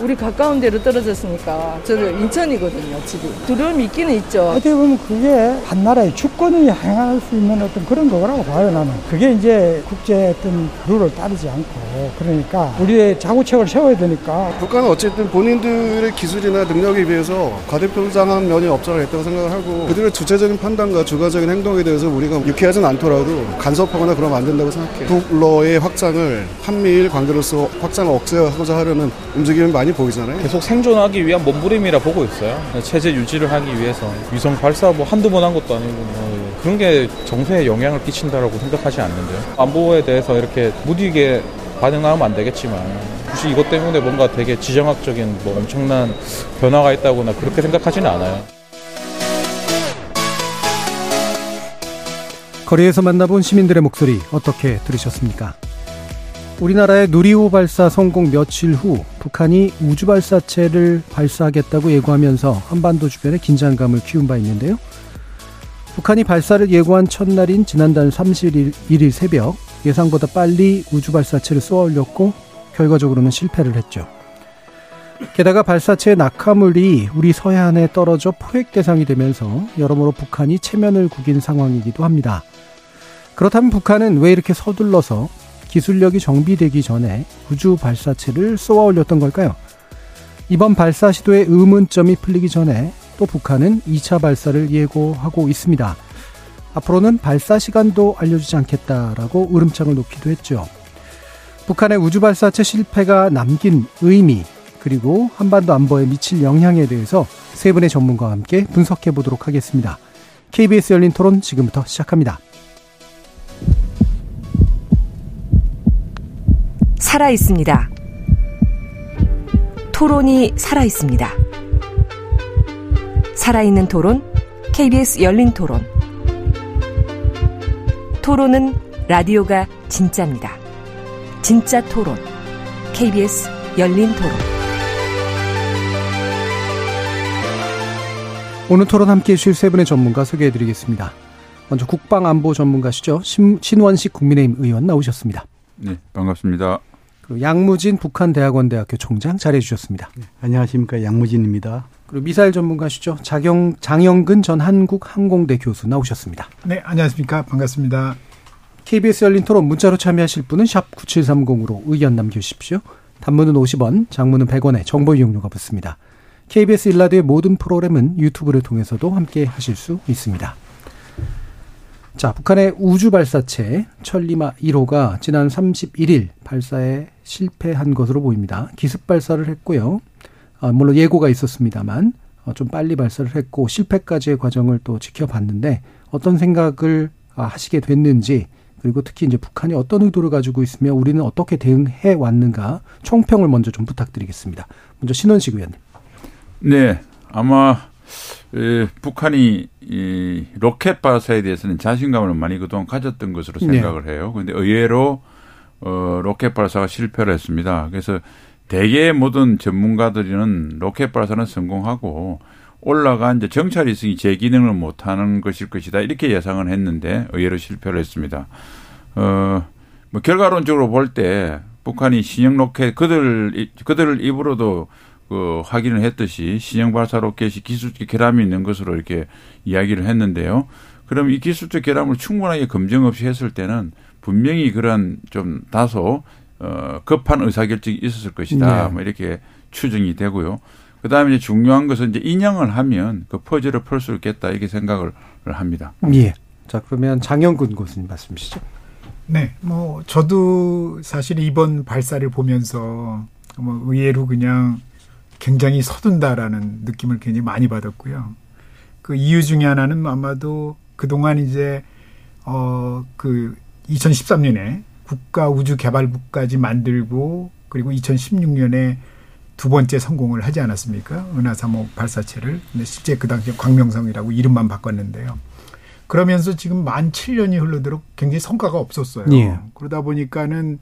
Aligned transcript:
우리 0.00 0.16
가까운 0.16 0.60
데로 0.60 0.82
떨어졌으니까 0.82 1.78
저도 1.84 2.10
인천이거든요 2.10 3.04
집이. 3.06 3.28
두려움이 3.46 3.84
있기는 3.84 4.14
있죠. 4.14 4.48
어떻게 4.48 4.74
보면 4.74 4.98
그게 5.06 5.30
한 5.64 5.84
나라의 5.84 6.12
주권을 6.16 6.66
향할 6.66 7.20
수 7.20 7.36
있는 7.36 7.62
어떤 7.62 7.86
그런 7.86 8.10
거라고 8.10 8.42
봐요 8.42 8.72
나는. 8.72 8.92
그게 9.08 9.32
이제 9.32 9.80
국제 9.88 10.34
어떤 10.36 10.68
룰을 10.88 11.14
따르지 11.14 11.48
않고. 11.48 12.10
그러니까 12.18 12.74
우리의 12.80 13.20
자구책을 13.20 13.68
세워야 13.68 13.96
되니까. 13.96 14.50
북한은 14.58 14.88
어쨌든 14.88 15.28
본인들의 15.30 16.12
기술이나 16.16 16.64
능력에 16.64 17.04
비해서 17.04 17.56
과대평장한 17.68 18.48
면이 18.48 18.66
없잖아 18.66 18.98
했다고 18.98 19.22
생각을 19.22 19.50
하고 19.52 19.86
그들의 19.86 20.10
주체적인 20.10 20.58
판단과 20.58 21.04
주관적인 21.04 21.48
행동에 21.48 21.84
대해서 21.84 22.08
우리가 22.08 22.44
유쾌하진 22.44 22.84
않더라도 22.84 23.46
간섭하거나 23.58 24.16
그러면 24.16 24.38
안 24.38 24.44
된다고 24.44 24.72
생각해요. 24.72 25.06
북러의 25.06 25.78
확장을 25.78 26.46
한미일 26.62 27.08
관계로서 27.08 27.68
확장을 27.80 28.12
억제하고자 28.12 28.76
하려는 28.78 29.12
움직임이 29.36 29.70
많이 29.70 29.83
보이잖아요. 29.92 30.38
계속 30.38 30.62
생존하기 30.62 31.26
위한 31.26 31.44
몸부림이라 31.44 31.98
보고 31.98 32.24
있어요. 32.24 32.60
체제 32.82 33.12
유지를 33.12 33.50
하기 33.52 33.78
위해서 33.80 34.10
위성 34.32 34.56
발사 34.56 34.90
뭐 34.92 35.04
한두 35.06 35.28
번 35.30 35.42
한 35.44 35.52
것도 35.52 35.74
아니고 35.74 35.92
뭐 35.92 36.58
그런 36.62 36.78
게 36.78 37.08
정세에 37.26 37.66
영향을 37.66 38.02
끼친다라고 38.04 38.56
생각하지 38.58 39.00
않는데요. 39.00 39.38
안보에 39.58 40.04
대해서 40.04 40.36
이렇게 40.38 40.72
무디게 40.84 41.42
반응하면 41.80 42.22
안 42.22 42.34
되겠지만 42.34 42.78
혹시 43.28 43.50
이것 43.50 43.68
때문에 43.68 44.00
뭔가 44.00 44.30
되게 44.30 44.58
지정학적인 44.58 45.38
뭐 45.44 45.58
엄청난 45.58 46.14
변화가 46.60 46.92
있다거나 46.94 47.34
그렇게 47.34 47.60
생각하지는 47.60 48.08
않아요. 48.10 48.42
거리에서 52.66 53.02
만나본 53.02 53.42
시민들의 53.42 53.82
목소리 53.82 54.20
어떻게 54.32 54.78
들으셨습니까? 54.86 55.54
우리나라의 56.60 57.08
누리호 57.08 57.50
발사 57.50 57.88
성공 57.88 58.30
며칠 58.30 58.74
후 58.74 59.04
북한이 59.18 59.72
우주 59.82 60.06
발사체를 60.06 61.02
발사하겠다고 61.10 61.90
예고하면서 61.90 62.52
한반도 62.52 63.08
주변에 63.08 63.38
긴장감을 63.38 64.00
키운 64.04 64.28
바 64.28 64.36
있는데요. 64.36 64.76
북한이 65.96 66.24
발사를 66.24 66.70
예고한 66.70 67.08
첫날인 67.08 67.66
지난달 67.66 68.10
31일 68.10 69.10
새벽 69.10 69.56
예상보다 69.84 70.28
빨리 70.28 70.84
우주 70.92 71.12
발사체를 71.12 71.60
쏘아 71.60 71.84
올렸고 71.84 72.32
결과적으로는 72.74 73.30
실패를 73.30 73.74
했죠. 73.74 74.06
게다가 75.34 75.62
발사체의 75.62 76.16
낙하물이 76.16 77.10
우리 77.14 77.32
서해안에 77.32 77.88
떨어져 77.92 78.32
포획 78.32 78.72
대상이 78.72 79.04
되면서 79.04 79.64
여러모로 79.78 80.12
북한이 80.12 80.58
체면을 80.60 81.08
구긴 81.08 81.40
상황이기도 81.40 82.04
합니다. 82.04 82.42
그렇다면 83.34 83.70
북한은 83.70 84.18
왜 84.18 84.32
이렇게 84.32 84.54
서둘러서 84.54 85.28
기술력이 85.74 86.20
정비되기 86.20 86.84
전에 86.84 87.24
우주 87.50 87.76
발사체를 87.76 88.56
쏘아 88.56 88.84
올렸던 88.84 89.18
걸까요? 89.18 89.56
이번 90.48 90.76
발사 90.76 91.10
시도의 91.10 91.46
의문점이 91.48 92.14
풀리기 92.14 92.48
전에 92.48 92.92
또 93.18 93.26
북한은 93.26 93.80
2차 93.80 94.20
발사를 94.20 94.70
예고하고 94.70 95.48
있습니다. 95.48 95.96
앞으로는 96.74 97.18
발사 97.18 97.58
시간도 97.58 98.14
알려주지 98.18 98.54
않겠다라고 98.54 99.50
으름장을 99.52 99.92
놓기도 99.96 100.30
했죠. 100.30 100.64
북한의 101.66 101.98
우주 101.98 102.20
발사체 102.20 102.62
실패가 102.62 103.30
남긴 103.30 103.86
의미, 104.00 104.44
그리고 104.78 105.28
한반도 105.34 105.72
안보에 105.72 106.06
미칠 106.06 106.44
영향에 106.44 106.86
대해서 106.86 107.26
세 107.52 107.72
분의 107.72 107.88
전문가와 107.90 108.30
함께 108.30 108.64
분석해 108.64 109.10
보도록 109.10 109.48
하겠습니다. 109.48 109.98
KBS 110.52 110.92
열린 110.92 111.10
토론 111.10 111.40
지금부터 111.40 111.82
시작합니다. 111.84 112.38
살아 117.04 117.28
있습니다. 117.30 117.90
토론이 119.92 120.54
살아 120.56 120.82
있습니다. 120.82 121.30
살아있는 123.36 123.86
토론, 123.88 124.22
KBS 124.72 125.22
열린 125.22 125.52
토론. 125.52 125.86
토론은 128.20 128.74
라디오가 129.06 129.66
진짜입니다. 129.88 130.56
진짜 131.42 131.84
토론, 131.84 132.16
KBS 132.94 133.48
열린 133.78 134.12
토론. 134.16 134.32
오늘 138.70 138.86
토론 138.86 139.10
함께 139.10 139.34
해주실 139.34 139.54
세 139.54 139.68
분의 139.68 139.84
전문가 139.84 140.24
소개해 140.24 140.50
드리겠습니다. 140.50 141.12
먼저 141.68 141.86
국방안보 141.86 142.54
전문가시죠. 142.54 143.20
신, 143.22 143.58
신원식 143.60 144.14
국민의힘 144.14 144.56
의원 144.58 144.86
나오셨습니다. 144.86 145.44
네, 145.76 145.98
반갑습니다. 146.12 146.80
그리고 147.26 147.40
양무진 147.40 147.96
북한대학원대학교 147.96 148.98
총장 148.98 149.38
잘해주셨습니다. 149.38 150.10
네, 150.16 150.24
안녕하십니까 150.42 151.02
양무진입니다. 151.02 151.86
그리고 152.06 152.24
미사일 152.24 152.52
전문가시죠. 152.52 153.16
자경 153.22 153.76
장영근 153.80 154.42
전 154.42 154.60
한국항공대 154.60 155.56
교수 155.56 155.88
나오셨습니다. 155.88 156.48
네, 156.66 156.82
안녕하십니까 156.84 157.42
반갑습니다. 157.42 158.16
KBS 158.84 159.24
열린 159.24 159.44
토론 159.44 159.64
문자로 159.64 159.96
참여하실 159.96 160.42
분은 160.42 160.66
샵 160.66 160.90
9730으로 160.90 161.82
의견 161.86 162.14
남겨주십시오. 162.14 162.80
단문은 163.20 163.54
50원, 163.54 164.10
장문은 164.10 164.46
100원에 164.46 164.84
정보 164.84 165.14
이용료가 165.14 165.48
붙습니다. 165.48 165.96
KBS 166.48 166.90
일라드의 166.90 167.22
모든 167.22 167.56
프로그램은 167.56 168.18
유튜브를 168.18 168.60
통해서도 168.60 169.10
함께 169.10 169.46
하실 169.46 169.76
수 169.76 169.98
있습니다. 170.06 170.54
자, 172.18 172.32
북한의 172.32 172.74
우주 172.78 173.10
발사체 173.10 173.86
천리마 174.02 174.52
1호가 174.56 175.22
지난 175.22 175.48
31일 175.48 176.28
발사에 176.44 177.13
실패한 177.24 177.94
것으로 177.94 178.22
보입니다. 178.22 178.70
기습 178.76 179.06
발사를 179.06 179.46
했고요. 179.48 180.00
아, 180.60 180.72
물론 180.72 180.94
예고가 180.96 181.28
있었습니다만 181.28 182.12
어, 182.44 182.52
좀 182.54 182.68
빨리 182.68 182.94
발사를 182.94 183.34
했고 183.34 183.66
실패까지의 183.66 184.38
과정을 184.38 184.80
또 184.84 184.98
지켜봤는데 184.98 185.82
어떤 186.10 186.38
생각을 186.38 187.10
아, 187.34 187.44
하시게 187.44 187.80
됐는지 187.80 188.46
그리고 188.80 189.00
특히 189.00 189.26
이제 189.26 189.38
북한이 189.38 189.72
어떤 189.72 190.02
의도를 190.02 190.28
가지고 190.28 190.62
있으며 190.62 190.92
우리는 190.92 191.20
어떻게 191.22 191.56
대응해 191.56 192.12
왔는가 192.12 192.82
총평을 193.02 193.48
먼저 193.48 193.70
좀 193.70 193.86
부탁드리겠습니다. 193.86 194.66
먼저 195.00 195.14
신원식 195.14 195.54
의원님. 195.54 195.78
네, 196.60 197.00
아마 197.30 197.88
에, 198.54 198.86
북한이 199.00 199.68
이 199.80 200.46
로켓 200.60 201.00
발사에 201.00 201.40
대해서는 201.40 201.78
자신감을 201.78 202.34
많이 202.34 202.58
그동안 202.58 202.86
가졌던 202.86 203.32
것으로 203.32 203.60
네. 203.60 203.66
생각을 203.66 204.04
네. 204.04 204.12
해요. 204.12 204.32
그런데 204.34 204.52
의외로 204.52 205.22
어, 205.84 206.20
로켓 206.22 206.54
발사가 206.54 206.86
실패를 206.86 207.32
했습니다. 207.34 207.88
그래서 207.90 208.20
대개 208.68 209.12
모든 209.12 209.58
전문가들은 209.58 210.78
로켓 210.78 211.12
발사는 211.12 211.44
성공하고 211.44 212.40
올라간 212.80 213.36
이제 213.36 213.48
정찰 213.48 213.86
위성이 213.86 214.16
제 214.16 214.34
기능을 214.36 214.72
못하는 214.72 215.42
것일 215.42 215.68
것이다 215.68 216.00
이렇게 216.00 216.30
예상을 216.30 216.66
했는데 216.70 217.28
의외로 217.32 217.58
실패를 217.58 217.98
했습니다. 217.98 218.46
어, 219.14 219.66
뭐 220.10 220.20
결과론적으로 220.22 220.88
볼 220.88 221.08
때 221.12 221.60
북한이 221.84 222.22
신형 222.22 222.56
로켓 222.56 222.94
그들 222.94 223.68
그들 223.84 224.24
입으로도 224.24 224.88
그 225.28 225.62
확인을 225.66 226.00
했듯이 226.00 226.58
신형 226.58 226.92
발사 226.92 227.20
로켓이 227.20 227.62
기술적 227.62 228.06
결함이 228.08 228.42
있는 228.42 228.62
것으로 228.62 228.94
이렇게 228.94 229.26
이야기를 229.66 230.06
했는데요. 230.06 230.66
그럼 231.06 231.30
이 231.30 231.38
기술적 231.38 231.82
결함을 231.82 232.16
충분하게 232.16 232.66
검증 232.66 233.04
없이 233.04 233.26
했을 233.26 233.50
때는 233.50 233.92
분명히 234.24 234.72
그런 234.72 235.18
좀 235.28 235.60
다소 235.70 236.22
어 236.58 237.00
급한 237.04 237.42
의사결정이 237.42 237.98
있었을 238.00 238.32
것이다. 238.32 238.84
네. 238.86 238.88
뭐 238.90 239.02
이렇게 239.02 239.40
추정이 239.70 240.16
되고요. 240.16 240.60
그 241.02 241.10
다음에 241.10 241.34
이제 241.34 241.44
중요한 241.44 241.86
것은 241.88 242.08
이제 242.08 242.20
인양을 242.24 242.74
하면 242.74 243.26
그 243.28 243.36
퍼즐을 243.38 243.84
풀 243.84 244.00
수 244.00 244.14
있겠다 244.14 244.48
이렇게 244.48 244.66
생각을 244.66 245.12
합니다. 245.44 245.92
예. 246.14 246.32
자 246.66 246.80
그러면 246.80 247.20
장영근 247.20 247.74
교수님 247.74 248.08
말씀이시죠? 248.08 248.60
네, 249.26 249.54
뭐 249.60 250.02
저도 250.06 251.02
사실 251.02 251.38
이번 251.40 251.84
발사를 251.84 252.26
보면서 252.30 253.26
뭐 253.58 253.82
의외로 253.84 254.26
그냥 254.26 254.80
굉장히 255.38 255.82
서둔다라는 255.82 256.80
느낌을 256.86 257.20
굉장히 257.20 257.44
많이 257.44 257.68
받았고요. 257.68 258.34
그 259.02 259.14
이유 259.16 259.42
중에 259.42 259.66
하나는 259.66 260.06
아마도 260.06 260.76
그동안 260.96 261.38
이제 261.38 261.84
어 262.46 263.04
그 263.16 263.54
2013년에 263.88 264.82
국가 265.04 265.48
우주 265.48 265.76
개발국까지 265.76 266.56
만들고 266.56 267.50
그리고 267.68 267.90
2016년에 267.90 268.96
두 269.56 269.68
번째 269.68 269.98
성공을 269.98 270.42
하지 270.42 270.60
않았습니까? 270.60 271.26
은하삼호 271.36 271.88
발사체를. 271.94 272.60
근데 272.72 272.84
실제 272.84 273.16
그 273.16 273.28
당시에 273.28 273.54
광명성이라고 273.56 274.32
이름만 274.32 274.68
바꿨는데요. 274.68 275.38
그러면서 276.06 276.56
지금 276.56 276.84
만 276.84 277.12
7년이 277.12 277.60
흘러도록 277.60 278.02
굉장히 278.16 278.40
성과가 278.40 278.78
없었어요. 278.78 279.26
예. 279.32 279.58
그러다 279.74 280.02
보니까는 280.02 280.78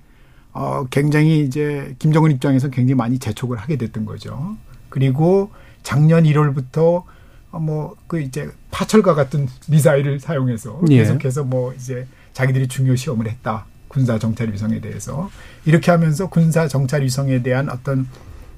어 0.52 0.84
굉장히 0.90 1.44
이제 1.44 1.94
김정은 1.98 2.30
입장에서 2.30 2.68
굉장히 2.68 2.94
많이 2.94 3.18
재촉을 3.18 3.56
하게 3.56 3.76
됐던 3.76 4.04
거죠. 4.04 4.56
그리고 4.88 5.50
작년 5.82 6.24
1월부터 6.24 7.04
뭐그 7.50 8.20
이제 8.20 8.50
파철과 8.70 9.14
같은 9.14 9.48
미사일을 9.68 10.20
사용해서 10.20 10.80
예. 10.90 10.98
계속해서 10.98 11.44
뭐 11.44 11.72
이제 11.74 12.06
자기들이 12.32 12.68
중요 12.68 12.96
시험을 12.96 13.28
했다. 13.28 13.66
군사 13.88 14.18
정찰 14.18 14.50
위성에 14.52 14.80
대해서 14.80 15.30
이렇게 15.64 15.90
하면서 15.90 16.28
군사 16.28 16.66
정찰 16.66 17.02
위성에 17.02 17.42
대한 17.42 17.68
어떤 17.68 18.08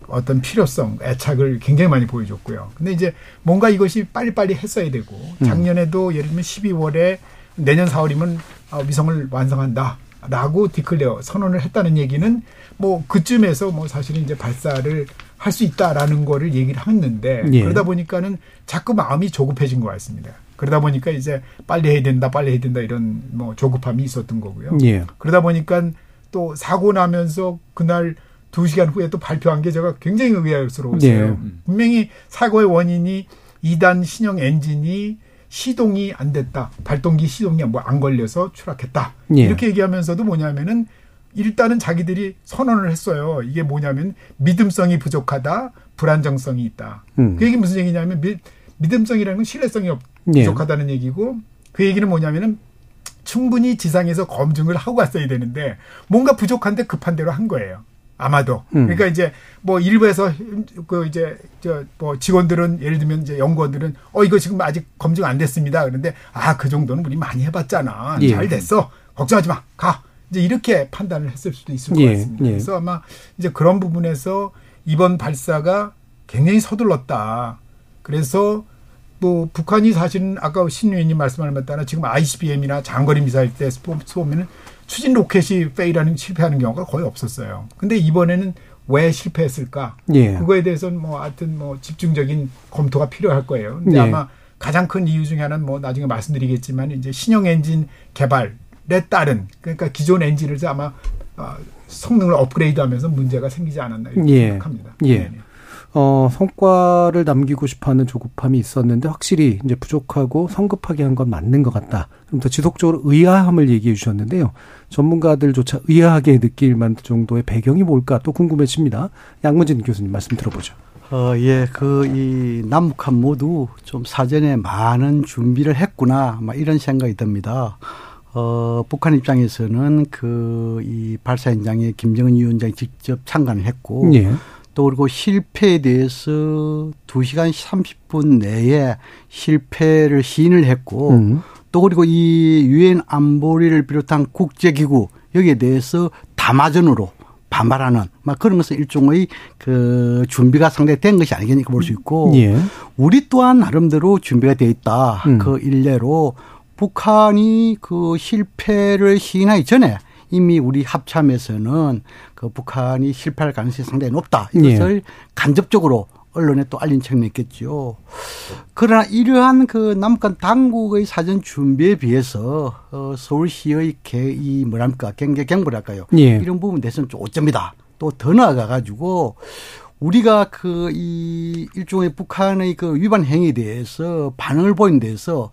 어떤 0.06 0.40
필요성, 0.40 0.98
애착을 1.02 1.58
굉장히 1.60 1.88
많이 1.88 2.06
보여줬고요. 2.06 2.70
근데 2.74 2.92
이제 2.92 3.14
뭔가 3.42 3.68
이것이 3.68 4.04
빨리빨리 4.04 4.54
했어야 4.54 4.90
되고 4.90 5.18
작년에도 5.44 6.12
예를 6.14 6.26
들면 6.28 6.42
12월에 6.42 7.18
내년 7.56 7.88
4월이면 7.88 8.38
아, 8.70 8.78
위성을 8.78 9.28
완성한다 9.30 9.98
라고 10.28 10.68
디클레어 10.68 11.22
선언을 11.22 11.62
했다는 11.62 11.96
얘기는 11.96 12.42
뭐 12.76 13.04
그쯤에서 13.08 13.70
뭐 13.70 13.88
사실은 13.88 14.22
이제 14.22 14.36
발사를 14.36 15.06
할 15.44 15.52
수 15.52 15.64
있다라는 15.64 16.24
거를 16.24 16.54
얘기를 16.54 16.80
했는데 16.86 17.44
예. 17.52 17.62
그러다 17.62 17.82
보니까는 17.82 18.38
자꾸 18.64 18.94
마음이 18.94 19.30
조급해진 19.30 19.80
것 19.80 19.88
같습니다. 19.88 20.32
그러다 20.56 20.80
보니까 20.80 21.10
이제 21.10 21.42
빨리 21.66 21.90
해야 21.90 22.02
된다, 22.02 22.30
빨리 22.30 22.52
해야 22.52 22.60
된다 22.60 22.80
이런 22.80 23.22
뭐 23.32 23.54
조급함이 23.56 24.02
있었던 24.04 24.40
거고요. 24.40 24.78
예. 24.82 25.04
그러다 25.18 25.40
보니까 25.42 25.90
또 26.30 26.54
사고 26.54 26.92
나면서 26.92 27.58
그날 27.74 28.14
두 28.50 28.66
시간 28.66 28.88
후에 28.88 29.10
또 29.10 29.18
발표한 29.18 29.62
게 29.62 29.70
제가 29.70 29.96
굉장히 30.00 30.32
의아스러웠어요. 30.32 31.10
예. 31.10 31.36
분명히 31.64 32.10
사고의 32.28 32.66
원인이 32.66 33.26
2단 33.64 34.04
신형 34.04 34.38
엔진이 34.38 35.18
시동이 35.48 36.12
안 36.16 36.32
됐다. 36.32 36.70
발동기 36.84 37.26
시동이 37.26 37.62
뭐 37.64 37.82
안 37.84 38.00
걸려서 38.00 38.52
추락했다. 38.52 39.14
예. 39.36 39.42
이렇게 39.42 39.68
얘기하면서도 39.68 40.24
뭐냐면은 40.24 40.86
일단은 41.36 41.78
자기들이 41.80 42.36
선언을 42.44 42.90
했어요. 42.90 43.40
이게 43.44 43.62
뭐냐면 43.64 44.14
믿음성이 44.36 44.98
부족하다, 45.00 45.72
불안정성이 45.96 46.64
있다. 46.64 47.04
음. 47.18 47.36
그 47.36 47.44
얘기 47.44 47.56
무슨 47.56 47.78
얘기냐면 47.78 48.20
미, 48.20 48.36
믿음성이라는 48.78 49.36
건 49.38 49.44
신뢰성이 49.44 49.88
없- 49.88 50.00
예. 50.02 50.13
부족하다는 50.32 50.90
얘기고 50.90 51.36
그 51.72 51.84
얘기는 51.84 52.06
뭐냐면은 52.08 52.58
충분히 53.24 53.76
지상에서 53.76 54.26
검증을 54.26 54.76
하고 54.76 54.96
갔어야 54.96 55.26
되는데 55.26 55.76
뭔가 56.08 56.36
부족한데 56.36 56.84
급한 56.84 57.16
대로 57.16 57.30
한 57.30 57.48
거예요. 57.48 57.82
아마도. 58.16 58.62
음. 58.76 58.84
그러니까 58.86 59.06
이제 59.06 59.32
뭐 59.60 59.80
일부에서 59.80 60.30
그 60.86 61.06
이제 61.06 61.36
저 61.60 61.84
뭐 61.98 62.18
직원들은 62.18 62.80
예를 62.80 62.98
들면 62.98 63.22
이제 63.22 63.38
연구원들은 63.38 63.94
어 64.12 64.24
이거 64.24 64.38
지금 64.38 64.60
아직 64.60 64.86
검증 64.98 65.24
안 65.24 65.36
됐습니다. 65.38 65.84
그런데 65.84 66.14
아 66.32 66.56
그 66.56 66.68
정도는 66.68 67.04
우리 67.04 67.16
많이 67.16 67.44
해봤잖아. 67.44 68.18
예. 68.20 68.28
잘 68.30 68.48
됐어. 68.48 68.90
걱정하지 69.16 69.48
마. 69.48 69.62
가. 69.76 70.02
이제 70.30 70.40
이렇게 70.40 70.88
판단을 70.90 71.30
했을 71.30 71.52
수도 71.52 71.72
있을 71.72 71.94
것 71.94 72.00
예, 72.02 72.14
같습니다. 72.14 72.44
예. 72.46 72.50
그래서 72.50 72.76
아마 72.76 73.02
이제 73.38 73.50
그런 73.50 73.80
부분에서 73.80 74.52
이번 74.84 75.18
발사가 75.18 75.92
굉장히 76.26 76.60
서둘렀다. 76.60 77.58
그래서 78.02 78.64
뭐 79.24 79.48
북한이 79.54 79.92
사실은 79.92 80.36
아까 80.40 80.68
신 80.68 80.80
위원님 80.80 81.16
말씀하는 81.16 81.54
바따나 81.54 81.84
지금 81.86 82.04
ICBM이나 82.04 82.82
장거리 82.82 83.22
미사일 83.22 83.54
때 83.54 83.70
쏘- 83.70 83.98
쏘면은 84.04 84.46
추진 84.86 85.14
로켓이 85.14 85.70
fail하는 85.72 86.14
실패하는 86.14 86.58
경우가 86.58 86.84
거의 86.84 87.06
없었어요. 87.06 87.66
근데 87.78 87.96
이번에는 87.96 88.52
왜 88.88 89.10
실패했을까? 89.10 89.96
예. 90.12 90.34
그거에 90.34 90.62
대해서는 90.62 91.00
뭐 91.00 91.22
하여튼 91.22 91.58
뭐 91.58 91.78
집중적인 91.80 92.50
검토가 92.70 93.08
필요할 93.08 93.46
거예요. 93.46 93.80
근데 93.82 93.96
예. 93.96 94.00
아마 94.00 94.28
가장 94.58 94.86
큰 94.88 95.08
이유 95.08 95.24
중에 95.24 95.40
하나는 95.40 95.64
뭐 95.64 95.80
나중에 95.80 96.04
말씀드리겠지만 96.04 96.90
이제 96.90 97.10
신형 97.10 97.46
엔진 97.46 97.88
개발에 98.12 98.50
따른 99.08 99.48
그러니까 99.62 99.88
기존 99.88 100.22
엔진을 100.22 100.58
아마 100.66 100.92
어, 101.38 101.56
성능을 101.88 102.34
업그레이드하면서 102.34 103.08
문제가 103.08 103.48
생기지 103.48 103.80
않았나 103.80 104.10
이렇게 104.10 104.30
예. 104.32 104.48
생각합니다. 104.50 104.94
예. 105.06 105.18
네네. 105.18 105.38
어, 105.96 106.28
성과를 106.32 107.22
남기고 107.24 107.66
싶어 107.68 107.92
하는 107.92 108.06
조급함이 108.06 108.58
있었는데 108.58 109.08
확실히 109.08 109.60
이제 109.64 109.74
부족하고 109.76 110.48
성급하게 110.48 111.04
한 111.04 111.14
건 111.14 111.30
맞는 111.30 111.62
것 111.62 111.72
같다. 111.72 112.08
그럼 112.26 112.40
더 112.40 112.48
지속적으로 112.48 113.00
의아함을 113.04 113.68
얘기해 113.68 113.94
주셨는데요. 113.94 114.50
전문가들조차 114.88 115.80
의아하게 115.86 116.40
느낄 116.40 116.74
만한 116.74 116.96
정도의 117.00 117.44
배경이 117.44 117.84
뭘까 117.84 118.18
또 118.24 118.32
궁금해집니다. 118.32 119.10
양문진 119.44 119.82
교수님 119.82 120.10
말씀 120.10 120.36
들어보죠. 120.36 120.74
어, 121.12 121.34
예, 121.36 121.68
그, 121.72 122.06
이, 122.06 122.66
남북한 122.66 123.14
모두 123.20 123.68
좀 123.84 124.04
사전에 124.04 124.56
많은 124.56 125.22
준비를 125.24 125.76
했구나, 125.76 126.38
막 126.40 126.58
이런 126.58 126.78
생각이 126.78 127.14
듭니다. 127.14 127.78
어, 128.32 128.82
북한 128.88 129.14
입장에서는 129.14 130.06
그, 130.10 130.80
이 130.82 131.16
발사 131.22 131.50
현장에 131.52 131.92
김정은 131.96 132.34
위원장이 132.34 132.72
직접 132.72 133.20
참관을 133.26 133.64
했고, 133.64 134.10
예. 134.14 134.32
또 134.74 134.84
그리고 134.84 135.08
실패에 135.08 135.78
대해서 135.78 136.90
2시간 137.06 137.52
30분 137.52 138.38
내에 138.38 138.96
실패를 139.28 140.22
시인을 140.22 140.64
했고, 140.64 141.10
음. 141.12 141.42
또 141.72 141.80
그리고 141.80 142.04
이 142.04 142.66
유엔 142.66 143.00
안보리를 143.06 143.86
비롯한 143.86 144.26
국제기구 144.32 145.08
여기에 145.34 145.54
대해서 145.56 146.10
담화전으로 146.36 147.10
반발하는 147.50 148.02
막 148.22 148.38
그런 148.38 148.56
것은 148.58 148.76
일종의 148.78 149.28
그 149.58 150.24
준비가 150.28 150.70
상당히 150.70 151.00
된 151.00 151.18
것이 151.18 151.34
아니겠니까 151.34 151.72
볼 151.72 151.82
수 151.82 151.92
있고 151.92 152.32
예. 152.34 152.56
우리 152.96 153.28
또한 153.28 153.60
나름대로 153.60 154.18
준비가 154.18 154.54
돼 154.54 154.66
있다. 154.66 155.22
음. 155.26 155.38
그 155.38 155.58
일례로 155.60 156.34
북한이 156.76 157.76
그 157.80 158.16
실패를 158.18 159.18
시인하기 159.20 159.64
전에 159.64 159.98
이미 160.30 160.58
우리 160.58 160.82
합참에서는 160.82 162.02
그 162.34 162.48
북한이 162.48 163.12
실패할 163.12 163.52
가능성이 163.52 163.86
상당히 163.86 164.10
높다. 164.12 164.48
이것을 164.54 165.02
간접적으로 165.34 166.06
언론에 166.32 166.64
또 166.68 166.78
알린 166.80 167.00
측면이 167.00 167.28
있겠죠. 167.28 167.96
그러나 168.74 169.04
이러한 169.04 169.66
그 169.68 169.94
남북한 169.94 170.36
당국의 170.40 171.06
사전 171.06 171.40
준비에 171.42 171.94
비해서 171.94 172.74
어 172.90 173.14
서울시의 173.16 173.98
개, 174.02 174.32
이 174.32 174.64
뭐랍니까 174.64 175.12
경제 175.16 175.44
경보랄까요? 175.44 176.06
예. 176.18 176.36
이런 176.38 176.58
부분 176.58 176.80
대해서는 176.80 177.08
좀 177.08 177.20
오점이다. 177.20 177.74
또 178.00 178.10
더 178.18 178.32
나아가 178.32 178.66
가지고 178.66 179.36
우리가 180.00 180.46
그 180.50 180.90
이 180.92 181.68
일종의 181.76 182.14
북한의 182.16 182.74
그 182.74 182.96
위반 182.96 183.24
행위에 183.24 183.52
대해서 183.52 184.32
반응을 184.36 184.74
보인 184.74 184.98
데서 184.98 185.52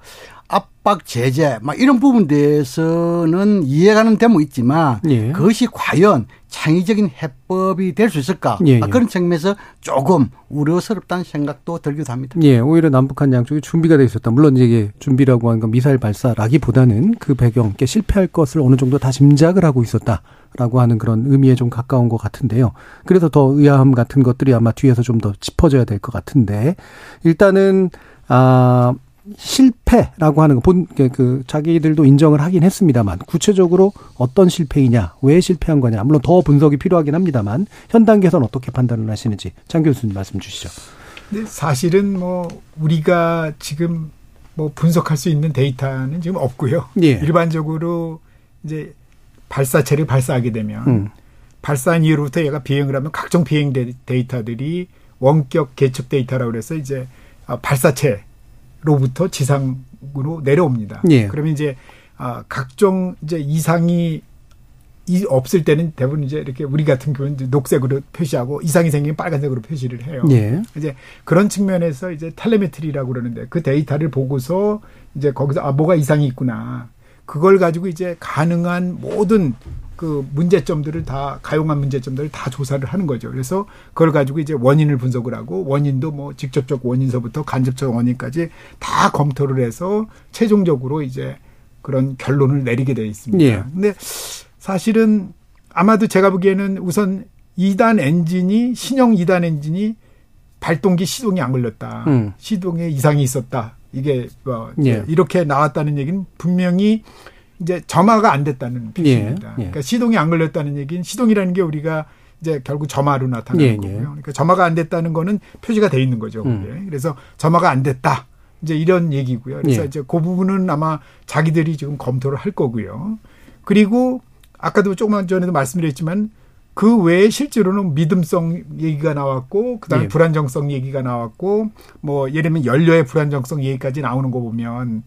압박 0.84 1.06
제재 1.06 1.60
막 1.62 1.80
이런 1.80 2.00
부분 2.00 2.28
대해서는 2.28 3.64
이해가는 3.64 4.18
데모 4.18 4.42
있지만 4.42 5.00
예. 5.10 5.32
그것이 5.32 5.68
과연 5.72 6.26
창의적인 6.48 7.12
해법이 7.22 7.94
될 7.94 8.10
수 8.10 8.18
있을까 8.20 8.58
예, 8.66 8.74
예. 8.74 8.80
아, 8.82 8.88
그런 8.88 9.08
측면에서 9.08 9.56
조금 9.80 10.30
우려스럽다는 10.50 11.24
생각도 11.24 11.78
들기도 11.80 12.12
합니다. 12.12 12.36
예, 12.42 12.60
오히려 12.60 12.90
남북한 12.90 13.32
양쪽이 13.32 13.62
준비가 13.62 13.96
돼 13.98 14.04
있었다. 14.04 14.32
물론 14.32 14.58
이제 14.58 14.92
준비라고 15.00 15.50
하는 15.50 15.60
건 15.62 15.72
미사일 15.72 15.98
발사라기보다는 16.00 17.16
그 17.20 17.36
배경, 17.36 17.68
이렇게 17.68 17.86
실패할 17.86 18.28
것을 18.28 18.60
어느 18.62 18.76
정도 18.76 18.98
다 18.98 19.12
짐작을 19.12 19.64
하고 19.64 19.84
있었다라고 19.84 20.82
하는 20.82 20.98
그런 20.98 21.26
의미에 21.28 21.56
좀 21.56 21.70
가까운 21.70 22.10
것 22.10 22.18
같은데요. 22.18 22.72
그래서 23.06 23.30
더 23.30 23.54
의아함 23.54 23.92
같은 23.94 24.24
것들이 24.24 24.54
아마 24.54 24.72
뒤에서 24.72 25.04
좀 25.04 25.20
더 25.22 25.32
짚어져야 25.40 25.86
될 25.86 26.00
것 26.00 26.12
같은데 26.12 26.76
일단은 27.24 27.92
아 28.28 28.94
실패라고 29.38 30.42
하는 30.42 30.56
거본그 30.62 31.44
자기들도 31.48 32.06
인정을 32.06 32.42
하긴 32.42 32.64
했습니다만 32.64 33.20
구체적으로 33.20 33.94
어떤 34.18 34.50
실패이냐, 34.50 35.16
왜 35.22 35.40
실패한 35.42 35.80
거냐, 35.80 36.04
물론 36.04 36.22
더 36.24 36.42
분석이 36.42 36.78
필요하긴 36.78 37.14
합니다만 37.16 37.68
현 37.90 38.06
단계에서는 38.06 38.46
어떻게 38.46 38.72
판단을 38.72 39.10
하시는지 39.10 39.52
장 39.68 39.84
교수님 39.84 40.14
말씀 40.14 40.40
주시죠. 40.40 40.70
근데 41.30 41.46
사실은 41.46 42.18
뭐 42.20 42.48
우리가 42.80 43.54
지금 43.60 44.12
뭐 44.56 44.72
분석할 44.76 45.16
수 45.18 45.30
있는 45.30 45.54
데이터는 45.54 46.22
지금 46.22 46.38
없고요. 46.38 46.86
예. 47.04 47.12
일반적으로 47.12 48.20
이제 48.64 48.94
발사체를 49.50 50.06
발사하게 50.06 50.52
되면 50.52 50.88
음. 50.88 51.10
발사한 51.62 52.04
이후로부터 52.04 52.42
얘가 52.42 52.60
비행을 52.64 52.96
하면 52.96 53.12
각종 53.12 53.44
비행 53.44 53.72
데- 53.72 53.94
데이터들이 54.06 54.88
원격 55.20 55.76
계측 55.76 56.10
데이터라고 56.10 56.52
그래서 56.52 56.74
이제 56.76 57.08
아, 57.46 57.58
발사체 57.58 58.24
로부터 58.82 59.30
지상으로 59.30 60.42
내려옵니다. 60.44 61.04
예. 61.10 61.28
그러면 61.28 61.54
이제 61.54 61.76
아, 62.18 62.44
각종 62.48 63.16
이제 63.24 63.40
이상이 63.40 64.22
이 65.08 65.26
없을 65.28 65.64
때는 65.64 65.94
대부분 65.96 66.24
이제 66.24 66.38
이렇게 66.38 66.64
우리 66.64 66.86
같은 66.86 67.14
경우는 67.14 67.50
녹색으로 67.50 68.02
표시하고 68.14 68.62
이상이 68.62 68.92
생기면 68.92 69.16
빨간색으로 69.16 69.62
표시를 69.62 70.04
해요. 70.04 70.24
예. 70.30 70.62
이제 70.78 70.96
그런 71.24 71.50
측면에서 71.50 72.12
이제 72.12 72.32
telemetry라고 72.36 73.12
그러는데 73.12 73.48
그 73.50 73.64
데이터를 73.64 74.10
보고서 74.10 74.82
이제 75.16 75.32
거기서 75.32 75.62
아 75.62 75.72
뭐가 75.72 75.96
이상이 75.96 76.28
있구나. 76.28 76.90
그걸 77.26 77.58
가지고 77.58 77.88
이제 77.88 78.16
가능한 78.20 79.00
모든 79.02 79.54
그 80.02 80.28
문제점들을 80.34 81.06
다 81.06 81.38
가용한 81.44 81.78
문제점들을 81.78 82.32
다 82.32 82.50
조사를 82.50 82.84
하는 82.90 83.06
거죠. 83.06 83.30
그래서 83.30 83.68
그걸 83.90 84.12
가지고 84.12 84.40
이제 84.40 84.56
원인을 84.60 84.98
분석을 84.98 85.36
하고 85.36 85.64
원인도 85.68 86.10
뭐 86.10 86.34
직접적 86.34 86.84
원인서부터 86.84 87.44
간접적 87.44 87.96
원인까지 87.96 88.50
다 88.80 89.12
검토를 89.12 89.64
해서 89.64 90.08
최종적으로 90.32 91.04
이제 91.04 91.38
그런 91.84 92.16
결론을 92.18 92.64
내리게 92.64 92.96
돼 92.96 93.06
있습니다. 93.06 93.44
예. 93.44 93.64
근데 93.72 93.94
사실은 94.58 95.34
아마도 95.72 96.08
제가 96.08 96.32
보기에는 96.32 96.80
우선 96.80 97.26
2단 97.60 98.00
엔진이 98.00 98.74
신형 98.74 99.14
2단 99.14 99.44
엔진이 99.44 99.98
발동기 100.60 101.06
시동이 101.06 101.42
안 101.42 101.52
걸렸다. 101.52 102.06
음. 102.08 102.34
시동에 102.40 102.88
이상이 102.90 103.22
있었다. 103.22 103.78
이게 103.94 104.30
뭐 104.44 104.74
예. 104.84 105.04
이렇게 105.08 105.44
나왔다는 105.44 106.00
얘기는 106.00 106.26
분명히 106.40 107.04
이제 107.62 107.82
점화가 107.86 108.32
안 108.34 108.44
됐다는 108.44 108.94
표시입니다. 108.94 109.50
예. 109.50 109.52
예. 109.52 109.56
그러니까 109.56 109.82
시동이 109.82 110.18
안 110.18 110.30
걸렸다는 110.30 110.78
얘기는 110.78 111.02
시동이라는 111.04 111.54
게 111.54 111.62
우리가 111.62 112.06
이제 112.42 112.60
결국 112.64 112.88
점화로 112.88 113.28
나타나는 113.28 113.66
예. 113.66 113.72
예. 113.72 113.76
거고요. 113.76 114.02
그러니까 114.02 114.32
점화가 114.32 114.66
안 114.66 114.76
됐다는 114.76 115.14
거는 115.14 115.40
표시가 115.62 115.90
돼 115.90 116.02
있는 116.02 116.20
거죠. 116.20 116.44
음. 116.44 116.86
그래서 116.90 117.16
점화가 117.38 117.70
안 117.70 117.84
됐다. 117.84 118.26
이제 118.64 118.76
이런 118.76 119.14
얘기고요. 119.14 119.62
그래서 119.62 119.84
예. 119.84 119.86
이제 119.86 120.02
그 120.06 120.22
부분은 120.22 120.70
아마 120.70 121.00
자기들이 121.26 121.78
지금 121.78 121.98
검토를 121.98 122.38
할 122.38 122.52
거고요. 122.52 123.20
그리고 123.64 124.22
아까도 124.58 124.96
조금만 124.96 125.28
전에도 125.28 125.52
말씀드렸지만 125.52 126.32
그 126.74 126.96
외에 127.02 127.30
실제로는 127.30 127.96
믿음성 127.96 128.64
얘기가 128.80 129.14
나왔고 129.14 129.80
그다음에 129.82 130.06
예. 130.06 130.08
불안정성 130.08 130.72
얘기가 130.72 131.02
나왔고 131.02 131.70
뭐 132.00 132.30
예를 132.30 132.44
들면 132.44 132.66
연료의 132.66 133.06
불안정성 133.06 133.64
얘기까지 133.64 134.02
나오는 134.02 134.32
거 134.32 134.40
보면 134.40 135.04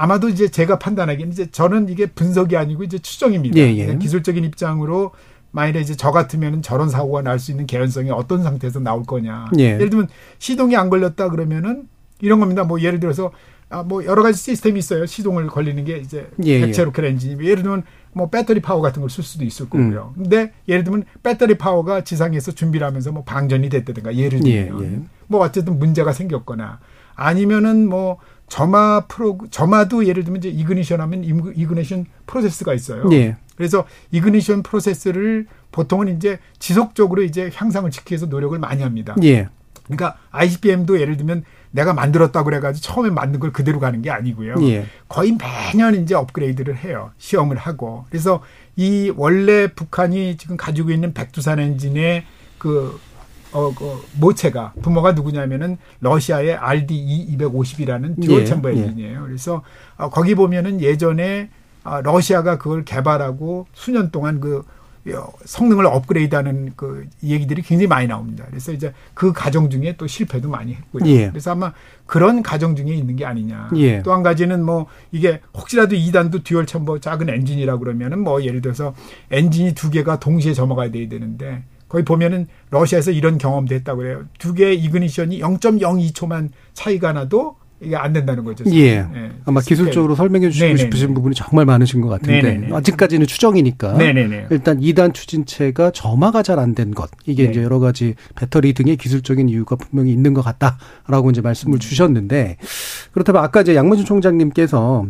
아마도 0.00 0.30
이제 0.30 0.48
제가 0.48 0.78
판단하기에는 0.78 1.30
이제 1.30 1.50
저는 1.50 1.90
이게 1.90 2.06
분석이 2.06 2.56
아니고 2.56 2.84
이제 2.84 2.98
추정입니다. 2.98 3.58
예, 3.58 3.76
예. 3.76 3.98
기술적인 3.98 4.42
입장으로 4.44 5.10
만일에 5.50 5.78
이제 5.82 5.94
저 5.94 6.10
같으면 6.10 6.62
저런 6.62 6.88
사고가 6.88 7.20
날 7.20 7.38
수 7.38 7.50
있는 7.50 7.66
개연성이 7.66 8.10
어떤 8.10 8.42
상태에서 8.42 8.80
나올 8.80 9.02
거냐. 9.04 9.50
예. 9.58 9.74
예를 9.74 9.90
들면 9.90 10.08
시동이 10.38 10.74
안 10.74 10.88
걸렸다 10.88 11.28
그러면은 11.28 11.86
이런 12.22 12.40
겁니다. 12.40 12.64
뭐 12.64 12.80
예를 12.80 12.98
들어서 12.98 13.30
아, 13.68 13.82
뭐 13.82 14.02
여러 14.06 14.22
가지 14.22 14.38
시스템이 14.42 14.78
있어요. 14.78 15.04
시동을 15.04 15.48
걸리는 15.48 15.84
게 15.84 15.98
이제 15.98 16.30
예, 16.46 16.62
액체 16.62 16.82
로켓 16.82 17.04
엔진이 17.04 17.44
예를 17.44 17.62
들면 17.62 17.82
뭐 18.14 18.30
배터리 18.30 18.60
파워 18.60 18.80
같은 18.80 19.02
걸 19.02 19.10
쓸 19.10 19.22
수도 19.22 19.44
있을 19.44 19.68
거고요. 19.68 20.14
음. 20.16 20.22
근데 20.22 20.52
예를 20.66 20.82
들면 20.82 21.04
배터리 21.22 21.58
파워가 21.58 22.04
지상에서 22.04 22.52
준비를 22.52 22.86
하면서 22.86 23.12
뭐 23.12 23.22
방전이 23.24 23.68
됐다든가 23.68 24.16
예를 24.16 24.40
들면 24.40 24.82
예, 24.82 24.86
예. 24.94 25.00
뭐 25.26 25.42
어쨌든 25.42 25.78
문제가 25.78 26.14
생겼거나 26.14 26.80
아니면은 27.14 27.86
뭐 27.86 28.16
점화 28.50 29.06
프로 29.06 29.38
점화도 29.50 30.06
예를 30.06 30.24
들면 30.24 30.40
이제 30.40 30.48
ignition 30.50 31.00
하면 31.00 31.24
ignition 31.24 32.04
process가 32.26 32.74
있어요. 32.74 33.08
예. 33.12 33.36
그래서 33.56 33.86
ignition 34.10 34.62
process를 34.62 35.46
보통은 35.70 36.16
이제 36.16 36.38
지속적으로 36.58 37.22
이제 37.22 37.50
향상을 37.54 37.90
시키기 37.90 38.12
위해서 38.12 38.26
노력을 38.26 38.58
많이 38.58 38.82
합니다. 38.82 39.14
예. 39.22 39.48
그러니까 39.84 40.18
ICBM도 40.32 41.00
예를 41.00 41.16
들면 41.16 41.44
내가 41.70 41.94
만들었다고 41.94 42.44
그래가지고 42.44 42.82
처음에 42.84 43.10
만든 43.10 43.38
걸 43.38 43.52
그대로 43.52 43.78
가는 43.78 44.02
게 44.02 44.10
아니고요. 44.10 44.56
예. 44.62 44.86
거의 45.08 45.36
매년 45.38 45.94
이제 45.94 46.16
업그레이드를 46.16 46.76
해요. 46.76 47.12
시험을 47.18 47.56
하고. 47.56 48.04
그래서 48.10 48.42
이 48.74 49.12
원래 49.16 49.68
북한이 49.68 50.36
지금 50.38 50.56
가지고 50.56 50.90
있는 50.90 51.14
백두산 51.14 51.60
엔진의 51.60 52.24
그, 52.58 52.98
어, 53.52 53.74
그 53.74 54.00
모체가 54.18 54.74
부모가 54.82 55.12
누구냐면은 55.12 55.78
러시아의 56.00 56.54
RD 56.54 57.36
250이라는 57.36 58.20
dual 58.20 58.44
chamber 58.44 58.72
예. 58.72 58.78
엔진이에요. 58.78 59.24
그래서 59.24 59.62
어, 59.96 60.10
거기 60.10 60.34
보면은 60.34 60.80
예전에 60.80 61.50
아, 61.82 62.00
러시아가 62.00 62.58
그걸 62.58 62.84
개발하고 62.84 63.66
수년 63.72 64.10
동안 64.10 64.40
그 64.40 64.64
성능을 65.44 65.86
업그레이드하는 65.86 66.72
그 66.76 67.06
얘기들이 67.22 67.62
굉장히 67.62 67.86
많이 67.86 68.06
나옵니다. 68.06 68.44
그래서 68.48 68.70
이제 68.70 68.92
그 69.14 69.32
과정 69.32 69.70
중에 69.70 69.96
또 69.96 70.06
실패도 70.06 70.48
많이 70.48 70.74
했고요. 70.74 71.04
예. 71.06 71.30
그래서 71.30 71.52
아마 71.52 71.72
그런 72.06 72.42
과정 72.42 72.76
중에 72.76 72.94
있는 72.94 73.16
게 73.16 73.24
아니냐. 73.24 73.70
예. 73.76 74.02
또 74.02 74.12
한 74.12 74.22
가지는 74.22 74.62
뭐 74.62 74.86
이게 75.10 75.40
혹시라도 75.54 75.96
2단도 75.96 76.44
dual 76.44 76.66
chamber 76.66 76.98
작은 77.00 77.30
엔진이라 77.30 77.78
그러면은 77.78 78.20
뭐 78.20 78.42
예를 78.44 78.60
들어서 78.60 78.94
엔진이 79.30 79.74
두 79.74 79.90
개가 79.90 80.20
동시에 80.20 80.52
점화가 80.52 80.90
돼야 80.90 81.08
되는데 81.08 81.64
거기 81.90 82.04
보면은 82.04 82.46
러시아에서 82.70 83.10
이런 83.10 83.36
경험도 83.36 83.74
했다고 83.74 83.98
그래요. 83.98 84.22
두 84.38 84.54
개의 84.54 84.78
ignition이 84.82 85.40
0.02초만 85.40 86.48
차이가 86.72 87.12
나도 87.12 87.56
이게 87.82 87.96
안 87.96 88.12
된다는 88.12 88.44
거죠. 88.44 88.62
예. 88.72 89.00
네. 89.00 89.32
아마 89.46 89.60
기술적으로 89.60 90.14
설명해 90.14 90.50
주시고 90.50 90.64
네네네. 90.66 90.78
싶으신 90.82 91.14
부분이 91.14 91.34
정말 91.34 91.64
많으신 91.66 92.00
것 92.02 92.08
같은데 92.08 92.42
네네네. 92.42 92.76
아직까지는 92.76 93.26
추정이니까 93.26 93.94
네네네. 93.94 94.46
일단 94.50 94.78
2단 94.80 95.12
추진체가 95.14 95.90
점화가 95.90 96.42
잘 96.44 96.58
안 96.60 96.74
된 96.74 96.92
것. 96.92 97.10
이게 97.26 97.44
네. 97.44 97.50
이제 97.50 97.62
여러 97.62 97.80
가지 97.80 98.14
배터리 98.36 98.72
등의 98.74 98.96
기술적인 98.96 99.48
이유가 99.48 99.74
분명히 99.76 100.12
있는 100.12 100.32
것 100.34 100.42
같다라고 100.42 101.30
이제 101.30 101.40
말씀을 101.40 101.76
음. 101.76 101.78
주셨는데 101.80 102.58
그렇다면 103.12 103.42
아까 103.42 103.62
이제 103.62 103.74
양문준 103.74 104.04
총장님께서 104.06 105.06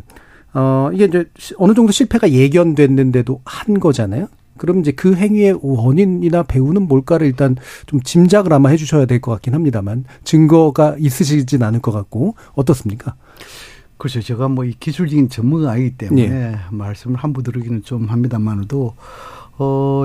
어 0.54 0.90
이게 0.94 1.04
이제 1.04 1.24
어느 1.58 1.74
정도 1.74 1.92
실패가 1.92 2.30
예견됐는데도 2.30 3.40
한 3.44 3.80
거잖아요. 3.80 4.28
그럼 4.60 4.80
이제 4.80 4.92
그 4.92 5.14
행위의 5.14 5.58
원인이나 5.62 6.42
배우는 6.42 6.82
뭘까를 6.86 7.26
일단 7.26 7.56
좀 7.86 8.02
짐작을 8.02 8.52
아마 8.52 8.68
해주셔야 8.68 9.06
될 9.06 9.20
것 9.20 9.32
같긴 9.32 9.54
합니다만 9.54 10.04
증거가 10.22 10.96
있으시진 10.98 11.62
않을 11.62 11.80
것 11.80 11.92
같고 11.92 12.34
어떻습니까? 12.54 13.14
그렇죠. 13.96 14.20
제가 14.20 14.48
뭐 14.48 14.64
이 14.66 14.74
기술적인 14.78 15.28
전문가 15.30 15.70
아니기 15.72 15.96
때문에 15.96 16.22
예. 16.22 16.56
말씀을 16.70 17.16
함부 17.16 17.42
들으기는 17.42 17.82
좀 17.84 18.04
합니다만도 18.06 18.86
어, 18.86 18.94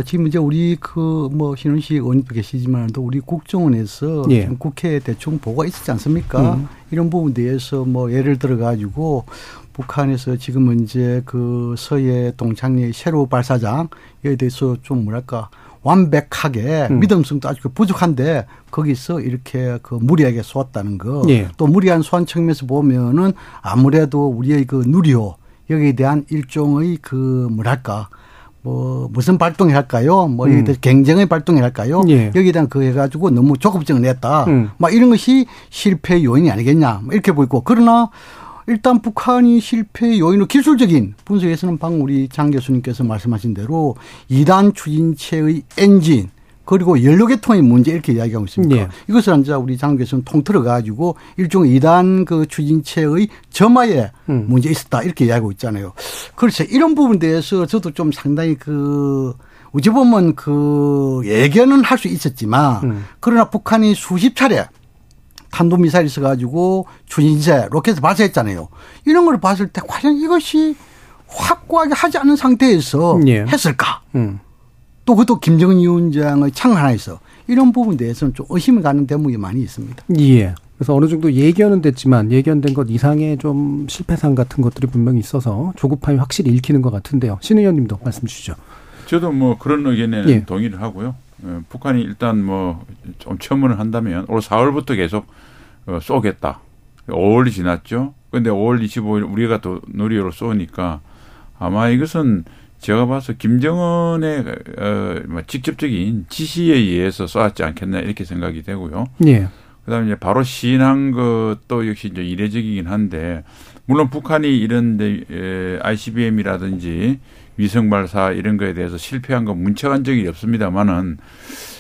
지금 0.06 0.28
이제 0.28 0.38
우리 0.38 0.76
그 0.76 1.16
뭐 1.36 1.56
신원식 1.56 1.98
의원님도 1.98 2.34
계시지만도 2.34 3.02
우리 3.02 3.20
국정원에서 3.20 4.26
예. 4.30 4.42
지금 4.42 4.58
국회에 4.58 5.00
대충 5.00 5.38
보고가 5.40 5.66
있었지 5.66 5.92
않습니까? 5.92 6.56
음. 6.56 6.68
이런 6.92 7.10
부분에 7.10 7.34
대해서 7.34 7.84
뭐 7.84 8.12
예를 8.12 8.38
들어 8.40 8.58
가지고 8.58 9.26
북한에서 9.74 10.38
지금은 10.38 10.82
이제 10.82 11.22
그 11.26 11.76
서해 11.78 12.32
동창리 12.38 12.94
새로 12.94 13.26
발사장에 13.26 13.90
대해서 14.38 14.78
좀 14.82 15.04
뭐랄까 15.04 15.50
완벽하게 15.84 16.88
음. 16.90 17.00
믿음성도 17.00 17.50
아주 17.50 17.70
부족한데 17.70 18.46
거기서 18.72 19.22
이렇게 19.22 19.78
그 19.84 19.96
무리하게 19.96 20.42
쏘았다는 20.42 20.98
거. 20.98 21.24
예. 21.30 21.48
또 21.58 21.68
무리한 21.68 22.02
소환 22.02 22.26
측면에서 22.26 22.66
보면은 22.66 23.34
아무래도 23.62 24.28
우리의 24.28 24.66
그 24.66 24.84
누리호 24.88 25.36
여기에 25.70 25.94
대한 25.94 26.26
일종의 26.30 27.00
그 27.02 27.48
뭐랄까 27.52 28.10
뭐 28.66 29.08
무슨 29.14 29.38
발동이 29.38 29.74
할까요? 29.74 30.28
뭐 30.28 30.48
음. 30.48 30.66
경쟁의 30.82 31.28
발동이 31.28 31.60
할까요? 31.62 32.04
예. 32.10 32.32
여기에 32.36 32.52
대한 32.52 32.68
그 32.68 32.82
해 32.82 32.92
가지고 32.94 33.30
너무 33.30 33.58
조급증을 33.58 34.02
냈다. 34.02 34.46
음. 34.46 34.70
막 34.78 34.92
이런 34.92 35.12
것이 35.12 35.46
실패 35.70 36.24
요인이 36.24 36.50
아니겠냐 36.50 37.02
이렇게 37.12 37.32
보이고 37.32 37.62
그러나 37.62 38.10
일단 38.68 39.00
북한이 39.04 39.60
실패 39.60 40.18
요인은 40.18 40.48
기술적인 40.48 41.14
분석에서는 41.26 41.78
방금 41.78 42.02
우리 42.02 42.28
장 42.28 42.50
교수님께서 42.50 43.04
말씀하신 43.04 43.54
대로 43.54 43.96
2단 44.32 44.74
추진체의 44.74 45.62
엔진 45.78 46.30
그리고 46.66 47.02
연료계통의 47.04 47.62
문제 47.62 47.92
이렇게 47.92 48.14
이야기하고 48.14 48.46
있습니다. 48.46 48.76
네. 48.76 48.88
이것을 49.10 49.40
이제 49.40 49.54
우리 49.54 49.78
장 49.78 49.96
교수는 49.96 50.24
통틀어 50.24 50.64
가지고 50.64 51.16
일종의 51.38 51.80
2단 51.80 52.26
그 52.26 52.46
추진체의 52.48 53.28
점화에 53.50 54.12
음. 54.30 54.46
문제 54.50 54.70
있었다 54.70 55.04
이렇게 55.04 55.26
이야기하고 55.26 55.52
있잖아요. 55.54 55.94
그렇죠. 56.36 56.64
이런 56.64 56.96
부분에 56.96 57.20
대해서 57.20 57.66
저도 57.66 57.92
좀 57.92 58.12
상당히 58.12 58.56
그 58.56 59.34
어찌 59.72 59.90
보면 59.90 60.36
그 60.36 61.22
예견은 61.26 61.84
할 61.84 61.98
수 61.98 62.08
있었지만 62.08 62.84
음. 62.84 63.06
그러나 63.20 63.50
북한이 63.50 63.94
수십 63.96 64.36
차례 64.36 64.68
탄도미사일 65.52 66.06
있어가지고 66.08 66.88
추진제 67.06 67.70
로켓을 67.72 68.02
발사했잖아요. 68.02 68.68
이런 69.06 69.26
걸 69.26 69.40
봤을 69.40 69.68
때 69.68 69.82
과연 69.88 70.18
이것이 70.18 70.76
확고하게 71.28 71.94
하지 71.94 72.18
않은 72.18 72.36
상태에서 72.36 73.20
예. 73.28 73.42
했을까? 73.44 74.02
음. 74.16 74.40
또 75.06 75.16
그것도 75.16 75.40
김정은 75.40 75.78
위원장의 75.78 76.52
창 76.52 76.76
하나에서 76.76 77.20
이런 77.48 77.72
부분에 77.72 77.96
대해서는 77.98 78.34
좀 78.34 78.46
의심을 78.50 78.82
가는 78.82 79.06
대목이 79.06 79.38
많이 79.38 79.62
있습니다. 79.62 80.04
예. 80.20 80.56
그래서 80.78 80.94
어느 80.94 81.08
정도 81.08 81.32
예견은 81.32 81.82
됐지만 81.82 82.32
예견된 82.32 82.74
것 82.74 82.90
이상의 82.90 83.38
좀 83.38 83.86
실패상 83.88 84.36
같은 84.36 84.62
것들이 84.62 84.88
분명히 84.88 85.20
있어서 85.20 85.72
조급함이 85.78 86.18
확실히 86.18 86.52
읽히는 86.54 86.82
것 86.82 86.92
같은데요. 86.92 87.38
신 87.42 87.58
의원님도 87.60 88.00
말씀 88.04 88.28
주시죠. 88.28 88.56
저도 89.06 89.32
뭐 89.32 89.58
그런 89.58 89.86
의견에 89.86 90.24
예. 90.28 90.44
동의를 90.44 90.82
하고요. 90.82 91.16
어, 91.44 91.62
북한이 91.70 92.02
일단 92.02 92.44
뭐좀 92.44 93.38
처문을 93.40 93.80
한다면 93.80 94.26
올 94.28 94.40
4월부터 94.40 94.96
계속 94.96 95.28
어, 95.86 96.00
쏘겠다. 96.02 96.60
5월이 97.08 97.52
지났죠. 97.52 98.14
근데 98.32 98.50
5월 98.50 98.84
25일 98.84 99.32
우리가 99.32 99.62
또 99.62 99.80
누리호로 99.88 100.32
쏘니까 100.32 101.02
아마 101.58 101.90
이것은 101.90 102.44
제가 102.86 103.08
봐서 103.08 103.34
김정은의 103.34 104.46
어, 104.78 105.20
뭐 105.28 105.42
직접적인 105.48 106.28
지시에 106.30 106.76
의해서 106.76 107.26
쏘았지 107.26 107.64
않겠나 107.64 107.98
이렇게 107.98 108.26
생각이 108.26 108.62
되고요. 108.62 109.06
예. 109.26 109.48
그다음에 109.86 110.06
이제 110.06 110.16
바로 110.16 110.44
시인한 110.44 111.10
것도 111.10 111.88
역시 111.88 112.10
이제 112.10 112.24
이례적이긴 112.24 112.86
한데 112.86 113.44
물론 113.88 114.12
북한이 114.12 114.56
이런 114.60 114.98
데 114.98 115.80
ICBM이라든지 115.82 117.20
위성 117.58 117.90
발사 117.90 118.30
이런 118.32 118.58
거에 118.58 118.76
대해서 118.76 118.98
실패한 118.98 119.46
거 119.46 119.56
문책한 119.56 120.04
적이 120.04 120.28
없습니다만은 120.28 121.18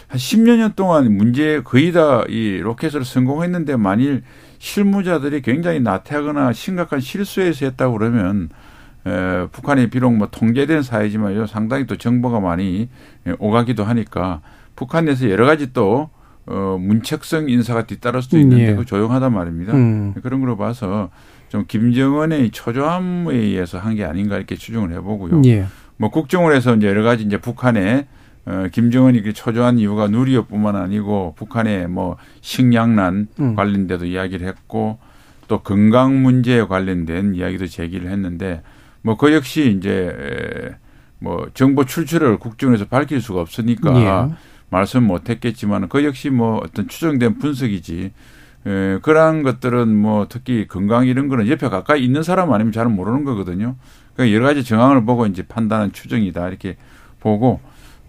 한 0.07 0.17
10여 0.17 0.57
년 0.57 0.74
동안 0.75 1.15
문제 1.15 1.62
거의 1.63 1.91
다 1.91 2.25
이 2.27 2.57
로켓을 2.63 3.05
성공했는데 3.05 3.75
만일 3.75 4.24
실무자들이 4.57 5.43
굉장히 5.43 5.81
나태하거나 5.81 6.53
심각한 6.53 7.00
실수에서 7.00 7.67
했다고 7.67 7.95
그러면 8.00 8.50
에, 9.07 9.47
북한이 9.51 9.89
비록 9.89 10.13
뭐 10.15 10.27
통제된 10.31 10.81
사회지만 10.83 11.45
상당히 11.47 11.85
또 11.85 11.95
정보가 11.97 12.39
많이 12.39 12.89
오가기도 13.39 13.83
하니까 13.83 14.41
북한에서 14.75 15.29
여러 15.29 15.45
가지 15.45 15.74
또 15.74 16.09
어, 16.47 16.77
문책성 16.79 17.50
인사가 17.50 17.85
뒤따를 17.88 18.21
수도 18.21 18.38
있는데 18.38 18.71
예. 18.71 18.75
그 18.75 18.85
조용하단 18.85 19.33
말입니다. 19.33 19.74
음. 19.74 20.13
그런 20.21 20.41
걸로 20.41 20.55
봐서 20.57 21.09
좀 21.50 21.65
김정은의 21.67 22.51
초조함에 22.51 23.33
의해서 23.33 23.79
한 23.79 23.95
게 23.95 24.03
아닌가 24.03 24.38
이렇게 24.38 24.55
추정을 24.55 24.91
해보고요. 24.93 25.41
예. 25.45 25.65
뭐 25.97 26.09
국정을 26.12 26.53
해서 26.55 26.75
이제 26.75 26.88
여러 26.88 27.01
가지 27.03 27.24
이제 27.24 27.38
북한에 27.39 28.07
어, 28.45 28.67
김정은이 28.71 29.24
그 29.24 29.33
초조한 29.33 29.79
이유가 29.79 30.07
누리호뿐만 30.07 30.75
아니고 30.75 31.33
북한의 31.35 31.88
뭐 31.88 32.17
식량난 32.41 33.27
음. 33.39 33.55
관련돼도 33.55 34.05
이야기를 34.05 34.45
했고 34.47 35.00
또 35.47 35.62
건강 35.62 36.21
문제에 36.21 36.63
관련된 36.65 37.33
이야기도 37.35 37.65
제기를 37.65 38.12
했는데 38.12 38.62
뭐 39.05 39.15
그 39.17 39.31
역시 39.31 39.75
이제 39.77 40.15
에, 40.19 40.75
뭐 41.19 41.47
정보 41.53 41.85
출처를 41.85 42.38
국정에서 42.39 42.85
밝힐 42.85 43.21
수가 43.21 43.39
없으니까 43.39 43.95
예. 44.01 44.35
말씀 44.69 45.03
못 45.03 45.29
했겠지만 45.29 45.88
그 45.89 46.03
역시 46.03 46.31
뭐 46.31 46.59
어떤 46.63 46.88
추정된 46.88 47.38
분석이지. 47.38 48.12
에, 48.65 49.00
그러한 49.03 49.43
것들은 49.43 49.95
뭐 49.95 50.25
특히 50.27 50.67
건강 50.67 51.05
이런 51.05 51.27
거는 51.27 51.47
옆에 51.47 51.69
가까이 51.69 52.03
있는 52.03 52.24
사람 52.24 52.51
아니면 52.51 52.74
잘 52.74 52.88
모르는 52.88 53.25
거거든요. 53.25 53.75
그러니까 54.15 54.35
여러 54.35 54.47
가지 54.47 54.63
정황을 54.63 55.05
보고 55.05 55.27
이제 55.27 55.43
판단한 55.43 55.91
추정이다 55.91 56.47
이렇게 56.47 56.75
보고 57.19 57.59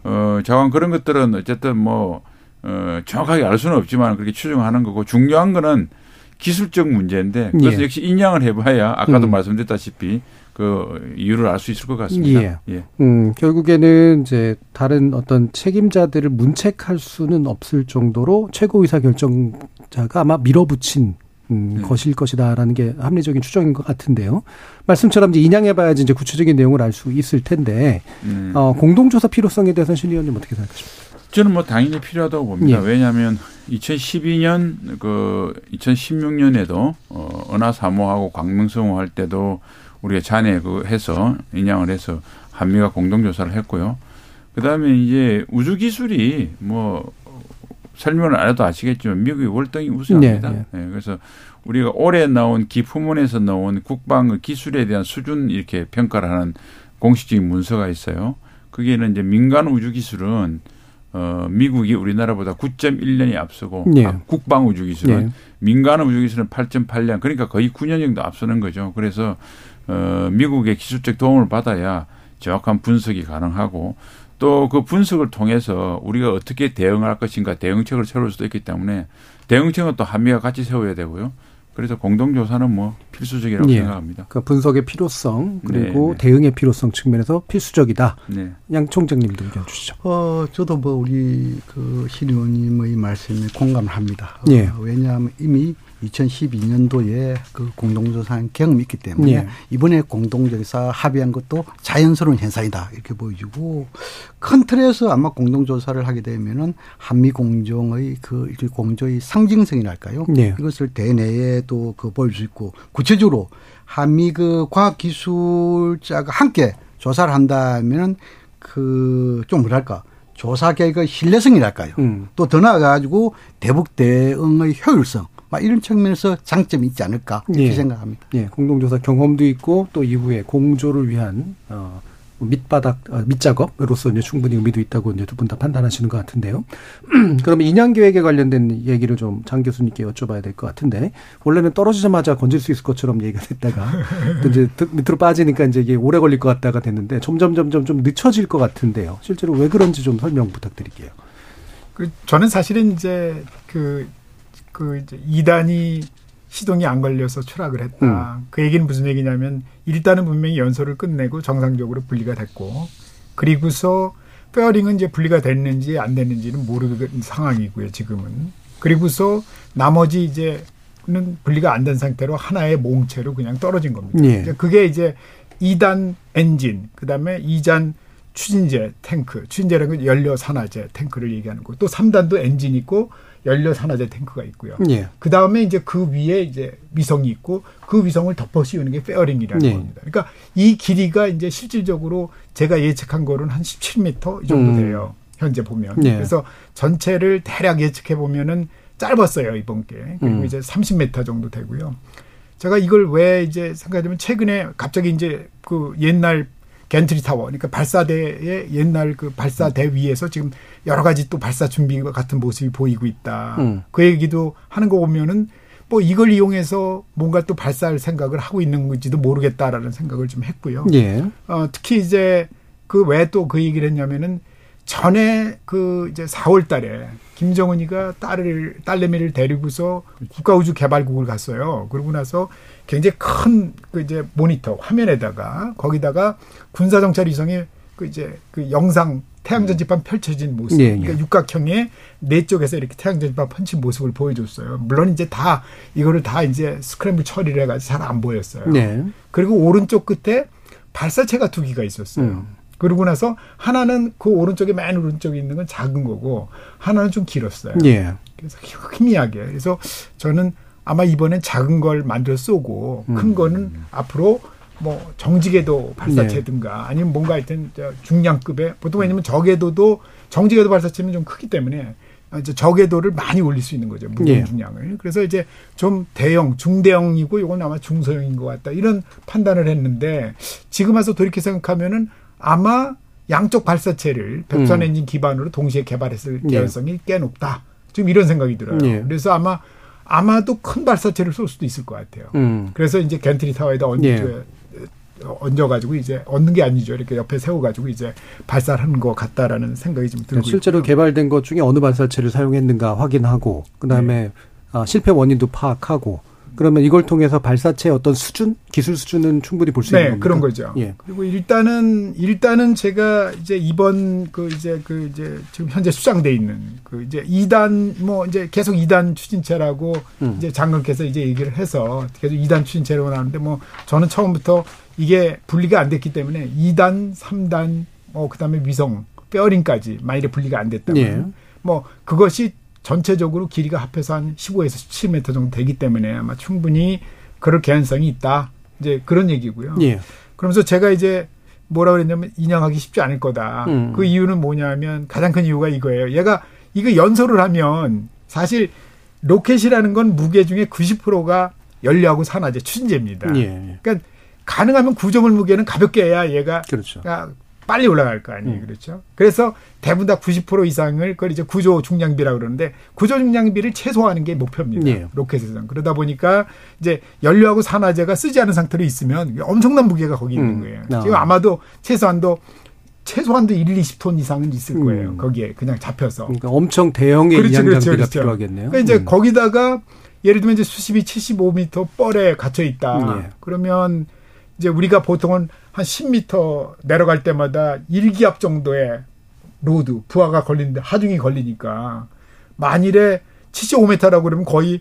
어 0.02 0.40
자관 0.44 0.70
그런 0.70 0.90
것들은 0.90 1.34
어쨌든 1.34 1.76
뭐 1.76 2.22
어, 2.62 3.00
정확하게 3.04 3.44
알 3.44 3.58
수는 3.58 3.76
없지만 3.76 4.14
그렇게 4.16 4.32
추정하는 4.32 4.82
거고 4.82 5.04
중요한 5.04 5.52
거는 5.52 5.88
기술적 6.38 6.88
문제인데 6.88 7.50
그래서 7.52 7.80
예. 7.80 7.84
역시 7.84 8.02
인양을 8.02 8.42
해봐야 8.42 8.92
아까도 8.96 9.26
음. 9.26 9.30
말씀드렸다시피 9.30 10.22
그 10.56 11.14
이유를 11.18 11.48
알 11.48 11.58
수 11.58 11.70
있을 11.70 11.86
것 11.86 11.98
같습니다. 11.98 12.42
예. 12.42 12.56
예. 12.70 12.84
음, 13.00 13.34
결국에는 13.34 14.22
이제 14.22 14.56
다른 14.72 15.12
어떤 15.12 15.52
책임자들을 15.52 16.30
문책할 16.30 16.98
수는 16.98 17.46
없을 17.46 17.84
정도로 17.84 18.48
최고 18.52 18.80
의사 18.80 18.98
결정자가 18.98 20.20
아마 20.20 20.38
밀어붙인 20.38 21.16
음, 21.50 21.74
네. 21.76 21.82
것일 21.82 22.14
것이다라는 22.14 22.72
게 22.72 22.94
합리적인 22.98 23.42
추정인 23.42 23.74
것 23.74 23.84
같은데요. 23.84 24.44
말씀처럼 24.86 25.28
이제 25.30 25.40
인양해봐야지 25.40 26.02
이제 26.04 26.14
구체적인 26.14 26.56
내용을 26.56 26.80
알 26.80 26.90
수 26.90 27.12
있을 27.12 27.44
텐데 27.44 28.00
음. 28.24 28.52
어, 28.54 28.72
공동조사 28.72 29.28
필요성에 29.28 29.74
대해서는 29.74 29.94
신 29.96 30.10
의원님 30.10 30.34
어떻게 30.36 30.54
생각하십니까? 30.54 31.06
저는 31.32 31.52
뭐 31.52 31.64
당연히 31.64 32.00
필요하다고 32.00 32.46
봅니다. 32.46 32.82
예. 32.82 32.86
왜냐하면 32.86 33.38
2012년 33.68 34.98
그 34.98 35.52
2016년에도 35.74 36.94
어 37.10 37.54
은하 37.54 37.72
사모하고 37.72 38.30
광명성호 38.30 38.98
할 38.98 39.10
때도 39.10 39.60
우리가 40.02 40.20
잔해 40.20 40.60
그 40.60 40.84
해서 40.86 41.36
인양을 41.52 41.90
해서 41.90 42.20
한미가 42.52 42.90
공동 42.90 43.22
조사를 43.22 43.52
했고요. 43.52 43.98
그다음에 44.54 44.96
이제 44.96 45.44
우주 45.48 45.76
기술이 45.76 46.50
뭐 46.58 47.12
설명을 47.96 48.38
안 48.38 48.48
해도 48.48 48.64
아시겠지만 48.64 49.22
미국이 49.22 49.46
월등히 49.46 49.88
우수합니다. 49.88 50.50
네, 50.50 50.64
네, 50.70 50.86
그래서 50.88 51.18
우리가 51.64 51.92
올해 51.94 52.26
나온 52.26 52.66
기품원에서 52.68 53.40
나온 53.40 53.82
국방 53.82 54.38
기술에 54.40 54.86
대한 54.86 55.02
수준 55.02 55.50
이렇게 55.50 55.84
평가를 55.90 56.30
하는 56.30 56.54
공식적인 56.98 57.46
문서가 57.46 57.88
있어요. 57.88 58.36
그게는 58.70 59.12
이제 59.12 59.22
민간 59.22 59.66
우주 59.68 59.90
기술은 59.92 60.60
어 61.12 61.46
미국이 61.50 61.94
우리나라보다 61.94 62.54
9.1년이 62.54 63.36
앞서고 63.36 63.86
예. 63.96 64.06
아, 64.06 64.20
국방 64.26 64.66
우주 64.66 64.84
기술은 64.84 65.22
예. 65.22 65.30
민간 65.58 66.00
우주 66.02 66.20
기술은 66.20 66.48
8.8년 66.48 67.20
그러니까 67.20 67.48
거의 67.48 67.70
9년 67.70 68.00
정도 68.00 68.22
앞서는 68.22 68.60
거죠. 68.60 68.92
그래서 68.94 69.36
어 69.88 70.28
미국의 70.32 70.76
기술적 70.76 71.18
도움을 71.18 71.48
받아야 71.48 72.06
정확한 72.40 72.80
분석이 72.82 73.22
가능하고 73.24 73.96
또 74.38 74.68
그 74.68 74.84
분석을 74.84 75.30
통해서 75.30 76.00
우리가 76.02 76.32
어떻게 76.32 76.74
대응할 76.74 77.18
것인가 77.18 77.54
대응책을 77.54 78.04
세울 78.04 78.30
수도 78.30 78.44
있기 78.44 78.60
때문에 78.60 79.06
대응책은 79.48 79.96
또 79.96 80.04
한미가 80.04 80.40
같이 80.40 80.64
세워야 80.64 80.94
되고요. 80.94 81.32
그래서 81.74 81.98
공동조사는 81.98 82.74
뭐 82.74 82.96
필수적이라고 83.12 83.70
예. 83.70 83.76
생각합니다. 83.80 84.24
그 84.30 84.40
분석의 84.40 84.86
필요성 84.86 85.60
그리고 85.66 86.08
네, 86.08 86.12
네. 86.12 86.18
대응의 86.18 86.50
필요성 86.52 86.92
측면에서 86.92 87.42
필수적이다. 87.48 88.16
네. 88.28 88.50
양 88.72 88.88
총장님도 88.88 89.44
의견 89.44 89.66
주시죠. 89.66 89.94
어, 90.02 90.46
저도 90.52 90.78
뭐 90.78 90.94
우리 90.94 91.58
그신 91.66 92.30
의원님의 92.30 92.96
말씀에 92.96 93.48
공감을 93.54 93.90
합니다. 93.90 94.38
어, 94.40 94.44
예. 94.50 94.70
왜냐하면 94.80 95.30
이미 95.38 95.74
2012년도에 96.04 97.36
그 97.52 97.70
공동조사한 97.74 98.50
경험이 98.52 98.82
있기 98.82 98.96
때문에 98.98 99.32
예. 99.32 99.48
이번에 99.70 100.02
공동조사 100.02 100.90
합의한 100.90 101.32
것도 101.32 101.64
자연스러운 101.82 102.38
현상이다 102.38 102.90
이렇게 102.92 103.14
보여지고 103.14 103.86
큰 104.38 104.66
틀에서 104.66 105.10
아마 105.10 105.30
공동조사를 105.30 106.06
하게 106.06 106.20
되면은 106.20 106.74
한미 106.98 107.30
공정의 107.30 108.16
그 108.20 108.54
공조의 108.72 109.20
상징성이랄까요? 109.20 110.26
예. 110.38 110.54
이것을 110.58 110.88
대내에도 110.88 111.94
그 111.96 112.10
보일 112.10 112.34
수 112.34 112.42
있고 112.42 112.72
구체적으로 112.92 113.48
한미 113.84 114.32
그 114.32 114.66
과학기술자가 114.70 116.30
함께 116.32 116.74
조사를 116.98 117.32
한다면은 117.32 118.16
그 118.58 119.26
좀 119.46 119.62
뭐랄까 119.62 120.02
조사 120.34 120.74
결과의 120.74 121.06
신뢰성이랄까요. 121.06 121.94
음. 121.98 122.28
또더 122.36 122.60
나아가지고 122.60 123.34
대북 123.58 123.96
대응의 123.96 124.74
효율성 124.86 125.26
막 125.50 125.62
이런 125.62 125.80
측면에서 125.80 126.36
장점이 126.42 126.86
있지 126.88 127.02
않을까 127.02 127.42
이렇게 127.48 127.68
예. 127.68 127.72
생각합니다. 127.72 128.26
예, 128.34 128.46
공동조사 128.46 128.98
경험도 128.98 129.44
있고 129.46 129.88
또 129.92 130.02
이후에 130.04 130.42
공조를 130.42 131.08
위한 131.08 131.54
어, 131.68 132.02
밑바닥 132.38 132.98
어, 133.10 133.22
밑작업으로서 133.26 134.10
이제 134.10 134.20
충분히 134.20 134.56
의미도 134.56 134.78
있다고 134.80 135.12
이제 135.12 135.24
두 135.24 135.36
분 135.36 135.48
다 135.48 135.56
판단하시는 135.56 136.08
것 136.10 136.18
같은데요. 136.18 136.64
그러면 137.42 137.66
인양 137.66 137.92
계획에 137.94 138.20
관련된 138.20 138.82
얘기를 138.84 139.16
좀 139.16 139.42
장 139.46 139.62
교수님께 139.62 140.04
여쭤봐야 140.04 140.42
될 140.42 140.52
것 140.52 140.66
같은데 140.66 141.12
원래는 141.44 141.72
떨어지자마자 141.72 142.36
건질 142.36 142.60
수 142.60 142.72
있을 142.72 142.82
것처럼 142.82 143.22
얘기가 143.22 143.40
됐다가 143.46 143.90
또 144.42 144.48
이제 144.50 144.68
드- 144.76 144.88
밑으로 144.92 145.16
빠지니까 145.16 145.64
이제 145.64 145.80
이게 145.80 145.94
오래 145.94 146.18
걸릴 146.18 146.38
것 146.38 146.48
같다가 146.48 146.80
됐는데 146.80 147.20
점점 147.20 147.54
점점 147.54 147.84
좀 147.86 148.02
늦춰질 148.02 148.46
것 148.48 148.58
같은데요. 148.58 149.18
실제로 149.22 149.54
왜 149.54 149.68
그런지 149.68 150.02
좀 150.02 150.18
설명 150.18 150.50
부탁드릴게요. 150.50 151.08
그 151.94 152.10
저는 152.26 152.50
사실은 152.50 152.92
이제 152.92 153.42
그, 153.66 154.06
그 154.76 154.98
이제 154.98 155.18
2단이 155.26 156.04
시동이 156.50 156.84
안 156.84 157.00
걸려서 157.00 157.40
추락을 157.40 157.80
했다. 157.82 158.40
그 158.50 158.62
얘기는 158.62 158.86
무슨 158.86 159.06
얘기냐면 159.06 159.62
일단은 159.86 160.26
분명히 160.26 160.58
연소를 160.58 160.96
끝내고 160.98 161.40
정상적으로 161.40 162.02
분리가 162.06 162.34
됐고 162.34 162.86
그리고서 163.34 164.14
페어링은 164.52 164.96
이제 164.96 165.10
분리가 165.10 165.40
됐는지 165.40 165.98
안 165.98 166.14
됐는지는 166.14 166.66
모르는 166.66 167.08
상황이고요, 167.22 167.90
지금은. 167.90 168.52
그리고서 168.78 169.42
나머지 169.72 170.24
이제는 170.24 171.38
분리가 171.42 171.72
안 171.72 171.82
된 171.84 171.96
상태로 171.96 172.36
하나의 172.36 172.76
몸체로 172.76 173.32
그냥 173.32 173.58
떨어진 173.58 173.94
겁니다. 173.94 174.22
예. 174.24 174.42
이제 174.42 174.52
그게 174.52 174.84
이제 174.84 175.14
2단 175.62 176.14
엔진, 176.34 176.90
그 176.94 177.06
다음에 177.06 177.40
2단 177.40 177.94
추진제 178.34 178.92
탱크, 179.00 179.46
추진제라는 179.48 179.96
건 179.96 180.06
연료 180.06 180.36
산화제 180.36 180.88
탱크를 180.92 181.32
얘기하는 181.32 181.64
거고 181.64 181.76
또 181.78 181.86
3단도 181.86 182.36
엔진 182.36 182.74
있고 182.74 183.10
연료 183.46 183.72
산화제 183.72 184.08
탱크가 184.08 184.42
있고요. 184.44 184.76
예. 184.90 185.08
그 185.18 185.30
다음에 185.30 185.62
이제 185.62 185.80
그 185.84 186.10
위에 186.10 186.42
이제 186.42 186.76
위성이 186.92 187.28
있고 187.28 187.62
그 187.86 188.04
위성을 188.04 188.34
덮어 188.34 188.64
씌우는 188.64 188.92
게 188.92 189.02
fairing이라는 189.02 189.64
예. 189.64 189.72
겁니다. 189.72 190.00
그러니까 190.04 190.30
이 190.54 190.76
길이가 190.76 191.28
이제 191.28 191.48
실질적으로 191.48 192.30
제가 192.54 192.80
예측한 192.80 193.24
거는 193.24 193.48
한 193.48 193.62
17m 193.62 194.44
이 194.44 194.46
정도 194.48 194.72
음. 194.72 194.76
돼요. 194.76 195.14
현재 195.38 195.62
보면. 195.62 196.04
예. 196.04 196.14
그래서 196.14 196.44
전체를 196.74 197.42
대략 197.44 197.80
예측해 197.80 198.16
보면은 198.16 198.68
짧았어요 198.98 199.56
이번 199.56 199.86
게 199.86 199.96
그리고 200.18 200.26
음. 200.26 200.44
이제 200.44 200.58
30m 200.58 201.24
정도 201.24 201.48
되고요. 201.48 201.94
제가 202.58 202.78
이걸 202.78 203.10
왜 203.10 203.44
이제 203.44 203.74
생각하면 203.74 204.18
최근에 204.18 204.68
갑자기 204.76 205.10
이제 205.10 205.48
그 205.60 205.94
옛날 206.00 206.48
겐트리 206.88 207.22
타워, 207.22 207.44
그러니까 207.46 207.68
발사대의 207.68 208.68
옛날 208.72 209.14
그 209.16 209.30
발사대 209.30 209.92
위에서 209.94 210.28
지금 210.28 210.50
여러 210.86 211.02
가지 211.02 211.28
또 211.28 211.38
발사 211.38 211.68
준비와 211.68 212.12
같은 212.12 212.38
모습이 212.40 212.70
보이고 212.70 213.06
있다. 213.06 213.56
음. 213.58 213.82
그 213.90 214.04
얘기도 214.04 214.54
하는 214.68 214.88
거 214.88 214.98
보면은 214.98 215.48
뭐 215.88 216.00
이걸 216.00 216.32
이용해서 216.32 217.04
뭔가 217.14 217.42
또 217.42 217.54
발사할 217.54 217.98
생각을 217.98 218.38
하고 218.38 218.60
있는 218.60 218.88
건지도 218.88 219.18
모르겠다라는 219.18 219.90
생각을 219.92 220.28
좀 220.28 220.42
했고요. 220.44 220.86
예. 220.92 221.24
어, 221.48 221.68
특히 221.70 221.98
이제 221.98 222.48
그 222.88 223.04
왜 223.04 223.30
또 223.30 223.46
그 223.48 223.62
얘기를 223.62 223.88
했냐면은 223.88 224.40
전에 224.86 225.58
그 225.64 226.08
이제 226.12 226.24
4월 226.24 226.68
달에 226.68 227.08
김정은이가 227.34 228.14
딸을, 228.18 228.76
딸내미를 228.84 229.32
데리고서 229.32 230.02
국가우주개발국을 230.30 231.26
갔어요. 231.26 231.88
그러고 231.90 232.12
나서 232.12 232.48
굉장히 232.86 233.16
큰 233.18 233.74
그 233.90 234.00
이제 234.00 234.24
모니터 234.34 234.76
화면에다가 234.80 235.74
거기다가 235.76 236.38
군사정찰 236.72 237.26
위성의 237.26 237.66
그 237.96 238.06
이제 238.06 238.38
그 238.52 238.70
영상 238.70 239.22
태양전지판 239.42 240.02
펼쳐진 240.02 240.56
모습. 240.56 240.80
예, 240.80 240.84
예. 240.86 240.88
그러니까 240.98 241.18
육각형의 241.18 241.90
네 242.20 242.46
쪽에서 242.46 242.76
이렇게 242.76 242.94
태양전지판 242.96 243.48
펼친 243.48 243.80
모습을 243.80 244.12
보여줬어요. 244.12 244.78
물론 244.82 245.12
이제 245.12 245.28
다 245.28 245.62
이거를 245.94 246.22
다 246.22 246.42
이제 246.42 246.78
스크램블 246.80 247.24
처리를 247.24 247.62
해가지고 247.62 247.88
잘 247.98 248.02
안 248.02 248.20
보였어요. 248.20 248.66
네. 248.70 249.04
그리고 249.30 249.54
오른쪽 249.56 250.04
끝에 250.06 250.46
발사체가 250.92 251.50
두 251.50 251.62
기가 251.62 251.82
있었어요. 251.84 252.24
음. 252.26 252.55
그러고 252.78 253.04
나서 253.04 253.36
하나는 253.56 254.12
그 254.18 254.30
오른쪽에 254.30 254.72
맨 254.72 254.96
오른쪽에 254.96 255.38
있는 255.38 255.56
건 255.56 255.66
작은 255.66 256.04
거고 256.04 256.48
하나는 256.78 257.10
좀 257.10 257.24
길었어요. 257.24 257.74
예. 257.84 258.14
그래서 258.36 258.58
희미하게. 258.94 259.46
그래서 259.46 259.78
저는 260.18 260.52
아마 260.84 261.04
이번엔 261.04 261.42
작은 261.42 261.80
걸 261.80 262.02
만들어 262.02 262.36
쏘고 262.36 263.04
큰 263.06 263.16
음. 263.16 263.34
거는 263.34 263.72
앞으로 263.90 264.40
뭐 264.78 265.12
정지궤도 265.16 265.94
발사체든가 265.96 266.88
아니면 266.88 267.12
뭔가 267.12 267.34
하여튼 267.34 267.70
저 267.74 267.92
중량급의 268.02 268.74
보통 268.80 269.00
왜냐면 269.00 269.22
저궤도도 269.22 270.00
정지궤도 270.28 270.68
발사체는 270.68 271.12
좀 271.12 271.24
크기 271.24 271.48
때문에 271.48 271.94
이제 272.38 272.54
저궤도를 272.54 273.12
많이 273.12 273.40
올릴 273.40 273.62
수 273.62 273.74
있는 273.74 273.88
거죠 273.88 274.08
무공 274.08 274.28
예. 274.28 274.44
중량을 274.44 274.98
그래서 274.98 275.22
이제 275.22 275.46
좀 275.76 276.06
대형 276.12 276.56
중대형이고 276.56 277.38
이건 277.38 277.62
아마 277.62 277.78
중소형인 277.78 278.36
것 278.36 278.44
같다 278.44 278.70
이런 278.70 279.02
판단을 279.26 279.68
했는데 279.68 280.34
지금 280.68 280.96
와서 280.96 281.14
돌이켜 281.14 281.40
생각하면은 281.40 282.10
아마 282.38 282.94
양쪽 283.30 283.64
발사체를 283.64 284.44
백선 284.48 284.80
음. 284.80 284.82
엔진 284.82 285.06
기반으로 285.06 285.50
동시에 285.50 285.82
개발했을 285.84 286.42
예. 286.50 286.54
가능성이 286.54 287.00
꽤 287.06 287.18
높다 287.18 287.62
지금 287.92 288.08
이런 288.08 288.26
생각이 288.26 288.56
들어요 288.56 288.78
예. 288.84 289.02
그래서 289.02 289.32
아마 289.32 289.60
아마도 290.04 290.58
큰 290.60 290.84
발사체를 290.84 291.32
쏠 291.32 291.48
수도 291.48 291.64
있을 291.66 291.84
것 291.84 291.96
같아요. 291.96 292.26
음. 292.36 292.70
그래서 292.74 292.98
이제 292.98 293.18
겐트리 293.18 293.52
타워에다 293.52 293.86
얹, 293.86 294.04
예. 294.04 294.44
얹어가지고 295.24 295.94
이제 295.96 296.22
얹는 296.26 296.52
게 296.52 296.62
아니죠. 296.62 296.94
이렇게 296.94 297.16
옆에 297.16 297.38
세워가지고 297.38 297.88
이제 297.88 298.14
발사를 298.46 298.82
하는 298.82 299.00
것 299.00 299.14
같다라는 299.14 299.74
생각이 299.74 300.08
좀 300.08 300.22
들고 300.26 300.44
실제로 300.44 300.78
있고요. 300.78 300.88
개발된 300.88 301.28
것 301.28 301.42
중에 301.42 301.60
어느 301.60 301.80
발사체를 301.80 302.30
사용했는가 302.30 302.98
확인하고 302.98 303.64
그 303.78 303.88
다음에 303.88 304.22
네. 304.24 304.32
아, 304.72 304.84
실패 304.86 305.10
원인도 305.10 305.46
파악하고 305.48 306.20
그러면 306.56 306.82
이걸 306.82 307.06
통해서 307.06 307.38
발사체의 307.38 307.94
어떤 307.94 308.14
수준, 308.14 308.56
기술 308.72 308.96
수준은 308.96 309.42
충분히 309.42 309.70
볼 309.70 309.84
수 309.84 309.90
있는 309.90 310.02
네, 310.02 310.08
겁니다. 310.10 310.24
그런 310.24 310.40
거죠. 310.40 310.72
예. 310.78 310.94
그리고 310.96 311.24
일단은 311.24 312.14
일단은 312.16 312.74
제가 312.74 313.32
이제 313.32 313.56
이번 313.56 314.30
그 314.32 314.48
이제 314.48 314.80
그 314.84 315.08
이제 315.12 315.38
지금 315.52 315.70
현재 315.70 315.90
수장돼 315.90 316.32
있는 316.32 316.60
그 316.82 317.02
이제 317.02 317.22
2단 317.22 318.02
뭐 318.02 318.26
이제 318.26 318.48
계속 318.50 318.74
2단 318.74 319.14
추진체라고 319.14 319.94
음. 320.22 320.34
이제 320.38 320.50
장관께서 320.50 321.04
이제 321.04 321.20
얘기를 321.20 321.56
해서 321.56 322.06
계속 322.20 322.34
2단 322.34 322.64
추진체로 322.64 323.10
나오는데 323.10 323.38
뭐 323.38 323.60
저는 323.86 324.08
처음부터 324.08 324.64
이게 324.98 325.38
분리가 325.46 325.78
안 325.78 325.88
됐기 325.90 326.12
때문에 326.12 326.50
2단, 326.56 327.14
3단 327.14 327.84
뭐 328.12 328.28
그다음에 328.28 328.62
위성 328.64 329.04
페어링까지 329.30 329.98
만일에 330.02 330.28
분리가 330.30 330.58
안 330.58 330.70
됐다면 330.70 331.02
예. 331.02 331.22
뭐 331.62 331.84
그것이 332.04 332.52
전체적으로 332.86 333.48
길이가 333.48 333.78
합해서 333.78 334.14
한 334.14 334.36
15에서 334.36 334.76
17m 334.88 335.34
정도 335.34 335.50
되기 335.50 335.74
때문에 335.74 336.14
아마 336.14 336.36
충분히 336.36 337.00
그럴 337.40 337.60
개연성이 337.60 338.06
있다. 338.06 338.52
이제 338.78 339.02
그런 339.04 339.28
얘기고요. 339.28 339.74
예. 339.80 339.98
그러면서 340.36 340.62
제가 340.62 340.90
이제 340.90 341.26
뭐라 341.66 341.90
그랬냐면 341.90 342.30
인양하기 342.36 342.78
쉽지 342.78 343.00
않을 343.00 343.18
거다. 343.18 343.64
음. 343.66 343.92
그 343.92 344.04
이유는 344.04 344.40
뭐냐면 344.40 345.08
가장 345.08 345.32
큰 345.32 345.44
이유가 345.44 345.66
이거예요. 345.66 346.12
얘가 346.12 346.44
이거 346.74 346.94
연소를 346.94 347.40
하면 347.40 348.08
사실 348.28 348.70
로켓이라는 349.22 349.92
건 349.92 350.14
무게 350.14 350.44
중에 350.44 350.66
90%가 350.66 351.54
연료하고 351.82 352.22
산화제 352.22 352.60
추진제입니다. 352.60 353.34
예. 353.34 353.78
그러니까 353.82 354.06
가능하면 354.44 354.94
구조물 354.94 355.32
무게는 355.32 355.64
가볍게 355.64 356.04
해야 356.04 356.30
얘가 356.30 356.62
그렇죠. 356.62 357.00
아, 357.66 357.72
빨리 357.72 357.86
올라갈 357.86 358.22
거 358.22 358.32
아니에요. 358.32 358.60
음. 358.60 358.66
그렇죠. 358.66 359.02
그래서 359.14 359.54
대부분 359.80 360.06
다 360.06 360.18
90% 360.18 360.66
이상을 360.66 361.08
그걸 361.14 361.32
이제 361.32 361.42
구조 361.42 361.82
중량비라고 361.82 362.38
그러는데 362.38 362.72
구조 362.94 363.18
중량비를 363.18 363.72
최소화하는 363.72 364.24
게 364.24 364.34
목표입니다. 364.34 364.86
예. 364.88 365.06
로켓에서는. 365.14 365.66
그러다 365.66 365.92
보니까 365.92 366.46
이제 366.80 367.00
연료하고 367.22 367.62
산화제가 367.62 368.14
쓰지 368.14 368.40
않은 368.40 368.52
상태로 368.52 368.84
있으면 368.84 369.36
엄청난 369.40 369.86
무게가 369.88 370.16
거기 370.16 370.34
있는 370.34 370.56
음. 370.56 370.60
거예요. 370.60 370.82
아. 370.92 371.00
지금 371.00 371.16
아마도 371.16 371.60
최소한도 371.82 372.38
최소한도 373.04 373.54
1, 373.54 373.64
20톤 373.66 374.18
이상은 374.18 374.52
있을 374.52 374.80
거예요. 374.80 375.10
음. 375.10 375.16
거기에 375.16 375.52
그냥 375.52 375.78
잡혀서. 375.78 376.26
그러니까 376.26 376.48
엄청 376.48 376.92
대형의 376.92 377.38
그렇죠, 377.38 377.62
그렇죠, 377.62 377.80
장비가 377.80 377.96
그렇죠. 377.96 378.10
필요하겠네요. 378.20 378.70
그러니까 378.70 378.78
이제 378.78 379.02
음. 379.02 379.04
거기다가 379.04 379.80
예를 380.24 380.40
들면 380.40 380.54
이제 380.54 380.64
수십이 380.64 381.04
75m 381.04 381.86
뻘에 381.96 382.34
갇혀 382.34 382.64
있다. 382.64 383.22
예. 383.24 383.30
그러면 383.38 384.06
이제 384.58 384.68
우리가 384.68 385.02
보통은 385.02 385.48
한 385.72 385.84
10m 385.84 386.76
내려갈 386.84 387.22
때마다 387.22 387.78
1기압 387.90 388.40
정도의 388.40 389.02
load 389.62 390.02
부하가 390.08 390.44
걸리는데 390.44 390.80
하중이 390.80 391.18
걸리니까 391.18 392.08
만일에 392.56 393.22
75m라고 393.52 394.24
그러면 394.24 394.44
거의 394.44 394.80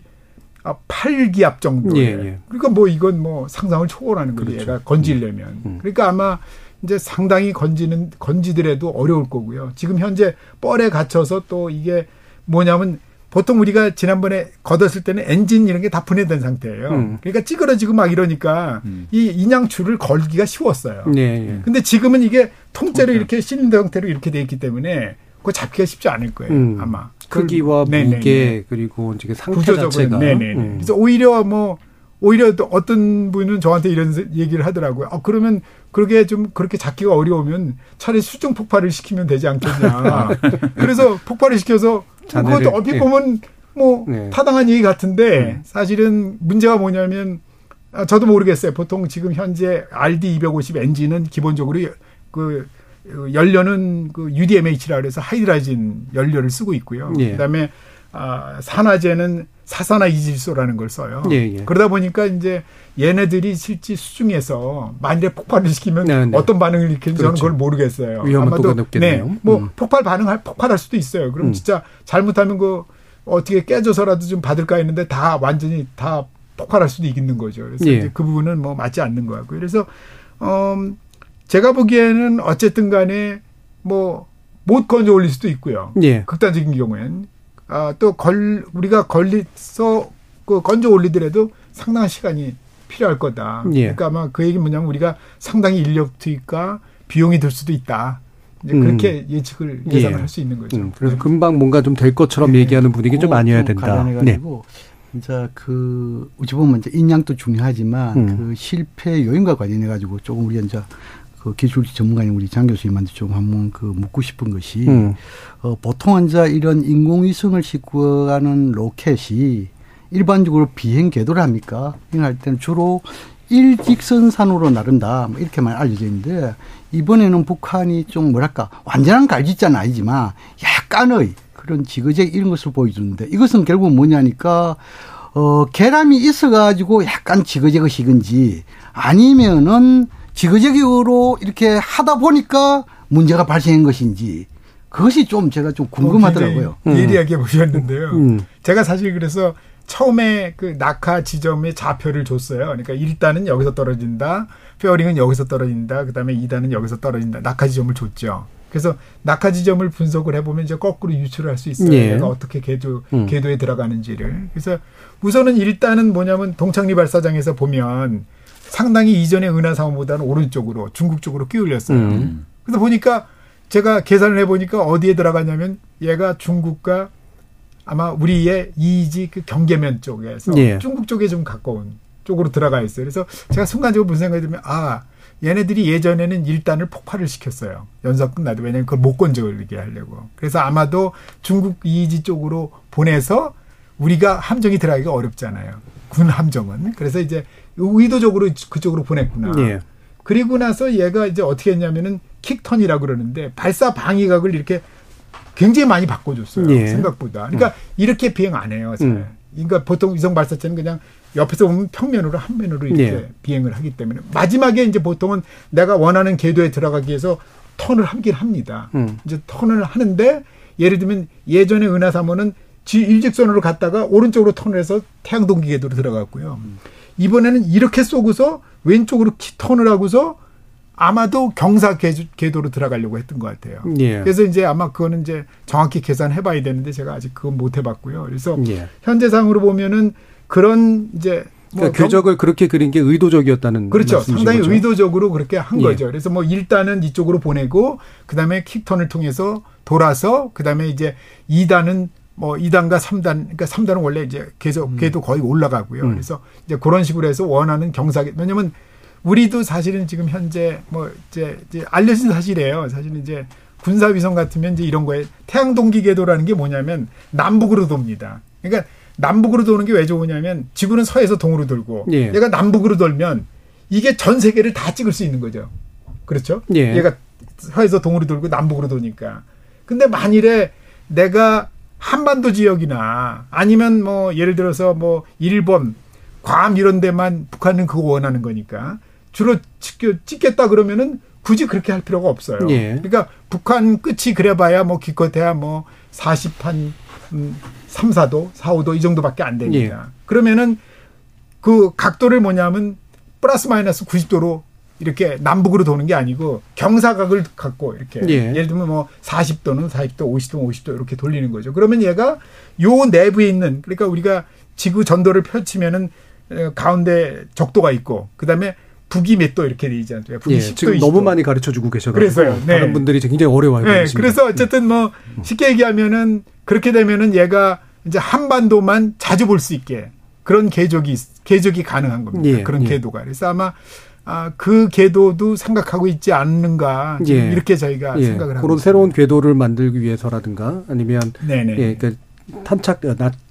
아, 0.62 0.74
8기압 0.88 1.60
정도에 1.60 2.00
예, 2.00 2.06
예. 2.26 2.38
그러니까 2.48 2.68
뭐 2.70 2.88
이건 2.88 3.20
뭐 3.20 3.46
상상을 3.46 3.86
초월하는 3.86 4.34
거죠. 4.34 4.46
그렇죠. 4.50 4.62
얘가 4.62 4.78
건지려면. 4.80 5.62
음. 5.64 5.78
그러니까 5.78 6.08
아마 6.08 6.40
이제 6.82 6.98
상당히 6.98 7.52
건지는 7.52 8.10
건지더라도 8.18 8.90
어려울 8.90 9.30
거고요. 9.30 9.70
지금 9.76 9.98
현재 9.98 10.34
뻘에 10.60 10.90
갇혀서 10.90 11.44
또 11.48 11.70
이게 11.70 12.08
뭐냐면 12.46 12.98
보통 13.36 13.60
우리가 13.60 13.90
지난번에 13.94 14.46
건졌을 14.62 15.02
때는 15.04 15.24
엔진 15.26 15.68
이런 15.68 15.82
게 15.82 15.90
다 15.90 16.04
분해된 16.04 16.40
상태예요. 16.40 16.88
음. 16.88 17.18
그러니까 17.20 17.44
찌그러지고 17.44 17.92
막 17.92 18.10
이러니까 18.10 18.80
음. 18.86 19.06
이 19.12 19.26
인양줄을 19.26 19.98
걸기가 19.98 20.46
쉬웠어요. 20.46 21.04
예, 21.16 21.20
예. 21.20 21.60
근데 21.62 21.82
지금은 21.82 22.22
이게 22.22 22.50
통째로 22.72 23.12
이렇게 23.12 23.42
실린더 23.42 23.76
형태로 23.76 24.08
이렇게 24.08 24.30
돼 24.30 24.40
있기 24.40 24.58
때문에 24.58 25.16
그거 25.38 25.52
잡기가 25.52 25.84
쉽지 25.84 26.08
않을 26.08 26.34
거예요. 26.34 26.50
음. 26.50 26.78
아마 26.80 27.10
크기와 27.28 27.84
그- 27.84 27.90
네네네. 27.90 28.16
무게 28.16 28.64
그리고 28.70 29.12
이제 29.12 29.34
상태 29.34 29.58
구조적으로 29.58 29.90
자체가 29.90 30.18
네네. 30.18 30.54
음. 30.54 30.72
그래서 30.76 30.94
오히려 30.94 31.44
뭐 31.44 31.76
오히려 32.20 32.56
또 32.56 32.64
어떤 32.72 33.30
분은 33.32 33.60
저한테 33.60 33.90
이런 33.90 34.14
얘기를 34.34 34.64
하더라고요. 34.64 35.08
아 35.10 35.20
그러면 35.22 35.60
그렇게 35.96 36.26
좀 36.26 36.50
그렇게 36.52 36.76
잡기가 36.76 37.14
어려우면 37.14 37.78
차라리 37.96 38.20
수중 38.20 38.52
폭발을 38.52 38.90
시키면 38.90 39.26
되지 39.26 39.48
않겠냐. 39.48 40.28
그래서 40.76 41.18
폭발을 41.24 41.58
시켜서 41.58 42.04
자네를, 42.28 42.58
그것도 42.58 42.76
얼핏 42.76 42.96
예. 42.96 42.98
보면 42.98 43.40
뭐 43.72 44.04
네. 44.06 44.28
타당한 44.28 44.68
얘기 44.68 44.82
같은데 44.82 45.54
음. 45.54 45.62
사실은 45.64 46.36
문제가 46.40 46.76
뭐냐면 46.76 47.40
아, 47.92 48.04
저도 48.04 48.26
모르겠어요. 48.26 48.74
보통 48.74 49.08
지금 49.08 49.32
현재 49.32 49.86
RD250 49.90 50.82
엔진은 50.82 51.24
기본적으로 51.24 51.78
그 52.30 52.68
어, 53.08 53.32
연료는 53.32 54.10
그 54.12 54.30
UDMH라 54.32 54.96
그래서 54.96 55.22
하이드라진 55.22 56.08
연료를 56.12 56.50
쓰고 56.50 56.74
있고요. 56.74 57.10
예. 57.20 57.30
그다음에 57.30 57.70
아, 58.12 58.58
산화제는 58.60 59.46
사산화 59.66 60.06
이질소라는 60.06 60.76
걸 60.76 60.88
써요. 60.88 61.22
예, 61.30 61.36
예. 61.58 61.64
그러다 61.64 61.88
보니까 61.88 62.24
이제 62.24 62.62
얘네들이 62.98 63.54
실제 63.56 63.94
수중에서 63.94 64.94
만일에 65.00 65.34
폭발을 65.34 65.68
시키면 65.70 66.06
네, 66.06 66.24
네. 66.26 66.36
어떤 66.36 66.58
반응을 66.58 66.90
일으키는지 66.90 67.18
저는 67.20 67.34
그렇죠. 67.34 67.44
그걸 67.44 67.58
모르겠어요. 67.58 68.22
아마도 68.40 68.62
또 68.62 68.74
높겠네요. 68.74 69.26
네, 69.26 69.38
뭐 69.42 69.58
음. 69.58 69.70
폭발 69.76 70.02
반응할 70.02 70.42
폭발할 70.42 70.78
수도 70.78 70.96
있어요. 70.96 71.32
그럼 71.32 71.48
음. 71.48 71.52
진짜 71.52 71.82
잘못하면 72.04 72.58
그 72.58 72.84
어떻게 73.24 73.64
깨져서라도 73.64 74.24
좀 74.26 74.40
받을까 74.40 74.76
했는데 74.76 75.08
다 75.08 75.36
완전히 75.40 75.86
다 75.96 76.26
폭발할 76.56 76.88
수도 76.88 77.06
있는 77.08 77.36
거죠. 77.36 77.64
그래서 77.64 77.86
예. 77.88 77.98
이제 77.98 78.10
그 78.14 78.22
부분은 78.22 78.62
뭐 78.62 78.74
맞지 78.74 79.00
않는 79.00 79.26
것 79.26 79.34
같고요. 79.34 79.58
그래서 79.58 79.84
음 80.40 80.96
제가 81.48 81.72
보기에는 81.72 82.40
어쨌든 82.40 82.88
간에 82.88 83.40
뭐 83.82 84.26
못 84.66 84.88
건져 84.88 85.12
올릴 85.12 85.30
수도 85.30 85.48
있고요. 85.48 85.92
예. 86.02 86.24
극단적인 86.24 86.76
경우엔 86.76 87.28
아, 87.68 87.94
또 87.98 88.12
걸 88.12 88.64
우리가 88.72 89.06
걸리서 89.06 90.10
그 90.44 90.60
건져 90.62 90.88
올리더라도 90.90 91.50
상당한 91.72 92.08
시간이 92.08 92.54
필요할 92.88 93.18
거다. 93.18 93.64
예. 93.72 93.80
그러니까 93.82 94.06
아마 94.06 94.28
그 94.30 94.44
얘기는 94.44 94.60
뭐냐면 94.60 94.86
우리가 94.88 95.16
상당히 95.38 95.78
인력 95.80 96.18
투입과 96.18 96.80
비용이 97.08 97.40
들 97.40 97.50
수도 97.50 97.72
있다. 97.72 98.20
이제 98.64 98.72
음. 98.74 98.80
그렇게 98.80 99.26
예측을 99.28 99.82
예상을 99.90 100.16
예. 100.16 100.20
할수 100.20 100.40
있는 100.40 100.58
거죠. 100.58 100.76
음, 100.76 100.92
그래서 100.96 101.18
금방 101.18 101.58
뭔가 101.58 101.82
좀 101.82 101.94
될 101.94 102.14
것처럼 102.14 102.52
네. 102.52 102.60
얘기하는 102.60 102.92
분위기 102.92 103.18
좀 103.18 103.32
아니어야 103.32 103.64
된다. 103.64 103.86
네. 103.86 103.92
관련해가지고 103.92 104.64
진짜 105.12 105.48
그 105.54 106.30
어찌 106.40 106.54
보면 106.54 106.78
이제 106.78 106.90
인양도 106.94 107.36
중요하지만 107.36 108.16
음. 108.16 108.36
그 108.36 108.54
실패 108.54 109.24
요인과 109.24 109.56
관련해 109.56 109.86
가지고 109.86 110.20
조금 110.20 110.46
우리 110.46 110.58
이제 110.64 110.80
그 111.46 111.54
기술 111.54 111.84
전문가인 111.84 112.30
우리 112.30 112.48
장 112.48 112.66
교수님한테 112.66 113.12
좀 113.12 113.32
한번 113.32 113.70
그 113.70 113.84
묻고 113.84 114.20
싶은 114.20 114.50
것이 114.50 114.88
음. 114.88 115.14
어, 115.62 115.76
보통 115.80 116.26
이제 116.26 116.48
이런 116.48 116.82
인공위성을 116.82 117.62
싣고 117.62 118.26
가는 118.26 118.72
로켓이 118.72 119.68
일반적으로 120.10 120.70
비행 120.74 121.08
궤도를 121.08 121.40
합니까? 121.40 121.94
비행할 122.10 122.36
때는 122.40 122.58
주로 122.58 123.00
일직선산으로 123.48 124.70
나른다 124.70 125.28
뭐 125.30 125.38
이렇게만 125.38 125.76
알려져 125.76 126.06
있는데 126.06 126.56
이번에는 126.90 127.44
북한이 127.44 128.06
좀 128.06 128.32
뭐랄까 128.32 128.68
완전한 128.84 129.28
갈짓자는 129.28 129.78
아니지만 129.78 130.32
약간의 130.64 131.34
그런 131.52 131.84
지그재그 131.84 132.36
이런 132.36 132.50
것을 132.50 132.72
보여주는데 132.72 133.28
이것은 133.30 133.64
결국 133.64 133.94
뭐냐니까 133.94 134.74
어 135.34 135.64
계람이 135.66 136.16
있어가지고 136.16 137.04
약간 137.04 137.44
지그재그식인지 137.44 138.64
아니면은 138.92 140.08
지그재그로 140.36 141.38
이렇게 141.40 141.76
하다 141.76 142.18
보니까 142.18 142.84
문제가 143.08 143.46
발생한 143.46 143.82
것인지 143.82 144.46
그것이 144.90 145.26
좀 145.26 145.50
제가 145.50 145.72
좀 145.72 145.88
궁금하더라고요. 145.90 146.76
예리하게 146.86 147.36
보셨는데요. 147.38 148.10
음. 148.10 148.40
제가 148.62 148.84
사실 148.84 149.12
그래서 149.14 149.54
처음에 149.86 150.54
그 150.56 150.76
낙하 150.78 151.22
지점의 151.22 151.74
좌표를 151.74 152.24
줬어요. 152.24 152.66
그러니까 152.66 152.94
1단은 152.94 153.46
여기서 153.46 153.74
떨어진다. 153.74 154.46
페어링은 154.78 155.16
여기서 155.16 155.46
떨어진다. 155.46 156.04
그다음에 156.04 156.34
2단은 156.34 156.72
여기서 156.72 156.98
떨어진다. 156.98 157.40
낙하 157.40 157.66
지점을 157.66 157.92
줬죠. 157.94 158.46
그래서 158.70 158.96
낙하 159.22 159.52
지점을 159.52 159.88
분석을 159.88 160.34
해보면 160.36 160.64
이제 160.64 160.76
거꾸로 160.76 161.14
유출할 161.14 161.56
수 161.56 161.70
있어요. 161.70 161.92
예. 161.92 162.12
얘가 162.14 162.26
어떻게 162.26 162.60
궤도 162.60 163.04
음. 163.12 163.26
궤도에 163.26 163.56
들어가는지를. 163.56 164.48
그래서 164.52 164.78
우선은 165.22 165.56
일단은 165.56 166.12
뭐냐면 166.12 166.54
동창리 166.56 166.94
발사장에서 166.94 167.54
보면 167.54 168.26
상당히 168.76 169.22
이전의 169.22 169.48
은하상호보다는 169.48 170.26
오른쪽으로 170.26 170.90
중국 170.92 171.22
쪽으로 171.22 171.48
끼울렸어요. 171.48 171.96
음. 171.96 172.44
그래서 172.62 172.78
보니까 172.78 173.26
제가 173.70 174.00
계산을 174.00 174.38
해보니까 174.40 174.82
어디에 174.82 175.14
들어가냐면 175.14 175.78
얘가 176.02 176.36
중국과 176.36 177.08
아마 177.86 178.10
우리의 178.10 178.72
이지 178.76 179.30
그 179.30 179.40
경계면 179.46 180.02
쪽에서 180.02 180.52
예. 180.58 180.78
중국 180.78 181.08
쪽에 181.08 181.26
좀 181.26 181.42
가까운 181.42 181.98
쪽으로 182.24 182.52
들어가 182.52 182.82
있어요. 182.82 183.04
그래서 183.04 183.24
제가 183.50 183.64
순간적으로 183.64 184.06
무슨 184.06 184.26
생각이 184.26 184.42
들면 184.42 184.60
아 184.62 185.04
얘네들이 185.42 185.90
예전에는 185.90 186.44
일단을 186.44 186.90
폭발을 186.90 187.28
시켰어요. 187.28 187.86
연사 188.04 188.30
끝나도 188.30 188.62
왜냐면 188.62 188.84
그걸 188.84 188.98
못 188.98 189.16
건져오게 189.16 189.74
하려고. 189.74 190.28
그래서 190.36 190.58
아마도 190.58 191.12
중국 191.40 191.78
이지 191.82 192.22
쪽으로 192.24 192.72
보내서 192.90 193.54
우리가 193.96 194.38
함정이 194.38 194.76
들어가기가 194.78 195.12
어렵잖아요. 195.12 195.76
군 196.10 196.28
함정은. 196.28 196.92
그래서 196.92 197.20
이제 197.20 197.44
의도적으로 197.76 198.48
그쪽으로 198.70 199.02
보냈구나. 199.02 199.52
예. 199.58 199.80
그리고 200.22 200.58
나서 200.58 200.92
얘가 200.94 201.26
이제 201.26 201.42
어떻게 201.42 201.72
했냐면은 201.72 202.20
킥턴이라고 202.42 203.00
그러는데 203.06 203.52
발사 203.54 203.94
방위각을 203.94 204.54
이렇게 204.54 204.82
굉장히 205.54 205.86
많이 205.88 206.06
바꿔줬어요. 206.06 206.70
예. 206.70 206.86
생각보다. 206.88 207.46
그러니까 207.46 207.74
이렇게 207.96 208.34
비행 208.34 208.54
안 208.54 208.72
해요. 208.72 208.94
잘. 208.98 209.08
음. 209.08 209.26
그러니까 209.54 209.84
보통 209.84 210.14
위성 210.14 210.34
발사체는 210.34 210.76
그냥 210.76 211.00
옆에서 211.34 211.66
보면 211.66 211.88
평면으로 211.92 212.38
한 212.38 212.58
면으로 212.58 212.86
이렇게 212.86 213.04
예. 213.04 213.28
비행을 213.42 213.72
하기 213.72 213.96
때문에 213.96 214.20
마지막에 214.32 214.84
이제 214.84 215.02
보통은 215.02 215.42
내가 215.70 215.96
원하는 215.96 216.36
궤도에 216.36 216.70
들어가기 216.70 217.08
위해서 217.08 217.38
턴을 217.76 218.04
하긴 218.04 218.34
합니다. 218.34 218.90
음. 218.94 219.18
이제 219.24 219.40
턴을 219.46 219.82
하는데 219.82 220.44
예를 220.78 220.98
들면 220.98 221.28
예전에 221.48 221.86
은하삼호는 221.86 222.52
지 222.84 223.00
일직선으로 223.00 223.60
갔다가 223.60 224.04
오른쪽으로 224.04 224.52
턴을 224.52 224.78
해서 224.78 225.00
태양 225.22 225.46
동기 225.46 225.68
궤도로 225.68 225.96
들어갔고요. 225.96 226.60
이번에는 227.18 227.64
이렇게 227.66 228.02
쏘고서 228.02 228.62
왼쪽으로 228.84 229.32
키 229.38 229.56
턴을 229.58 229.88
하고서 229.88 230.38
아마도 230.98 231.50
경사 231.50 231.98
궤- 231.98 232.28
궤도로 232.36 232.70
들어가려고 232.70 233.18
했던 233.18 233.38
것 233.38 233.48
같아요. 233.48 233.80
예. 233.98 234.20
그래서 234.20 234.42
이제 234.42 234.64
아마 234.64 234.92
그거는 234.92 235.20
이제 235.22 235.44
정확히 235.66 236.00
계산해 236.00 236.42
봐야 236.42 236.62
되는데 236.62 236.90
제가 236.92 237.12
아직 237.12 237.34
그건 237.34 237.58
못 237.58 237.76
해봤고요. 237.76 238.24
그래서 238.24 238.56
예. 238.68 238.88
현재상으로 239.02 239.60
보면은 239.60 240.14
그런 240.46 241.10
이제 241.14 241.44
뭐 241.72 241.80
그러니까 241.80 241.98
경- 241.98 242.06
궤적을 242.06 242.38
그렇게 242.38 242.66
그린 242.68 242.90
게 242.90 243.00
의도적이었다는 243.00 243.90
그렇죠. 243.90 244.20
상당히 244.20 244.60
거죠? 244.60 244.72
의도적으로 244.72 245.30
그렇게 245.32 245.58
한 245.58 245.80
예. 245.80 245.84
거죠. 245.84 246.06
그래서 246.06 246.30
뭐 246.30 246.42
일단은 246.44 247.02
이쪽으로 247.02 247.40
보내고 247.40 247.98
그다음에 248.24 248.64
킥턴을 248.64 249.08
통해서 249.10 249.62
돌아서 249.84 250.50
그다음에 250.54 250.88
이제 250.88 251.14
2단은 251.50 252.08
뭐 252.36 252.54
2단과 252.54 252.98
3단 253.00 253.22
그러니까 253.22 253.64
3단은 253.64 254.02
원래 254.02 254.22
이제 254.22 254.46
계속 254.58 254.96
궤도 254.96 255.20
거의 255.20 255.40
올라가고요. 255.40 256.02
음. 256.04 256.10
그래서 256.12 256.42
이제 256.66 256.76
그런 256.76 257.02
식으로 257.02 257.26
해서 257.26 257.44
원하는 257.46 257.92
경사계 257.92 258.34
왜냐면 258.36 258.72
우리도 259.22 259.62
사실은 259.64 260.06
지금 260.06 260.28
현재 260.28 260.80
뭐 260.88 261.10
이제, 261.30 261.58
이제 261.68 261.84
알려진 261.90 262.30
사실이에요. 262.30 262.88
사실은 262.88 263.20
이제 263.22 263.46
군사 263.82 264.06
위성 264.06 264.34
같으면 264.34 264.74
이제 264.74 264.84
이런 264.84 265.04
거에 265.04 265.24
태양 265.46 265.74
동기 265.74 266.02
궤도라는 266.02 266.44
게 266.44 266.54
뭐냐면 266.54 267.08
남북으로 267.30 267.88
돕니다. 267.88 268.40
그러니까 268.62 268.88
남북으로 269.16 269.64
도는 269.64 269.86
게 269.86 269.92
왜 269.92 270.04
좋으냐면 270.06 270.68
지구는 270.74 271.04
서에서 271.04 271.38
동으로 271.38 271.66
돌고 271.66 272.06
예. 272.12 272.32
얘가 272.34 272.48
남북으로 272.48 272.98
돌면 272.98 273.46
이게 273.88 274.16
전 274.16 274.40
세계를 274.40 274.74
다 274.74 274.94
찍을 274.94 275.12
수 275.12 275.24
있는 275.24 275.40
거죠. 275.40 275.70
그렇죠? 276.26 276.60
예. 276.74 276.94
얘가 276.96 277.16
서에서 277.56 278.00
동으로 278.02 278.26
돌고 278.26 278.48
남북으로 278.48 278.88
도니까. 278.88 279.42
근데 279.86 280.06
만일에 280.06 280.72
내가 281.08 281.70
한반도 281.98 282.52
지역이나 282.52 283.46
아니면 283.50 284.02
뭐 284.02 284.34
예를 284.34 284.54
들어서 284.56 284.94
뭐 284.94 285.24
일본, 285.38 285.94
괌 286.42 286.76
이런 286.76 287.00
데만 287.00 287.48
북한은 287.50 287.86
그거 287.86 288.02
원하는 288.02 288.42
거니까 288.42 288.98
주로 289.32 289.56
찍- 289.80 290.24
찍겠다 290.26 290.68
그러면은 290.68 291.20
굳이 291.42 291.66
그렇게 291.66 291.92
할 291.92 292.00
필요가 292.02 292.28
없어요. 292.28 292.58
예. 292.70 292.94
그러니까 293.02 293.28
북한 293.50 294.00
끝이 294.02 294.34
그래봐야 294.34 294.84
뭐 294.84 294.98
기껏해야 294.98 295.54
뭐 295.54 295.84
40한 296.12 296.92
음, 297.32 297.56
3, 297.88 298.10
4도, 298.10 298.50
4, 298.54 298.72
5도 298.74 298.96
이 298.96 299.00
정도밖에 299.00 299.42
안 299.42 299.58
됩니다. 299.58 300.10
그러면은 300.26 300.78
그 301.60 301.94
각도를 301.96 302.40
뭐냐면 302.40 302.96
플러스 303.40 303.68
마이너스 303.68 304.04
90도로 304.04 304.62
이렇게 304.98 305.36
남북으로 305.40 305.84
도는 305.84 306.06
게 306.06 306.14
아니고 306.14 306.62
경사각을 306.74 307.44
갖고 307.54 307.94
이렇게 307.94 308.20
예. 308.28 308.50
예를 308.50 308.66
들면 308.66 308.88
뭐 308.88 309.08
40도는 309.22 309.90
40도, 309.90 310.18
50도는 310.20 310.66
50도 310.68 310.94
이렇게 310.94 311.16
돌리는 311.16 311.50
거죠. 311.52 311.72
그러면 311.72 312.02
얘가 312.02 312.38
요 312.82 313.04
내부에 313.10 313.48
있는 313.48 313.82
그러니까 313.82 314.06
우리가 314.06 314.44
지구 314.76 315.04
전도를 315.04 315.42
펼치면은 315.42 316.10
어, 316.50 316.72
가운데 316.74 317.44
적도가 317.54 317.90
있고 317.92 318.28
그다음에 318.36 318.74
북이 319.08 319.36
몇 319.36 319.54
도 319.54 319.64
이렇게 319.66 319.88
되지 319.88 320.14
않습니까? 320.14 320.42
북이 320.42 320.56
예, 320.56 320.58
10도, 320.60 320.76
지금 320.76 320.94
20도. 320.94 321.00
너무 321.00 321.22
많이 321.22 321.42
가르쳐 321.42 321.70
주고 321.72 321.90
계셔가지고. 321.90 322.42
네. 322.66 322.78
다른 322.78 322.92
분들이 322.92 323.20
굉장히 323.20 323.52
어려워하고 323.54 323.88
네, 323.88 324.00
계십니다. 324.00 324.20
그래서 324.20 324.46
어쨌든 324.46 324.86
뭐 324.88 325.12
쉽게 325.42 325.70
얘기하면은 325.70 326.42
그렇게 326.64 326.90
되면은 326.92 327.34
얘가 327.34 327.80
이제 328.06 328.18
한반도만 328.18 329.14
자주 329.18 329.46
볼 329.46 329.58
수 329.60 329.74
있게 329.74 330.10
그런 330.42 330.70
궤적이 330.70 331.12
있- 331.12 331.44
궤적이 331.44 331.82
가능한 331.82 332.24
겁니다. 332.24 332.58
예, 332.58 332.62
그런 332.62 332.82
예. 332.84 332.88
궤도가. 332.88 333.22
그래서 333.24 333.48
아마 333.48 333.72
아, 334.28 334.52
그 334.56 334.88
궤도도 334.88 335.54
생각하고 335.54 336.08
있지 336.08 336.32
않는가 336.32 337.20
예. 337.28 337.52
이렇게 337.52 337.76
저희가 337.76 338.18
예, 338.20 338.24
생각을 338.26 338.56
하고 338.56 338.66
그런 338.66 338.76
있습니다. 338.76 338.82
새로운 338.82 339.10
궤도를 339.12 339.54
만들기 339.54 340.00
위해서라든가 340.00 340.82
아니면 340.88 341.20
네네. 341.46 341.78
예, 341.78 341.96
그 341.96 342.16
탄착 342.64 343.00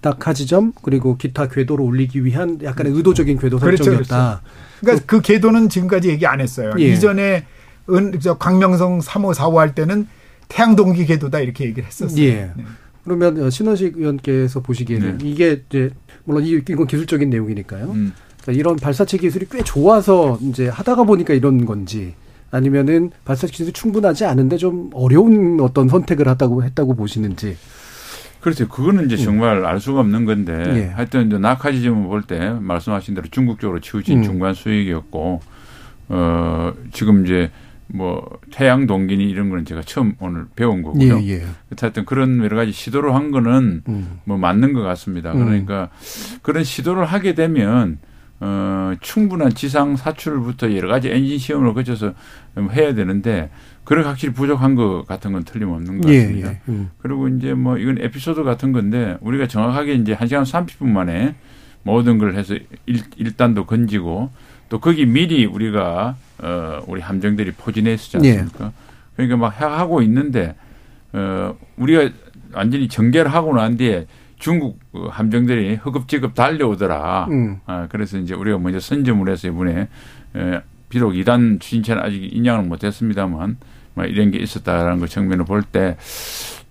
낙하 0.01 0.33
지점 0.33 0.73
그리고 0.83 1.17
기타 1.17 1.47
궤도를 1.47 1.83
올리기 1.83 2.23
위한 2.25 2.59
약간의 2.61 2.91
의도적인 2.93 3.39
궤도 3.39 3.57
그렇죠, 3.57 3.85
설정이었다. 3.85 4.41
그러니까 4.81 5.05
그 5.07 5.21
궤도는 5.21 5.69
지금까지 5.69 6.09
얘기 6.09 6.25
안 6.27 6.41
했어요. 6.41 6.71
예. 6.77 6.83
이전에 6.89 7.45
은, 7.89 8.19
저 8.19 8.37
광명성 8.37 8.99
3호, 8.99 9.33
4호 9.33 9.55
할 9.55 9.73
때는 9.75 10.07
태양동기 10.49 11.05
궤도다 11.05 11.39
이렇게 11.39 11.65
얘기를 11.65 11.85
했었어요. 11.87 12.21
예. 12.21 12.51
네. 12.55 12.63
그러면 13.05 13.41
어, 13.41 13.49
신원식 13.49 13.97
의원께서 13.97 14.59
보시기에는 14.61 15.19
네. 15.19 15.29
이게 15.29 15.63
이제 15.69 15.91
물론 16.25 16.43
이- 16.43 16.49
이건 16.67 16.85
기술적인 16.87 17.29
내용이니까요. 17.29 17.85
음. 17.91 18.13
그러니까 18.45 18.59
이런 18.59 18.75
발사체 18.75 19.17
기술이 19.17 19.47
꽤 19.51 19.63
좋아서 19.63 20.37
이제 20.41 20.67
하다가 20.69 21.03
보니까 21.03 21.33
이런 21.33 21.65
건지 21.65 22.13
아니면은 22.51 23.11
발사체 23.25 23.51
기술이 23.51 23.73
충분하지 23.73 24.25
않은데 24.25 24.57
좀 24.57 24.91
어려운 24.93 25.59
어떤 25.59 25.89
선택을 25.89 26.27
하다고 26.27 26.63
했다고 26.63 26.93
보시는지. 26.95 27.57
그렇죠. 28.39 28.67
그거는 28.67 29.05
이제 29.07 29.17
정말 29.17 29.65
알 29.65 29.79
수가 29.79 30.01
없는 30.01 30.25
건데 30.25 30.53
예. 30.75 30.85
하여튼 30.93 31.25
이제 31.27 31.39
낙하 31.39 31.71
지점을 31.71 32.07
볼 32.07 32.21
때 32.21 32.51
말씀하신 32.51 33.15
대로 33.15 33.27
중국 33.31 33.59
쪽으로 33.59 33.79
치우친 33.79 34.19
음. 34.19 34.23
중간 34.23 34.53
수익이었고 34.53 35.41
어 36.09 36.73
지금 36.93 37.25
이제 37.25 37.49
뭐 37.87 38.23
태양 38.51 38.85
동기니 38.85 39.23
이런 39.27 39.49
거는 39.49 39.65
제가 39.65 39.81
처음 39.81 40.13
오늘 40.19 40.45
배운 40.55 40.83
거고요. 40.83 41.19
예, 41.23 41.37
예. 41.39 41.45
하여튼 41.79 42.05
그런 42.05 42.37
여러 42.43 42.55
가지 42.55 42.71
시도를 42.71 43.15
한 43.15 43.31
거는 43.31 43.81
음. 43.87 44.19
뭐 44.25 44.37
맞는 44.37 44.73
것 44.73 44.83
같습니다. 44.83 45.33
음. 45.33 45.43
그러니까 45.45 45.89
그런 46.43 46.63
시도를 46.63 47.05
하게 47.05 47.33
되면 47.33 47.97
어 48.41 48.93
충분한 48.99 49.53
지상 49.53 49.95
사출부터 49.95 50.75
여러 50.75 50.89
가지 50.89 51.09
엔진 51.09 51.37
시험을 51.37 51.73
거쳐서 51.73 52.13
해야 52.71 52.93
되는데 52.93 53.49
그런 53.85 54.05
확실히 54.05 54.33
부족한 54.33 54.75
것 54.75 55.05
같은 55.07 55.31
건 55.31 55.43
틀림없는 55.43 56.01
것 56.01 56.09
예, 56.09 56.23
같습니다. 56.23 56.51
예. 56.51 56.61
음. 56.67 56.89
그리고 56.97 57.27
이제 57.29 57.53
뭐 57.53 57.77
이건 57.77 57.97
에피소드 57.99 58.43
같은 58.43 58.73
건데 58.73 59.17
우리가 59.21 59.47
정확하게 59.47 59.93
이제 59.93 60.15
1시간 60.15 60.43
30분 60.43 60.87
만에 60.87 61.35
모든 61.83 62.17
걸 62.17 62.35
해서 62.35 62.55
일, 62.85 63.01
일단도 63.15 63.65
건지고 63.65 64.31
또 64.67 64.79
거기 64.79 65.05
미리 65.05 65.45
우리가 65.45 66.17
어 66.39 66.81
우리 66.87 66.99
함정들이 66.99 67.51
포진했었지 67.51 68.17
예. 68.27 68.39
않습니까? 68.39 68.73
그러니까 69.15 69.37
막 69.37 69.49
하고 69.61 70.01
있는데 70.01 70.55
어 71.13 71.55
우리가 71.77 72.09
완전히 72.53 72.87
전개를 72.89 73.31
하고 73.31 73.55
난 73.55 73.77
뒤에 73.77 74.07
중국 74.37 74.79
그 74.91 75.07
함정들이 75.09 75.75
허겁지겁 75.75 76.35
달려오더라. 76.35 77.27
음. 77.31 77.59
아, 77.65 77.87
그래서 77.89 78.17
이제 78.17 78.33
우리가 78.33 78.57
먼저 78.57 78.79
선점을 78.79 79.27
해서 79.29 79.47
이번에 79.47 79.87
에, 80.35 80.61
비록 80.89 81.13
2단 81.13 81.59
추진체는 81.59 82.01
아직 82.01 82.29
인양을 82.35 82.63
못했습니다만 82.65 83.57
뭐 83.95 84.05
이런 84.05 84.31
게 84.31 84.37
있었다라는 84.39 84.99
그 84.99 85.07
측면을 85.07 85.45
볼 85.45 85.63
때 85.63 85.97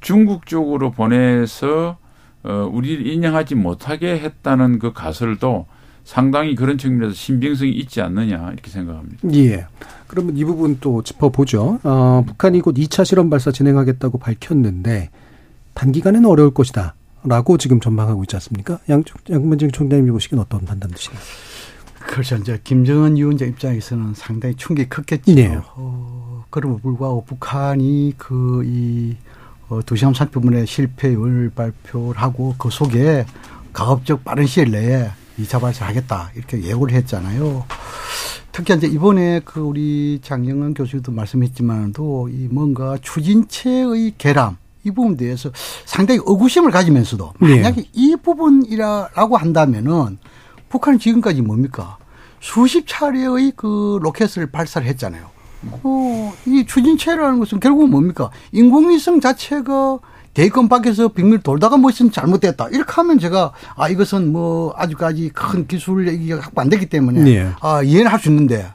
중국 0.01 0.47
쪽으로 0.47 0.91
보내서 0.91 1.97
어, 2.43 2.71
우리를 2.71 3.07
인양하지 3.07 3.55
못하게 3.55 4.19
했다는 4.19 4.79
그 4.79 4.93
가설도 4.93 5.67
상당히 6.05 6.55
그런 6.55 6.77
측면에서 6.77 7.15
신빙성이 7.15 7.71
있지 7.73 8.03
않느냐 8.03 8.51
이렇게 8.53 8.71
생각합니다. 8.71 9.21
예. 9.33 9.67
그러면 10.07 10.37
이 10.37 10.45
부분 10.45 10.77
또 10.83 11.03
짚어보죠. 11.03 11.81
어, 11.83 12.23
북한이 12.27 12.61
곧 12.61 12.75
2차 12.75 13.07
실험 13.07 13.31
발사 13.31 13.51
진행하겠다고 13.51 14.19
밝혔는데 14.19 15.09
단기간에는 15.73 16.29
어려울 16.29 16.53
것이다. 16.53 16.95
라고 17.25 17.57
지금 17.59 17.81
전망하고 17.81 18.23
있지 18.25 18.37
않습니까? 18.37 18.79
양쪽, 18.89 19.19
양문진 19.31 19.73
총장님이 19.73 20.11
보시기엔 20.11 20.41
어떤 20.41 20.65
판단 20.65 20.91
드시나요? 20.91 21.21
그렇죠. 22.07 22.37
이제 22.37 22.61
김정은 22.63 23.17
위원장 23.17 23.49
입장에서는 23.49 24.15
상당히 24.15 24.55
충격이 24.57 24.89
컸겠죠. 24.91 25.35
네. 25.35 25.59
어, 25.75 26.45
그럼에도 26.51 26.81
불구하고 26.83 27.25
북한이 27.25 28.15
그 28.19 28.63
이 28.65 29.17
어, 29.69 29.81
두시간 29.85 30.13
산표문의 30.15 30.67
실패율 30.67 31.51
발표를 31.55 32.21
하고 32.21 32.55
그 32.59 32.71
속에 32.71 33.25
가급적 33.73 34.23
빠른 34.25 34.47
시일 34.47 34.71
내에 34.71 35.09
2차 35.39 35.61
발사하겠다 35.61 36.33
이렇게 36.37 36.63
예고를 36.63 36.95
했잖아요. 36.95 37.65
특히 38.53 38.75
이제 38.75 38.87
이번에 38.87 39.41
그 39.45 39.61
우리 39.61 40.21
장영은 40.23 40.75
교수도 40.75 41.11
말씀했지만도 41.11 42.29
이 42.29 42.49
뭔가 42.51 42.97
추진체의 43.01 44.15
결함 44.17 44.59
이 44.85 44.91
부분에 44.91 45.17
대해서 45.17 45.51
상당히 45.87 46.21
의구심을 46.25 46.71
가지면서도 46.71 47.33
네. 47.41 47.57
만약에 47.57 47.83
네. 47.83 47.89
이 47.93 48.17
부분이라고 48.23 49.37
한다면은 49.37 50.19
북한은 50.69 50.99
지금까지 50.99 51.43
뭡니까 51.43 51.97
수십 52.41 52.87
차례의 52.87 53.53
그 53.57 53.99
로켓을 54.03 54.51
발사를 54.51 54.87
했잖아요. 54.87 55.33
어, 55.83 56.33
이 56.47 56.67
추진체라는 56.67 57.39
것은 57.39 57.59
결국은 57.59 57.91
뭡니까 57.91 58.31
인공위성 58.53 59.21
자체가 59.21 59.99
대권 60.35 60.69
밖에서 60.69 61.09
빙밀 61.09 61.41
돌다가 61.41 61.77
뭐 61.79 61.91
있으면 61.91 62.13
잘못됐다. 62.13 62.69
이렇게 62.71 62.93
하면 62.93 63.19
제가 63.19 63.53
아 63.77 63.89
이것은 63.89 64.31
뭐 64.33 64.75
아직까지 64.77 65.31
큰 65.33 65.67
기술 65.67 66.07
얘기가 66.09 66.41
확보 66.41 66.61
안 66.61 66.69
되기 66.69 66.87
때문에 66.87 67.23
네. 67.23 67.51
아 67.61 67.83
이해는 67.83 68.11
할 68.11 68.19
수 68.21 68.29
있는데 68.29 68.67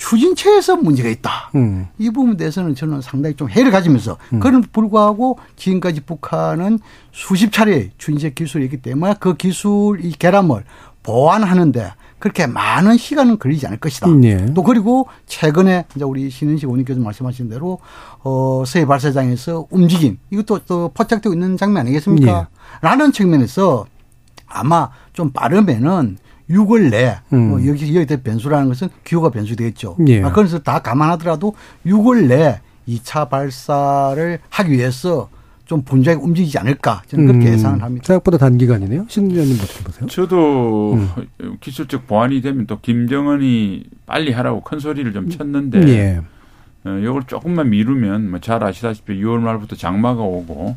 추진체에서 0.00 0.76
문제가 0.76 1.10
있다. 1.10 1.50
음. 1.54 1.86
이 1.98 2.10
부분에 2.10 2.36
대해서는 2.38 2.74
저는 2.74 3.02
상당히 3.02 3.36
좀 3.36 3.50
해를 3.50 3.70
가지면서 3.70 4.16
음. 4.32 4.40
그런 4.40 4.62
불구하고 4.62 5.38
지금까지 5.56 6.00
북한은 6.00 6.78
수십 7.12 7.52
차례 7.52 7.90
추진체 7.98 8.30
기술이 8.30 8.64
있기 8.64 8.78
때문에 8.78 9.14
그 9.20 9.36
기술 9.36 10.02
이 10.02 10.10
결함을 10.12 10.64
보완하는데 11.02 11.92
그렇게 12.18 12.46
많은 12.46 12.96
시간은 12.96 13.38
걸리지 13.38 13.66
않을 13.66 13.78
것이다. 13.78 14.08
네. 14.08 14.52
또 14.54 14.62
그리고 14.62 15.06
최근에 15.26 15.84
이제 15.94 16.04
우리 16.04 16.30
신은식 16.30 16.64
의원님께서 16.64 16.98
말씀하신 17.00 17.50
대로 17.50 17.78
어 18.22 18.62
서해 18.66 18.86
발사장에서 18.86 19.66
움직임 19.70 20.18
이것도 20.30 20.60
또 20.66 20.90
포착되고 20.94 21.34
있는 21.34 21.58
장면 21.58 21.82
아니겠습니까? 21.82 22.48
라는 22.80 23.12
측면에서 23.12 23.84
아마 24.46 24.90
좀 25.12 25.30
빠르면은 25.30 26.18
6월 26.50 26.90
내 26.90 27.18
음. 27.32 27.50
뭐 27.50 27.66
여기 27.66 27.94
여기 27.94 28.06
대 28.06 28.22
변수라는 28.22 28.68
것은 28.68 28.88
기후가 29.04 29.30
변수되겠죠. 29.30 29.96
예. 30.08 30.22
아, 30.22 30.32
그래서 30.32 30.58
다 30.58 30.80
감안하더라도 30.80 31.54
6월 31.86 32.26
내 32.26 32.60
2차 32.88 33.28
발사를 33.28 34.38
하기 34.48 34.72
위해서 34.72 35.28
좀 35.64 35.82
분주하게 35.82 36.20
움직이지 36.20 36.58
않을까 36.58 37.02
저는 37.06 37.26
그렇게 37.26 37.46
음, 37.46 37.52
예상을 37.52 37.80
합니다. 37.82 38.04
생각보다 38.04 38.38
단기간이네요. 38.38 39.06
신의원님 39.08 39.56
어떻게 39.62 39.84
보세요? 39.84 40.08
저도 40.08 40.94
음. 40.94 41.56
기술적 41.60 42.08
보완이 42.08 42.40
되면 42.40 42.66
또 42.66 42.80
김정은이 42.80 43.84
빨리 44.06 44.32
하라고 44.32 44.62
큰 44.62 44.80
소리를 44.80 45.12
좀 45.12 45.30
쳤는데 45.30 45.86
예. 45.88 46.20
어, 46.84 46.98
이걸 47.00 47.22
조금만 47.24 47.70
미루면 47.70 48.30
뭐 48.30 48.40
잘 48.40 48.64
아시다시피 48.64 49.12
6월 49.22 49.38
말부터 49.38 49.76
장마가 49.76 50.20
오고 50.22 50.74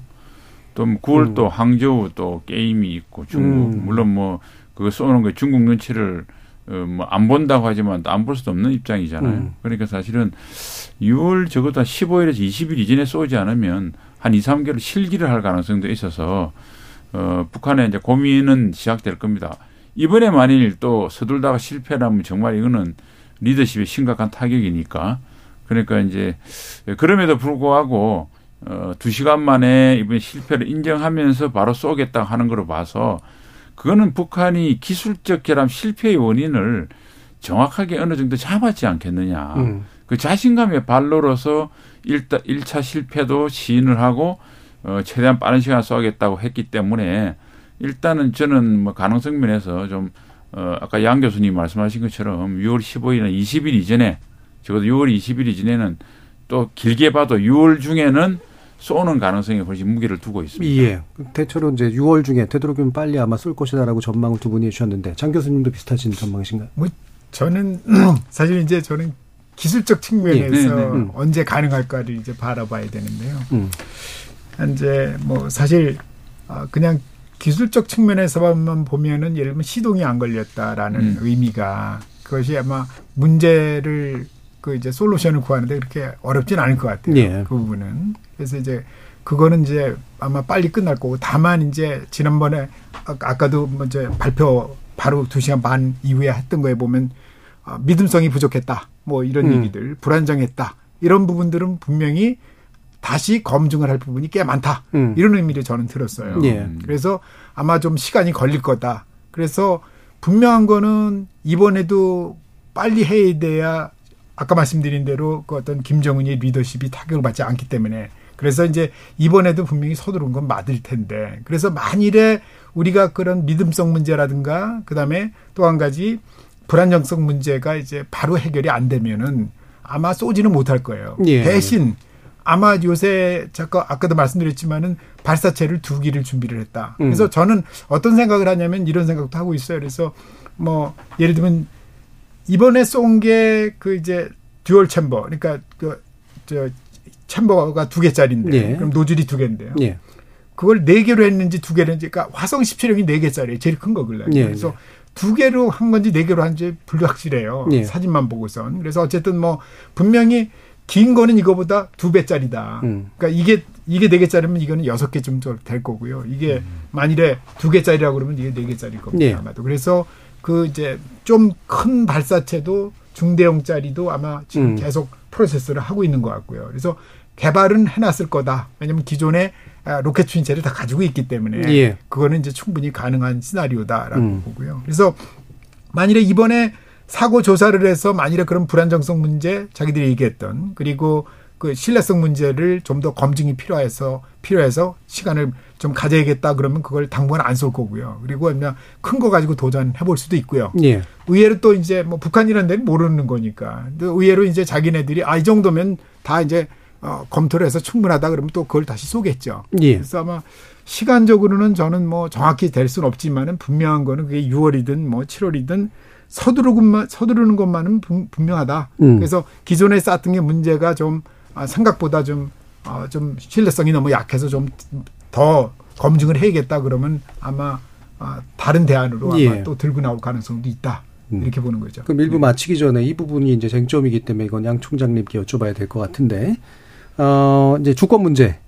또 0.75 0.85
9월 0.85 1.27
음. 1.29 1.33
또 1.33 1.49
항저우 1.49 2.09
또 2.13 2.43
게임이 2.45 2.93
있고 2.93 3.25
중국 3.27 3.73
음. 3.75 3.85
물론 3.85 4.13
뭐 4.13 4.39
그거 4.73 4.89
쏘는 4.89 5.21
거 5.21 5.31
중국 5.33 5.61
눈치를 5.61 6.25
어, 6.67 6.71
뭐안 6.71 7.27
본다고 7.27 7.67
하지만 7.67 8.01
안 8.05 8.25
볼 8.25 8.35
수도 8.35 8.51
없는 8.51 8.71
입장이잖아요. 8.71 9.33
음. 9.33 9.53
그러니까 9.61 9.85
사실은 9.85 10.31
6월 11.01 11.49
적어도 11.49 11.81
한 11.81 11.85
15일에서 11.85 12.39
20일 12.39 12.77
이전에 12.77 13.05
쏘지 13.05 13.35
않으면 13.37 13.93
한 14.19 14.33
2, 14.33 14.39
3개월 14.39 14.79
실기를 14.79 15.29
할 15.29 15.41
가능성도 15.41 15.89
있어서 15.89 16.53
어, 17.11 17.47
북한의 17.51 17.89
이제 17.89 17.97
고민은 17.97 18.71
시작될 18.73 19.19
겁니다. 19.19 19.57
이번에 19.95 20.31
만일 20.31 20.77
또 20.79 21.09
서둘다가 21.09 21.57
실패라면 21.57 22.23
정말 22.23 22.57
이거는 22.57 22.95
리더십에 23.41 23.85
심각한 23.85 24.31
타격이니까 24.31 25.19
그러니까 25.67 25.99
이제 25.99 26.37
그럼에도 26.97 27.37
불구하고 27.37 28.29
어, 28.65 28.93
두 28.97 29.11
시간 29.11 29.41
만에 29.41 29.97
이번 29.99 30.19
실패를 30.19 30.67
인정하면서 30.67 31.51
바로 31.51 31.73
쏘겠다 31.73 32.23
하는 32.23 32.47
걸로 32.47 32.65
봐서 32.65 33.19
그거는 33.83 34.13
북한이 34.13 34.79
기술적 34.79 35.43
결함 35.43 35.67
실패의 35.67 36.15
원인을 36.15 36.87
정확하게 37.41 37.99
어느 37.99 38.15
정도 38.15 38.37
잡았지 38.37 38.87
않겠느냐. 38.87 39.55
음. 39.57 39.83
그 40.05 40.15
자신감의 40.15 40.85
발로로서 40.85 41.69
일다 42.05 42.37
1차 42.37 42.81
실패도 42.81 43.49
시인을 43.49 43.99
하고 43.99 44.39
어, 44.83 45.01
최대한 45.03 45.37
빠른 45.37 45.59
시간 45.59 45.81
쏘겠다고 45.81 46.39
했기 46.39 46.63
때문에 46.63 47.35
일단은 47.79 48.31
저는 48.31 48.79
뭐 48.79 48.93
가능성 48.93 49.37
면에서 49.41 49.89
좀 49.89 50.11
어, 50.53 50.77
아까 50.79 51.03
양 51.03 51.19
교수님 51.19 51.53
말씀하신 51.53 52.03
것처럼 52.03 52.59
6월 52.59 52.79
15일이나 52.79 53.37
20일 53.37 53.73
이전에 53.73 54.19
적어도 54.61 54.85
6월 54.85 55.13
20일 55.13 55.47
이전에는 55.47 55.97
또 56.47 56.69
길게 56.73 57.11
봐도 57.11 57.35
6월 57.37 57.81
중에는 57.81 58.39
쏘는 58.83 59.17
가능성이 59.17 59.61
훨씬 59.61 59.93
무게를 59.93 60.17
두고 60.17 60.43
있습니다. 60.43 60.83
예. 60.83 61.01
대체로 61.31 61.71
이제 61.71 61.89
6월 61.91 62.25
중에 62.25 62.47
되도록이면 62.47 62.91
빨리 62.91 63.17
아마 63.17 63.37
쏠 63.37 63.55
것이다라고 63.55 64.01
전망을 64.01 64.39
두 64.39 64.49
분이 64.49 64.65
해주셨는데 64.65 65.13
장 65.15 65.31
교수님도 65.31 65.71
비슷하신 65.71 66.11
전망이신가요? 66.11 66.67
저는 67.31 67.79
사실 68.29 68.59
이제 68.61 68.81
저는 68.81 69.13
기술적 69.55 70.01
측면에서 70.01 70.55
예, 70.57 70.67
네, 70.67 70.75
네. 70.75 70.83
음. 70.83 71.11
언제 71.13 71.45
가능할까를 71.45 72.17
이제 72.17 72.35
바라봐야 72.35 72.89
되는데요. 72.89 73.39
음. 73.53 73.71
이제 74.73 75.15
뭐 75.21 75.49
사실 75.49 75.97
아, 76.49 76.67
그냥 76.69 76.99
기술적 77.39 77.87
측면에서만 77.87 78.83
보면은 78.83 79.37
예를 79.37 79.51
들면 79.51 79.63
시동이 79.63 80.03
안 80.03 80.19
걸렸다라는 80.19 80.99
음. 80.99 81.17
의미가 81.21 82.01
그것이 82.23 82.57
아마 82.57 82.85
문제를 83.13 84.27
그 84.59 84.75
이제 84.75 84.91
솔루션을 84.91 85.39
구하는데 85.39 85.79
그렇게 85.79 86.11
어렵진 86.21 86.59
않을 86.59 86.75
것 86.75 86.89
같아요. 86.89 87.15
예. 87.15 87.45
그 87.47 87.55
부분은 87.55 88.15
그래서 88.37 88.57
이제 88.57 88.83
그거는 89.23 89.63
이제 89.63 89.95
아마 90.19 90.41
빨리 90.41 90.71
끝날 90.71 90.95
거고 90.95 91.17
다만 91.17 91.61
이제 91.69 92.03
지난번에 92.11 92.67
아- 93.05 93.15
아까도 93.19 93.67
뭐 93.67 93.85
이제 93.85 94.07
발표 94.19 94.75
바로 94.97 95.27
두 95.27 95.39
시간 95.39 95.61
반 95.61 95.95
이후에 96.03 96.31
했던 96.31 96.61
거에 96.61 96.75
보면 96.75 97.11
아, 97.63 97.79
믿음성이 97.81 98.29
부족했다. 98.29 98.89
뭐 99.05 99.23
이런 99.23 99.45
음. 99.47 99.53
얘기들 99.59 99.95
불안정했다. 99.95 100.75
이런 101.01 101.27
부분들은 101.27 101.79
분명히 101.79 102.37
다시 103.01 103.43
검증을 103.43 103.89
할 103.89 103.97
부분이 103.97 104.29
꽤 104.29 104.43
많다. 104.43 104.83
음. 104.95 105.13
이런 105.17 105.35
의미를 105.35 105.63
저는 105.63 105.87
들었어요. 105.87 106.39
예. 106.43 106.69
그래서 106.83 107.19
아마 107.53 107.79
좀 107.79 107.97
시간이 107.97 108.31
걸릴 108.31 108.61
거다. 108.61 109.05
그래서 109.31 109.81
분명한 110.21 110.67
거는 110.67 111.27
이번에도 111.43 112.37
빨리 112.73 113.03
해야 113.03 113.37
돼야 113.39 113.91
아까 114.35 114.55
말씀드린 114.55 115.03
대로 115.03 115.43
그 115.45 115.55
어떤 115.55 115.83
김정은의 115.83 116.37
리더십이 116.37 116.89
타격을 116.91 117.21
받지 117.21 117.43
않기 117.43 117.67
때문에 117.67 118.09
그래서 118.43 118.65
이제 118.65 118.91
이번에도 119.17 119.63
분명히 119.63 119.95
서두른 119.95 120.33
건 120.33 120.47
맞을 120.47 120.83
텐데 120.83 121.39
그래서 121.45 121.69
만일에 121.71 122.41
우리가 122.73 123.13
그런 123.13 123.45
믿음성 123.45 123.93
문제라든가 123.93 124.81
그다음에 124.85 125.31
또 125.55 125.65
한 125.65 125.77
가지 125.77 126.19
불안정성 126.67 127.23
문제가 127.25 127.75
이제 127.75 128.03
바로 128.11 128.37
해결이 128.37 128.69
안 128.69 128.89
되면은 128.89 129.49
아마 129.81 130.11
쏘지는 130.11 130.51
못할 130.51 130.83
거예요. 130.83 131.15
예. 131.25 131.41
대신 131.43 131.95
아마 132.43 132.75
요새 132.83 133.47
잠깐 133.53 133.85
아까도 133.87 134.15
말씀드렸지만은 134.15 134.97
발사체를 135.23 135.81
두 135.81 136.01
기를 136.01 136.23
준비를 136.23 136.59
했다. 136.59 136.97
음. 136.99 137.05
그래서 137.05 137.29
저는 137.29 137.63
어떤 137.87 138.17
생각을 138.17 138.49
하냐면 138.49 138.87
이런 138.87 139.07
생각도 139.07 139.37
하고 139.37 139.53
있어요. 139.53 139.79
그래서 139.79 140.13
뭐 140.57 140.93
예를 141.19 141.33
들면 141.33 141.67
이번에 142.47 142.83
쏜 142.83 143.21
게 143.21 143.75
그 143.79 143.95
이제 143.95 144.27
dual 144.65 144.89
chamber 144.89 145.21
그러니까 145.23 145.59
그 145.77 146.01
저 146.45 146.67
chamber가 147.33 147.89
두 147.89 147.99
개짜리인데 147.99 148.71
예. 148.71 148.75
그럼 148.75 148.91
노즐이 148.91 149.25
두 149.25 149.37
개인데요. 149.37 149.73
예. 149.81 149.97
그걸 150.55 150.85
네 150.85 151.01
개로 151.03 151.23
했는지 151.25 151.59
두 151.59 151.73
개로 151.73 151.91
했는지 151.91 152.09
그러니까 152.09 152.37
화성 152.37 152.61
17형이 152.61 153.05
네 153.07 153.19
개짜리예요. 153.19 153.57
제일 153.57 153.79
큰 153.79 153.95
거길래. 153.95 154.25
예, 154.33 154.43
그래서 154.45 154.75
두 155.15 155.33
개로 155.33 155.69
한 155.69 155.89
건지 155.89 156.11
네 156.11 156.25
개로 156.25 156.43
한지 156.43 156.75
불확실해요. 156.85 157.69
예. 157.71 157.83
사진만 157.83 158.29
보고선. 158.29 158.77
그래서 158.79 159.01
어쨌든 159.01 159.39
뭐 159.39 159.59
분명히 159.95 160.51
긴 160.85 161.15
거는 161.15 161.39
이거보다 161.39 161.87
두 161.97 162.11
배짜리다. 162.11 162.81
음. 162.83 163.09
그러니까 163.17 163.41
이게 163.41 163.63
이게 163.87 164.09
네 164.09 164.19
개짜리면 164.19 164.61
이거는 164.61 164.85
여섯 164.85 165.09
개 165.09 165.21
정도 165.21 165.57
될 165.63 165.81
거고요. 165.81 166.25
이게 166.27 166.61
만일에 166.91 167.39
두 167.57 167.71
개짜리라고 167.71 168.13
그러면 168.15 168.37
이게 168.37 168.53
네 168.53 168.63
개짜리일 168.67 169.01
겁니다. 169.01 169.25
예. 169.25 169.33
아마도. 169.33 169.63
그래서 169.63 170.05
그 170.43 170.67
이제 170.67 170.99
좀 171.23 171.51
큰 171.65 172.05
발사체도 172.05 172.93
중대형짜리도 173.13 174.11
아마 174.11 174.41
지금 174.47 174.67
음. 174.71 174.75
계속 174.75 175.09
프로세스를 175.31 175.81
하고 175.81 176.03
있는 176.03 176.21
것 176.21 176.29
같고요. 176.29 176.67
그래서 176.67 176.95
개발은 177.35 177.87
해놨을 177.87 178.29
거다. 178.29 178.67
왜냐하면 178.79 179.03
기존에 179.05 179.53
아, 179.85 180.01
로켓 180.01 180.27
추진체를 180.27 180.61
다 180.63 180.71
가지고 180.71 181.01
있기 181.03 181.27
때문에 181.27 181.61
예. 181.73 181.97
그거는 182.07 182.39
이제 182.39 182.51
충분히 182.51 182.93
가능한 182.93 183.41
시나리오다라고 183.41 184.21
음. 184.21 184.41
보고요. 184.45 184.81
그래서 184.85 185.13
만일에 185.91 186.21
이번에 186.21 186.73
사고 187.07 187.41
조사를 187.41 187.85
해서 187.85 188.13
만일에 188.13 188.45
그런 188.45 188.65
불안정성 188.65 189.19
문제 189.19 189.67
자기들이 189.73 190.07
얘기했던 190.07 190.71
그리고 190.75 191.27
그 191.57 191.73
신뢰성 191.73 192.19
문제를 192.21 192.81
좀 192.81 192.99
더 193.01 193.13
검증이 193.13 193.55
필요해서 193.55 194.21
필요해서 194.41 194.95
시간을 195.07 195.51
좀 195.77 195.93
가져야겠다 195.93 196.55
그러면 196.55 196.81
그걸 196.81 197.09
당분간 197.09 197.45
안 197.45 197.55
쏠 197.55 197.71
거고요. 197.73 198.21
그리고 198.25 198.45
그냥 198.45 198.75
큰 199.01 199.19
거 199.19 199.29
가지고 199.29 199.55
도전해 199.55 199.93
볼 200.05 200.17
수도 200.17 200.35
있고요. 200.37 200.71
예. 200.81 201.01
의외로 201.27 201.59
또 201.59 201.73
이제 201.73 202.03
뭐 202.03 202.19
북한이라는 202.19 202.67
데는 202.67 202.85
모르는 202.85 203.27
거니까. 203.27 203.87
의외로 203.99 204.43
이제 204.45 204.63
자기네들이 204.65 205.23
아 205.25 205.37
이 205.37 205.43
정도면 205.43 205.97
다 206.23 206.41
이제 206.41 206.67
어, 207.05 207.25
검토를 207.29 207.65
해서 207.65 207.79
충분하다 207.79 208.29
그러면 208.29 208.49
또 208.53 208.63
그걸 208.63 208.85
다시 208.85 209.05
쏘겠죠. 209.07 209.63
예. 209.81 209.95
그래서 209.95 210.19
아마 210.21 210.41
시간적으로는 210.85 211.75
저는 211.75 212.07
뭐 212.07 212.29
정확히 212.29 212.71
될 212.71 212.87
수는 212.87 213.07
없지만은 213.07 213.57
분명한 213.57 214.05
거는 214.05 214.25
그게 214.25 214.47
6월이든 214.47 214.99
뭐 214.99 215.21
7월이든 215.23 215.89
서두르고만 216.29 217.07
서두르는 217.09 217.55
것만은 217.55 218.01
분- 218.01 218.27
분명하다. 218.31 218.89
음. 219.01 219.17
그래서 219.17 219.43
기존에 219.65 219.99
쌓았던 219.99 220.33
게 220.33 220.39
문제가 220.41 220.95
좀 220.95 221.21
아, 221.53 221.67
생각보다 221.67 222.23
좀 222.23 222.51
어, 222.85 223.05
좀 223.09 223.35
신뢰성이 223.39 223.91
너무 223.91 224.11
약해서 224.11 224.47
좀 224.47 224.67
더 225.31 225.73
검증을 225.97 226.37
해야겠다 226.39 226.81
그러면 226.81 227.19
아마 227.39 227.79
아, 228.19 228.41
다른 228.55 228.85
대안으로 228.85 229.31
아마 229.31 229.39
예. 229.39 229.63
또 229.63 229.75
들고 229.77 229.99
나올 230.01 230.19
가능성도 230.19 230.69
있다. 230.69 231.01
음. 231.31 231.41
이렇게 231.41 231.59
보는 231.59 231.79
거죠. 231.79 232.03
그럼 232.03 232.19
일부 232.21 232.37
마치기 232.37 232.77
전에 232.77 233.01
이 233.03 233.15
부분이 233.15 233.51
이제 233.51 233.67
쟁점이기 233.67 234.25
때문에 234.25 234.45
이건 234.45 234.63
양 234.65 234.79
총장님께 234.79 235.41
여쭤봐야 235.41 235.75
될 235.75 235.87
것 235.87 235.99
같은데, 235.99 236.55
어, 237.17 237.77
이제 237.79 237.93
주권 237.93 238.21
문제 238.23 238.59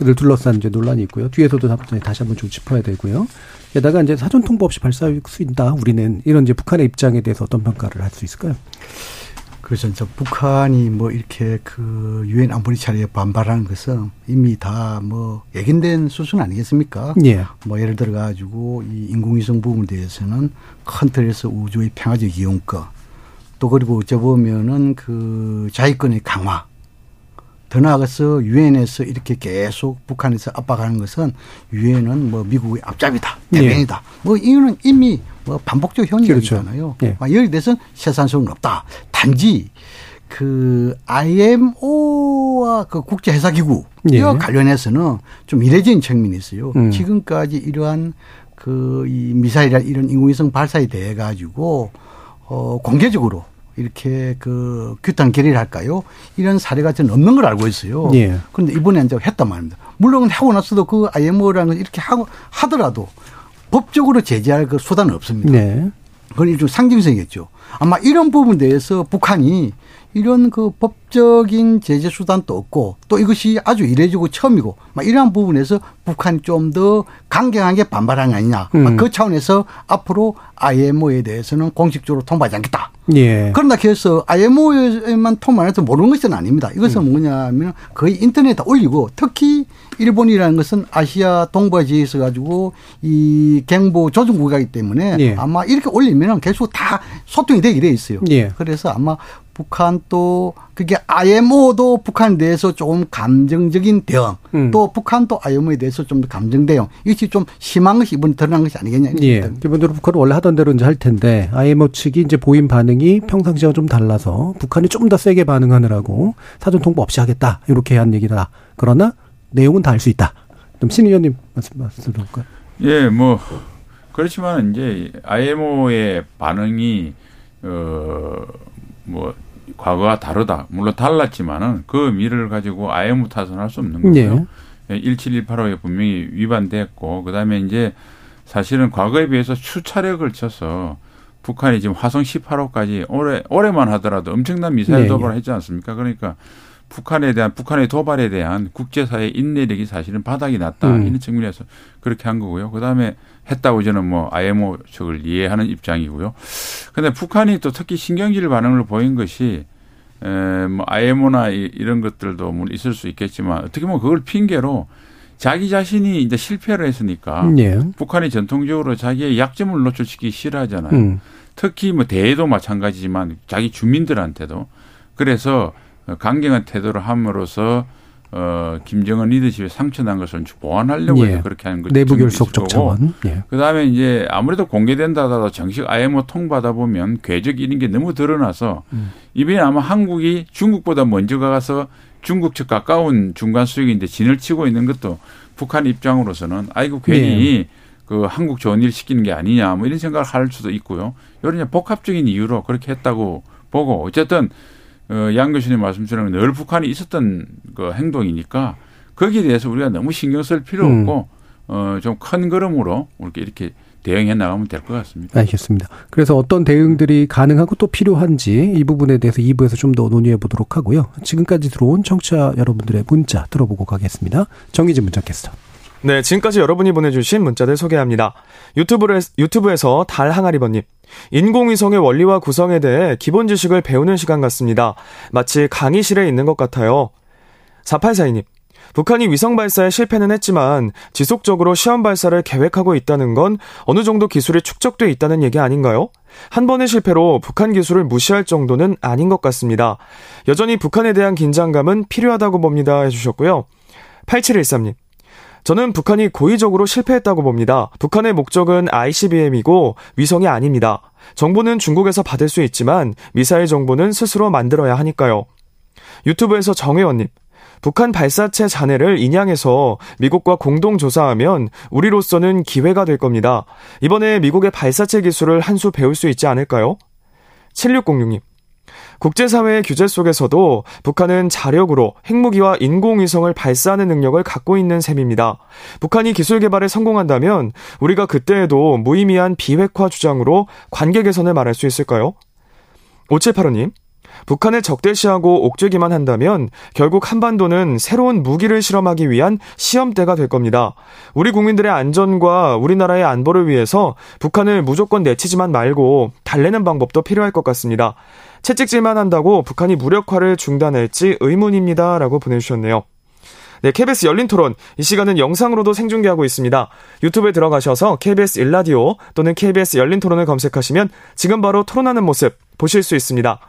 를 0.00 0.14
둘러싼 0.14 0.54
이제 0.54 0.68
논란이 0.68 1.02
있고요. 1.02 1.28
뒤에서도 1.28 1.66
다시- 1.76 1.98
다시 2.00 2.22
한번 2.22 2.36
좀 2.36 2.48
짚어야 2.48 2.82
되고요. 2.82 3.26
게다가 3.72 4.00
이제 4.00 4.14
사전 4.16 4.42
통보 4.44 4.64
없이 4.64 4.78
발사할 4.78 5.20
수 5.26 5.42
있다. 5.42 5.72
우리는 5.74 6.22
이런 6.24 6.44
이제 6.44 6.52
북한의 6.52 6.86
입장에 6.86 7.20
대해서 7.20 7.44
어떤 7.44 7.64
평가를 7.64 8.00
할 8.02 8.08
수 8.10 8.24
있을까요? 8.24 8.54
그래서 9.60 9.92
저 9.92 10.06
북한이 10.14 10.88
뭐 10.90 11.10
이렇게 11.10 11.58
그 11.64 12.22
유엔 12.28 12.52
안보리 12.52 12.76
차례에 12.76 13.06
반발하는 13.06 13.64
것은 13.64 14.10
이미 14.28 14.56
다 14.56 15.00
뭐 15.02 15.42
예견된 15.56 16.08
수준 16.08 16.40
아니겠습니까? 16.40 17.14
예. 17.24 17.44
뭐 17.66 17.80
예를 17.80 17.96
들어 17.96 18.12
가지고 18.12 18.84
이 18.88 19.06
인공위성 19.10 19.60
부분에 19.60 19.86
대해서는 19.86 20.52
큰 20.84 21.08
틀에서 21.08 21.48
우주의 21.48 21.90
평화적 21.92 22.38
이용권 22.38 22.84
또 23.58 23.68
그리고 23.68 23.98
어째 23.98 24.16
보면은 24.16 24.94
그 24.94 25.68
자위권의 25.72 26.20
강화 26.22 26.64
더 27.68 27.80
나아가서 27.80 28.42
유엔에서 28.44 29.04
이렇게 29.04 29.36
계속 29.38 30.06
북한에서 30.06 30.50
압박하는 30.54 30.98
것은 30.98 31.32
유엔은 31.72 32.30
뭐 32.30 32.44
미국의 32.44 32.82
앞잡이다 32.84 33.36
대변이다 33.50 34.02
뭐 34.22 34.36
이거는 34.36 34.76
이미 34.84 35.20
뭐 35.44 35.58
반복적 35.64 36.10
현실이잖아요. 36.10 36.96
그렇죠. 36.98 37.06
예. 37.06 37.16
아, 37.18 37.30
여기 37.32 37.50
대해서는 37.50 37.78
세산성은 37.94 38.48
없다. 38.48 38.84
단지 39.10 39.70
그 40.28 40.94
IMO와 41.06 42.84
그 42.84 43.00
국제해사기구 43.02 43.84
예. 44.12 44.18
이와 44.18 44.36
관련해서는 44.36 45.18
좀 45.46 45.62
이례적인 45.62 46.00
측면이 46.00 46.36
있어요. 46.36 46.72
음. 46.76 46.90
지금까지 46.90 47.56
이러한 47.56 48.12
그 48.54 49.04
이 49.08 49.32
미사일이나 49.34 49.78
이런 49.78 50.10
인공위성 50.10 50.50
발사에 50.50 50.86
대해 50.86 51.14
가지고 51.14 51.90
어 52.46 52.78
공개적으로 52.82 53.44
이렇게 53.78 54.36
그 54.38 54.96
규탄 55.02 55.32
결의를 55.32 55.56
할까요? 55.56 56.02
이런 56.36 56.58
사례가 56.58 56.92
저는 56.92 57.12
없는 57.12 57.36
걸 57.36 57.46
알고 57.46 57.66
있어요. 57.68 58.10
예. 58.14 58.38
그런데 58.52 58.72
이번에 58.74 59.02
이제 59.04 59.16
했단 59.24 59.48
말입니다. 59.48 59.76
물론 59.96 60.28
하고 60.28 60.52
나서도 60.52 60.84
그 60.84 61.06
IMO라는 61.12 61.74
걸 61.74 61.80
이렇게 61.80 62.00
하고 62.00 62.26
하더라도 62.50 63.08
법적으로 63.70 64.20
제재할 64.20 64.66
그 64.66 64.78
수단은 64.78 65.14
없습니다. 65.14 65.52
네. 65.52 65.90
그건 66.30 66.48
일종 66.48 66.68
상징성이겠죠. 66.68 67.48
아마 67.78 67.98
이런 67.98 68.30
부분에 68.30 68.58
대해서 68.58 69.02
북한이 69.02 69.72
이런 70.14 70.50
그 70.50 70.70
법적인 70.70 71.80
제재 71.80 72.08
수단도 72.08 72.56
없고 72.56 72.96
또 73.08 73.18
이것이 73.18 73.58
아주 73.64 73.84
이례적이고 73.84 74.28
처음이고 74.28 74.76
막 74.94 75.06
이러한 75.06 75.32
부분에서 75.32 75.80
북한이 76.04 76.40
좀 76.42 76.72
더 76.72 77.04
강경하게 77.28 77.84
반발한 77.84 78.30
거 78.30 78.36
아니냐. 78.36 78.68
음. 78.74 78.96
그 78.96 79.10
차원에서 79.10 79.64
앞으로 79.86 80.34
IMO에 80.56 81.22
대해서는 81.22 81.70
공식적으로 81.70 82.24
통보하지 82.24 82.56
않겠다. 82.56 82.90
예. 83.14 83.52
그런다 83.54 83.76
해서 83.84 84.24
IMO에만 84.26 85.36
통보 85.40 85.62
안 85.62 85.68
해서 85.68 85.82
모르는 85.82 86.10
것은 86.10 86.32
아닙니다. 86.32 86.70
이것은 86.74 87.02
음. 87.02 87.12
뭐냐면 87.12 87.72
거의 87.94 88.16
인터넷에 88.22 88.62
올리고 88.64 89.10
특히 89.16 89.66
일본이라는 89.98 90.56
것은 90.56 90.86
아시아 90.90 91.46
동부에 91.52 91.84
지어서 91.84 92.18
가지고 92.18 92.72
이 93.02 93.62
갱보 93.66 94.10
조정 94.10 94.38
국가이기 94.38 94.72
때문에 94.72 95.16
예. 95.20 95.34
아마 95.36 95.64
이렇게 95.64 95.88
올리면 95.88 96.40
계속 96.40 96.72
다 96.72 97.00
소통이 97.26 97.57
되게 97.60 97.80
돼 97.80 97.88
있어요. 97.90 98.20
예. 98.30 98.48
그래서 98.56 98.90
아마 98.90 99.16
북한 99.54 100.00
또 100.08 100.54
그게 100.74 100.96
IMO도 101.08 102.02
북한에 102.04 102.38
대해서 102.38 102.72
조금 102.76 103.04
감정적인 103.10 104.02
대응 104.02 104.36
음. 104.54 104.70
또 104.70 104.92
북한도 104.92 105.40
IMO에 105.42 105.76
대해서 105.76 106.04
좀더 106.04 106.28
감정 106.28 106.64
대응 106.64 106.86
이것이 107.04 107.28
좀 107.28 107.44
심한 107.58 107.98
것이 107.98 108.14
이번에 108.14 108.34
드러난 108.34 108.62
것이 108.62 108.78
아니겠냐. 108.78 109.12
예. 109.22 109.50
기본적으로 109.60 109.94
북한은 109.94 110.18
원래 110.20 110.34
하던 110.34 110.54
대로 110.54 110.70
이제 110.72 110.84
할 110.84 110.94
텐데 110.94 111.50
IMO 111.52 111.88
측이 111.88 112.20
이제 112.20 112.36
보인 112.36 112.68
반응이 112.68 113.20
평상시와 113.26 113.72
좀 113.72 113.86
달라서 113.86 114.54
북한이 114.60 114.88
좀 114.88 115.08
더 115.08 115.16
세게 115.16 115.44
반응하느라고 115.44 116.34
사전 116.60 116.80
통보 116.80 117.02
없이 117.02 117.18
하겠다 117.18 117.60
이렇게 117.66 117.96
한 117.98 118.14
얘기다. 118.14 118.50
그러나 118.76 119.14
내용은 119.50 119.82
다 119.82 119.90
알 119.90 119.98
수 119.98 120.08
있다. 120.10 120.34
좀신 120.80 121.06
의원님 121.06 121.34
말씀 121.54 121.72
말씀 121.78 122.12
들어볼까요? 122.12 122.44
예, 122.82 123.08
뭐 123.08 123.40
그렇지만 124.12 124.70
이제 124.70 125.10
IMO의 125.24 126.22
반응이 126.38 127.14
어뭐 127.62 129.34
과거와 129.76 130.18
다르다. 130.18 130.66
물론 130.68 130.94
달랐지만은 130.94 131.84
그 131.86 132.06
의미를 132.06 132.48
가지고 132.48 132.92
IMO 132.92 133.28
탓은 133.28 133.68
수 133.68 133.80
없는 133.80 134.02
거고요. 134.02 134.46
예. 134.90 135.00
17185에 135.00 135.80
분명히 135.80 136.28
위반됐고 136.32 137.24
그다음에 137.24 137.60
이제 137.60 137.92
사실은 138.44 138.90
과거에 138.90 139.28
비해서 139.28 139.54
수차례 139.54 140.16
걸쳐서 140.16 140.96
북한이 141.42 141.80
지금 141.80 141.94
화성 141.94 142.22
18호까지 142.22 143.06
올해 143.08 143.42
올해만 143.48 143.88
하더라도 143.92 144.32
엄청난 144.32 144.74
미사일 144.74 145.02
네, 145.02 145.08
도발을 145.08 145.36
했지 145.36 145.50
않습니까? 145.50 145.94
그러니까 145.94 146.36
북한에 146.88 147.34
대한 147.34 147.54
북한의 147.54 147.88
도발에 147.88 148.30
대한 148.30 148.70
국제사회 148.72 149.28
인내력이 149.28 149.86
사실은 149.86 150.22
바닥이 150.22 150.58
났다 150.58 150.88
음. 150.88 151.06
이런 151.06 151.20
측면에서 151.20 151.64
그렇게 152.00 152.24
한 152.24 152.38
거고요. 152.38 152.70
그다음에 152.70 153.16
했다고 153.50 153.82
저는 153.82 154.04
뭐 154.04 154.28
IMO 154.32 154.78
측을 154.90 155.26
이해하는 155.26 155.66
입장이고요. 155.66 156.34
근데 156.92 157.12
북한이 157.12 157.58
또 157.58 157.70
특히 157.70 157.96
신경질 157.96 158.48
반응을 158.48 158.84
보인 158.84 159.14
것이 159.14 159.64
에뭐 160.20 160.84
IMO나 160.86 161.50
이, 161.50 161.70
이런 161.74 162.00
것들도 162.00 162.50
물론 162.52 162.74
있을 162.74 162.92
수 162.92 163.08
있겠지만 163.08 163.58
어떻게 163.58 163.82
보면 163.82 164.00
그걸 164.00 164.20
핑계로 164.20 164.88
자기 165.36 165.68
자신이 165.68 166.20
이제 166.20 166.36
실패를 166.36 166.86
했으니까 166.86 167.48
예. 167.58 167.78
북한이 167.96 168.28
전통적으로 168.28 168.96
자기의 168.96 169.38
약점을 169.38 169.80
노출시키기 169.84 170.32
싫어하잖아요. 170.32 170.92
음. 170.92 171.20
특히 171.54 171.92
뭐 171.92 172.04
대해도 172.04 172.46
마찬가지지만 172.46 173.36
자기 173.46 173.70
주민들한테도 173.70 174.66
그래서 175.14 175.72
강경한 176.18 176.64
태도를 176.64 177.00
함으로써 177.00 177.86
어 178.30 178.78
김정은 178.84 179.30
리더십에 179.30 179.68
상처난 179.68 180.18
것을 180.18 180.44
보완하려고 180.60 181.26
예. 181.26 181.32
해서 181.32 181.42
그렇게 181.42 181.68
하는 181.68 181.82
거죠. 181.82 181.94
내부 181.94 182.16
결속적 182.16 182.68
차원. 182.68 183.14
예. 183.24 183.42
그 183.48 183.56
다음에 183.56 183.84
이제 183.84 184.26
아무래도 184.30 184.66
공개된다 184.66 185.24
하더라도 185.24 185.50
정식 185.50 185.88
IMO 185.88 186.26
통받아 186.26 186.72
보면 186.72 187.18
궤적 187.22 187.58
이런 187.58 187.78
게 187.78 187.88
너무 187.88 188.12
드러나서 188.12 188.82
음. 188.92 189.12
이번에 189.32 189.58
아마 189.60 189.80
한국이 189.80 190.44
중국보다 190.50 191.06
먼저 191.06 191.38
가서 191.38 191.88
중국 192.20 192.54
측 192.54 192.66
가까운 192.66 193.32
중간 193.34 193.64
수역인데 193.64 194.06
진을 194.06 194.36
치고 194.36 194.66
있는 194.66 194.84
것도 194.84 195.18
북한 195.56 195.86
입장으로서는 195.86 196.68
아이고 196.74 197.00
괜히 197.00 197.58
네. 197.58 197.68
그 198.04 198.22
한국 198.22 198.58
좋은 198.58 198.82
일 198.82 198.92
시키는 198.92 199.22
게 199.22 199.32
아니냐 199.32 199.74
뭐 199.76 199.86
이런 199.86 199.98
생각을 199.98 200.24
할 200.24 200.48
수도 200.50 200.70
있고요. 200.70 201.14
이런 201.42 201.68
복합적인 201.70 202.28
이유로 202.28 202.64
그렇게 202.64 202.92
했다고 202.92 203.42
보고 203.70 204.04
어쨌든 204.04 204.50
어, 205.10 205.30
양 205.36 205.52
교수님 205.52 205.80
말씀처럼 205.80 206.30
늘 206.32 206.52
북한이 206.52 206.88
있었던 206.88 207.46
그 207.74 207.92
행동이니까 207.92 208.76
거기에 209.14 209.42
대해서 209.42 209.68
우리가 209.70 209.88
너무 209.88 210.12
신경 210.12 210.42
쓸 210.42 210.62
필요 210.62 210.86
음. 210.86 211.00
없고 211.00 211.28
어, 211.68 211.98
좀 212.02 212.16
큰 212.18 212.48
걸음으로 212.48 213.08
이렇게 213.18 213.40
이렇게 213.40 213.72
대응해 214.02 214.32
나가면 214.34 214.68
될 214.68 214.80
것 214.82 214.94
같습니다. 214.94 215.38
알겠습니다. 215.40 215.88
그래서 216.10 216.36
어떤 216.36 216.64
대응들이 216.64 217.26
가능하고 217.26 217.74
또 217.74 217.88
필요한지 217.88 218.72
이 218.76 218.84
부분에 218.84 219.18
대해서 219.18 219.42
2부에서 219.42 219.76
좀 219.76 219.92
더 219.92 220.08
논의해 220.08 220.36
보도록 220.36 220.76
하고요. 220.76 221.06
지금까지 221.24 221.68
들어온 221.70 222.02
청취자 222.04 222.54
여러분들의 222.56 223.04
문자 223.08 223.44
들어보고 223.50 223.84
가겠습니다. 223.86 224.46
정희진 224.72 225.02
문자 225.04 225.20
캐스터. 225.20 225.50
네, 226.00 226.22
지금까지 226.22 226.60
여러분이 226.60 226.92
보내주신 226.92 227.42
문자들 227.42 227.76
소개합니다. 227.76 228.34
유튜브를, 228.76 229.20
유튜브에서 229.36 230.04
달 230.08 230.30
항아리버님. 230.30 230.82
인공위성의 231.32 231.98
원리와 231.98 232.38
구성에 232.38 232.78
대해 232.78 233.16
기본 233.18 233.48
지식을 233.48 233.80
배우는 233.80 234.16
시간 234.16 234.40
같습니다. 234.40 234.94
마치 235.32 235.66
강의실에 235.68 236.28
있는 236.28 236.44
것 236.44 236.56
같아요. 236.56 237.10
4842님. 237.84 238.44
북한이 238.94 239.28
위성 239.28 239.56
발사에 239.56 239.90
실패는 239.90 240.30
했지만 240.30 240.92
지속적으로 241.12 241.74
시험 241.74 242.02
발사를 242.02 242.40
계획하고 242.42 242.94
있다는 242.94 243.34
건 243.34 243.58
어느 243.84 244.02
정도 244.02 244.28
기술이 244.28 244.62
축적돼 244.62 245.10
있다는 245.10 245.42
얘기 245.42 245.58
아닌가요? 245.58 246.08
한 246.50 246.66
번의 246.66 246.88
실패로 246.88 247.40
북한 247.40 247.72
기술을 247.72 248.04
무시할 248.04 248.44
정도는 248.44 248.96
아닌 249.00 249.28
것 249.28 249.40
같습니다. 249.40 249.98
여전히 250.46 250.76
북한에 250.76 251.12
대한 251.12 251.34
긴장감은 251.34 252.06
필요하다고 252.08 252.60
봅니다. 252.60 253.02
해주셨고요. 253.02 253.66
8713님. 254.26 254.94
저는 255.64 255.92
북한이 255.92 256.28
고의적으로 256.28 256.86
실패했다고 256.86 257.42
봅니다. 257.42 257.90
북한의 257.98 258.32
목적은 258.32 258.88
ICBM이고 258.90 259.96
위성이 260.16 260.48
아닙니다. 260.48 261.02
정보는 261.34 261.78
중국에서 261.78 262.22
받을 262.22 262.48
수 262.48 262.62
있지만 262.62 263.14
미사일 263.34 263.66
정보는 263.66 264.12
스스로 264.12 264.50
만들어야 264.50 264.94
하니까요. 264.96 265.44
유튜브에서 266.26 266.72
정혜원님. 266.74 267.28
북한 267.80 268.10
발사체 268.10 268.66
잔해를 268.66 269.18
인양해서 269.18 269.98
미국과 270.18 270.56
공동 270.56 270.98
조사하면 270.98 271.68
우리로서는 271.90 272.64
기회가 272.64 273.04
될 273.04 273.18
겁니다. 273.18 273.66
이번에 274.00 274.40
미국의 274.40 274.70
발사체 274.72 275.20
기술을 275.20 275.60
한 275.60 275.76
수 275.76 275.92
배울 275.92 276.14
수 276.16 276.28
있지 276.28 276.46
않을까요? 276.48 276.98
7606님. 277.74 278.40
국제사회의 279.18 279.82
규제 279.82 280.06
속에서도 280.06 280.84
북한은 281.02 281.48
자력으로 281.48 282.14
핵무기와 282.26 282.76
인공위성을 282.80 283.52
발사하는 283.52 284.08
능력을 284.08 284.42
갖고 284.42 284.76
있는 284.76 285.00
셈입니다. 285.00 285.58
북한이 286.00 286.32
기술 286.32 286.60
개발에 286.60 286.88
성공한다면 286.88 287.72
우리가 288.00 288.26
그때에도 288.26 288.96
무의미한 288.96 289.56
비핵화 289.56 290.08
주장으로 290.08 290.68
관계 290.90 291.22
개선을 291.22 291.54
말할 291.54 291.74
수 291.74 291.86
있을까요? 291.86 292.34
5785님. 293.30 293.92
북한을 294.46 294.82
적대시하고 294.82 295.66
옥죄기만 295.66 296.12
한다면 296.12 296.68
결국 296.94 297.30
한반도는 297.30 297.98
새로운 297.98 298.42
무기를 298.42 298.82
실험하기 298.82 299.30
위한 299.30 299.58
시험대가 299.76 300.34
될 300.34 300.48
겁니다. 300.48 300.94
우리 301.34 301.50
국민들의 301.50 301.90
안전과 301.90 302.76
우리나라의 302.76 303.24
안보를 303.24 303.66
위해서 303.66 304.14
북한을 304.38 304.82
무조건 304.82 305.22
내치지만 305.22 305.72
말고 305.72 306.32
달래는 306.44 306.84
방법도 306.84 307.22
필요할 307.22 307.50
것 307.50 307.64
같습니다. 307.64 308.14
채찍질만 308.62 309.18
한다고 309.18 309.62
북한이 309.62 309.96
무력화를 309.96 310.56
중단할지 310.56 311.36
의문입니다. 311.40 312.18
라고 312.18 312.38
보내주셨네요. 312.38 313.04
네, 313.82 313.92
KBS 313.92 314.26
열린 314.26 314.48
토론. 314.48 314.74
이 314.96 315.02
시간은 315.02 315.38
영상으로도 315.38 315.92
생중계하고 315.92 316.44
있습니다. 316.44 316.88
유튜브에 317.22 317.52
들어가셔서 317.52 318.16
KBS 318.16 318.60
일라디오 318.60 319.16
또는 319.34 319.54
KBS 319.54 319.98
열린 319.98 320.20
토론을 320.20 320.46
검색하시면 320.46 321.10
지금 321.36 321.60
바로 321.60 321.84
토론하는 321.84 322.24
모습 322.24 322.58
보실 322.76 323.02
수 323.02 323.14
있습니다. 323.14 323.60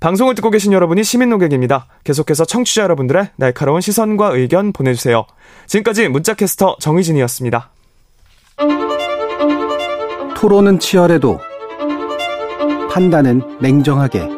방송을 0.00 0.34
듣고 0.36 0.50
계신 0.50 0.72
여러분이 0.72 1.02
시민 1.02 1.30
노객입니다. 1.30 1.86
계속해서 2.04 2.44
청취자 2.44 2.82
여러분들의 2.82 3.30
날카로운 3.36 3.80
시선과 3.80 4.28
의견 4.28 4.72
보내주세요. 4.72 5.26
지금까지 5.66 6.08
문자캐스터 6.08 6.76
정희진이었습니다. 6.80 7.70
토론은 10.36 10.78
치열해도 10.78 11.40
판단은 12.92 13.42
냉정하게 13.60 14.37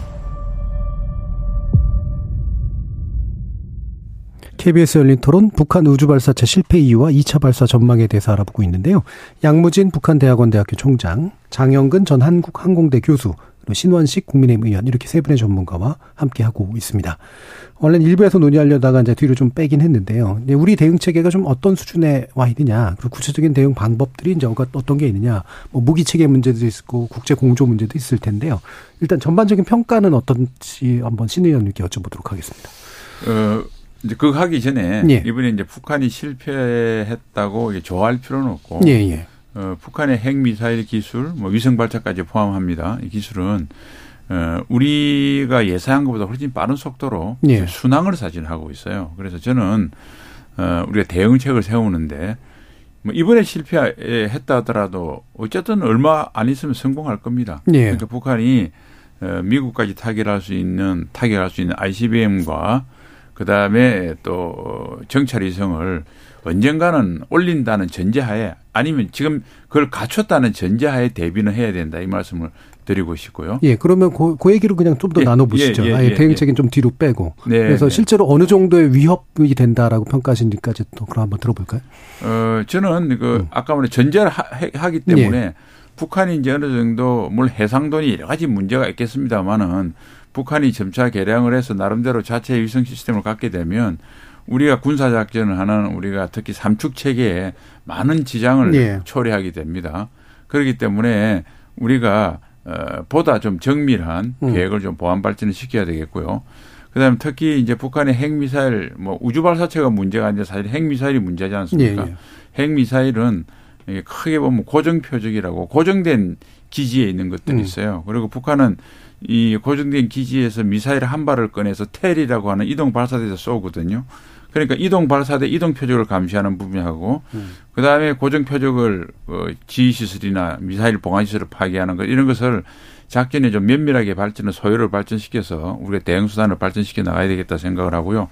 KBS 4.61 4.99
열린 4.99 5.17
토론 5.17 5.49
북한 5.49 5.87
우주 5.87 6.05
발사체 6.05 6.45
실패 6.45 6.77
이유와 6.77 7.09
2차 7.09 7.41
발사 7.41 7.65
전망에 7.65 8.05
대해서 8.05 8.31
알아보고 8.31 8.61
있는데요. 8.61 9.01
양무진 9.43 9.89
북한 9.89 10.19
대학원 10.19 10.51
대학교 10.51 10.75
총장, 10.75 11.31
장영근 11.49 12.05
전 12.05 12.21
한국 12.21 12.63
항공대 12.63 12.99
교수, 12.99 13.33
신원식 13.73 14.27
국민의힘 14.27 14.67
의원 14.67 14.85
이렇게 14.85 15.07
세 15.07 15.19
분의 15.19 15.39
전문가와 15.39 15.97
함께 16.13 16.43
하고 16.43 16.69
있습니다. 16.75 17.17
원래는 17.79 18.05
일부에서 18.05 18.37
논의하려다가 18.37 19.01
이제 19.01 19.15
뒤로 19.15 19.33
좀 19.33 19.49
빼긴 19.49 19.81
했는데요. 19.81 20.41
우리 20.49 20.75
대응 20.75 20.99
체계가 20.99 21.31
좀 21.31 21.47
어떤 21.47 21.75
수준에 21.75 22.27
와 22.35 22.47
있느냐, 22.47 22.93
그리고 22.99 23.15
구체적인 23.15 23.55
대응 23.55 23.73
방법들이 23.73 24.33
이제 24.33 24.45
어떤 24.45 24.97
게 24.99 25.07
있느냐, 25.07 25.41
뭐 25.71 25.81
무기 25.81 26.03
체계 26.03 26.27
문제도 26.27 26.63
있고 26.67 27.07
국제 27.07 27.33
공조 27.33 27.65
문제도 27.65 27.91
있을 27.97 28.19
텐데요. 28.19 28.61
일단 28.99 29.19
전반적인 29.19 29.65
평가는 29.65 30.13
어떤지 30.13 30.99
한번 31.01 31.27
신 31.27 31.47
의원님께 31.47 31.83
여쭤보도록 31.83 32.29
하겠습니다. 32.29 32.69
어, 33.27 33.80
이제 34.03 34.15
그거 34.15 34.39
하기 34.39 34.61
전에 34.61 35.03
예. 35.09 35.23
이번에 35.25 35.49
이제 35.49 35.63
북한이 35.63 36.09
실패했다고 36.09 37.79
좋아할 37.81 38.19
필요는 38.19 38.47
없고. 38.49 38.81
예, 38.87 38.91
예. 38.91 39.27
어, 39.53 39.75
북한의 39.81 40.17
핵 40.17 40.37
미사일 40.37 40.85
기술, 40.85 41.31
뭐 41.35 41.49
위성 41.49 41.77
발사까지 41.77 42.23
포함합니다. 42.23 42.99
이 43.03 43.09
기술은 43.09 43.67
어, 44.29 44.61
우리가 44.69 45.67
예상한 45.67 46.05
것보다 46.05 46.25
훨씬 46.25 46.53
빠른 46.53 46.75
속도로 46.75 47.37
예. 47.47 47.65
순항을 47.65 48.15
사진하고 48.15 48.71
있어요. 48.71 49.13
그래서 49.17 49.37
저는 49.37 49.91
어, 50.57 50.85
우리가 50.87 51.05
대응책을 51.07 51.63
세우는데 51.63 52.37
뭐 53.03 53.13
이번에 53.13 53.43
실패했다 53.43 54.57
하더라도 54.57 55.23
어쨌든 55.33 55.81
얼마 55.81 56.27
안 56.33 56.49
있으면 56.49 56.73
성공할 56.73 57.17
겁니다. 57.17 57.61
예. 57.73 57.81
그러니까 57.81 58.05
북한이 58.05 58.71
어, 59.21 59.41
미국까지 59.43 59.95
타결할 59.95 60.41
수 60.41 60.53
있는 60.53 61.07
타결할 61.11 61.49
수 61.49 61.61
있는 61.61 61.75
ICBM과 61.77 62.85
그 63.33 63.45
다음에 63.45 64.15
또 64.23 64.99
정찰 65.07 65.43
위성을 65.43 66.03
언젠가는 66.43 67.21
올린다는 67.29 67.87
전제하에 67.87 68.55
아니면 68.73 69.09
지금 69.11 69.43
그걸 69.67 69.89
갖췄다는 69.89 70.53
전제하에 70.53 71.09
대비는 71.09 71.53
해야 71.53 71.71
된다 71.71 71.99
이 71.99 72.07
말씀을 72.07 72.49
드리고 72.85 73.15
싶고요. 73.15 73.59
예, 73.63 73.75
그러면 73.75 74.11
그, 74.11 74.35
그 74.37 74.51
얘기를 74.51 74.75
그냥 74.75 74.97
좀더 74.97 75.21
예, 75.21 75.25
나눠보시죠. 75.25 75.85
예, 75.85 75.89
예, 75.89 75.93
아예 75.93 76.05
예, 76.07 76.13
대응책은 76.15 76.55
좀 76.55 76.69
뒤로 76.69 76.91
빼고. 76.97 77.35
네, 77.45 77.59
그래서 77.59 77.87
네. 77.87 77.95
실제로 77.95 78.27
어느 78.27 78.47
정도의 78.47 78.93
위협이 78.93 79.53
된다라고 79.53 80.05
평가하시는지까지 80.05 80.85
또 80.97 81.05
그럼 81.05 81.23
한번 81.23 81.39
들어볼까요? 81.39 81.81
어, 82.23 82.63
저는 82.67 83.19
그 83.19 83.35
음. 83.41 83.47
아까 83.51 83.75
말한 83.75 83.89
전제를 83.89 84.29
하, 84.29 84.89
기 84.89 84.99
때문에 84.99 85.37
예. 85.37 85.53
북한이 85.95 86.37
이제 86.37 86.51
어느 86.51 86.65
정도 86.65 87.29
물 87.29 87.49
해상돈이 87.49 88.13
여러 88.13 88.27
가지 88.27 88.47
문제가 88.47 88.87
있겠습니다만은 88.87 89.93
북한이 90.33 90.71
점차 90.71 91.09
개량을 91.09 91.53
해서 91.53 91.73
나름대로 91.73 92.21
자체 92.21 92.59
위성 92.59 92.83
시스템을 92.83 93.21
갖게 93.21 93.49
되면 93.49 93.97
우리가 94.47 94.79
군사작전을 94.79 95.59
하는 95.59 95.93
우리가 95.93 96.27
특히 96.27 96.53
삼축 96.53 96.95
체계에 96.95 97.53
많은 97.83 98.25
지장을 98.25 98.73
예. 98.75 98.99
초래하게 99.03 99.51
됩니다. 99.51 100.09
그렇기 100.47 100.77
때문에 100.77 101.43
우리가 101.75 102.39
어, 102.63 103.03
보다 103.09 103.39
좀 103.39 103.59
정밀한 103.59 104.35
음. 104.43 104.53
계획을 104.53 104.81
좀 104.81 104.95
보완 104.95 105.21
발전을 105.21 105.53
시켜야 105.53 105.85
되겠고요. 105.85 106.43
그다음에 106.93 107.17
특히 107.19 107.59
이제 107.59 107.75
북한의 107.75 108.13
핵미사일 108.13 108.93
뭐 108.97 109.17
우주 109.21 109.41
발사체가 109.41 109.89
문제가 109.89 110.27
아니라 110.27 110.43
사실 110.43 110.67
핵미사일이 110.67 111.19
문제지 111.19 111.55
않습니까? 111.55 112.05
예, 112.05 112.11
예. 112.11 112.15
핵미사일은 112.55 113.45
크게 114.05 114.39
보면 114.39 114.65
고정 114.65 115.01
표적이라고 115.01 115.67
고정된 115.67 116.37
기지에 116.69 117.05
있는 117.07 117.29
것들이 117.29 117.57
음. 117.57 117.61
있어요. 117.61 118.03
그리고 118.05 118.27
북한은 118.27 118.77
이 119.27 119.57
고정된 119.57 120.09
기지에서 120.09 120.63
미사일 120.63 121.03
한 121.05 121.25
발을 121.25 121.49
꺼내서 121.49 121.85
텔이라고 121.85 122.51
하는 122.51 122.65
이동 122.65 122.91
발사대에서 122.91 123.35
쏘거든요. 123.35 124.05
그러니까 124.51 124.75
이동 124.77 125.07
발사대 125.07 125.47
이동 125.47 125.73
표적을 125.73 126.05
감시하는 126.05 126.57
부분하고 126.57 127.21
음. 127.33 127.51
그다음에 127.73 128.13
고정 128.13 128.43
표적을 128.43 129.07
어, 129.27 129.45
지휘 129.67 129.91
시설이나 129.91 130.57
미사일 130.59 130.97
보관 130.97 131.25
시설을 131.25 131.47
파괴하는 131.49 131.95
것 131.95 132.03
이런 132.03 132.27
것을 132.27 132.63
작전에 133.07 133.51
좀 133.51 133.65
면밀하게 133.65 134.13
발전을 134.13 134.51
소요를 134.51 134.89
발전시켜서 134.89 135.77
우리가 135.81 136.03
대응 136.03 136.27
수단을 136.27 136.57
발전시켜 136.57 137.03
나가야 137.03 137.27
되겠다 137.27 137.57
생각을 137.57 137.93
하고요. 137.93 138.29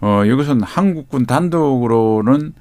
어 0.00 0.24
이것은 0.24 0.62
한국군 0.62 1.24
단독으로는 1.24 2.52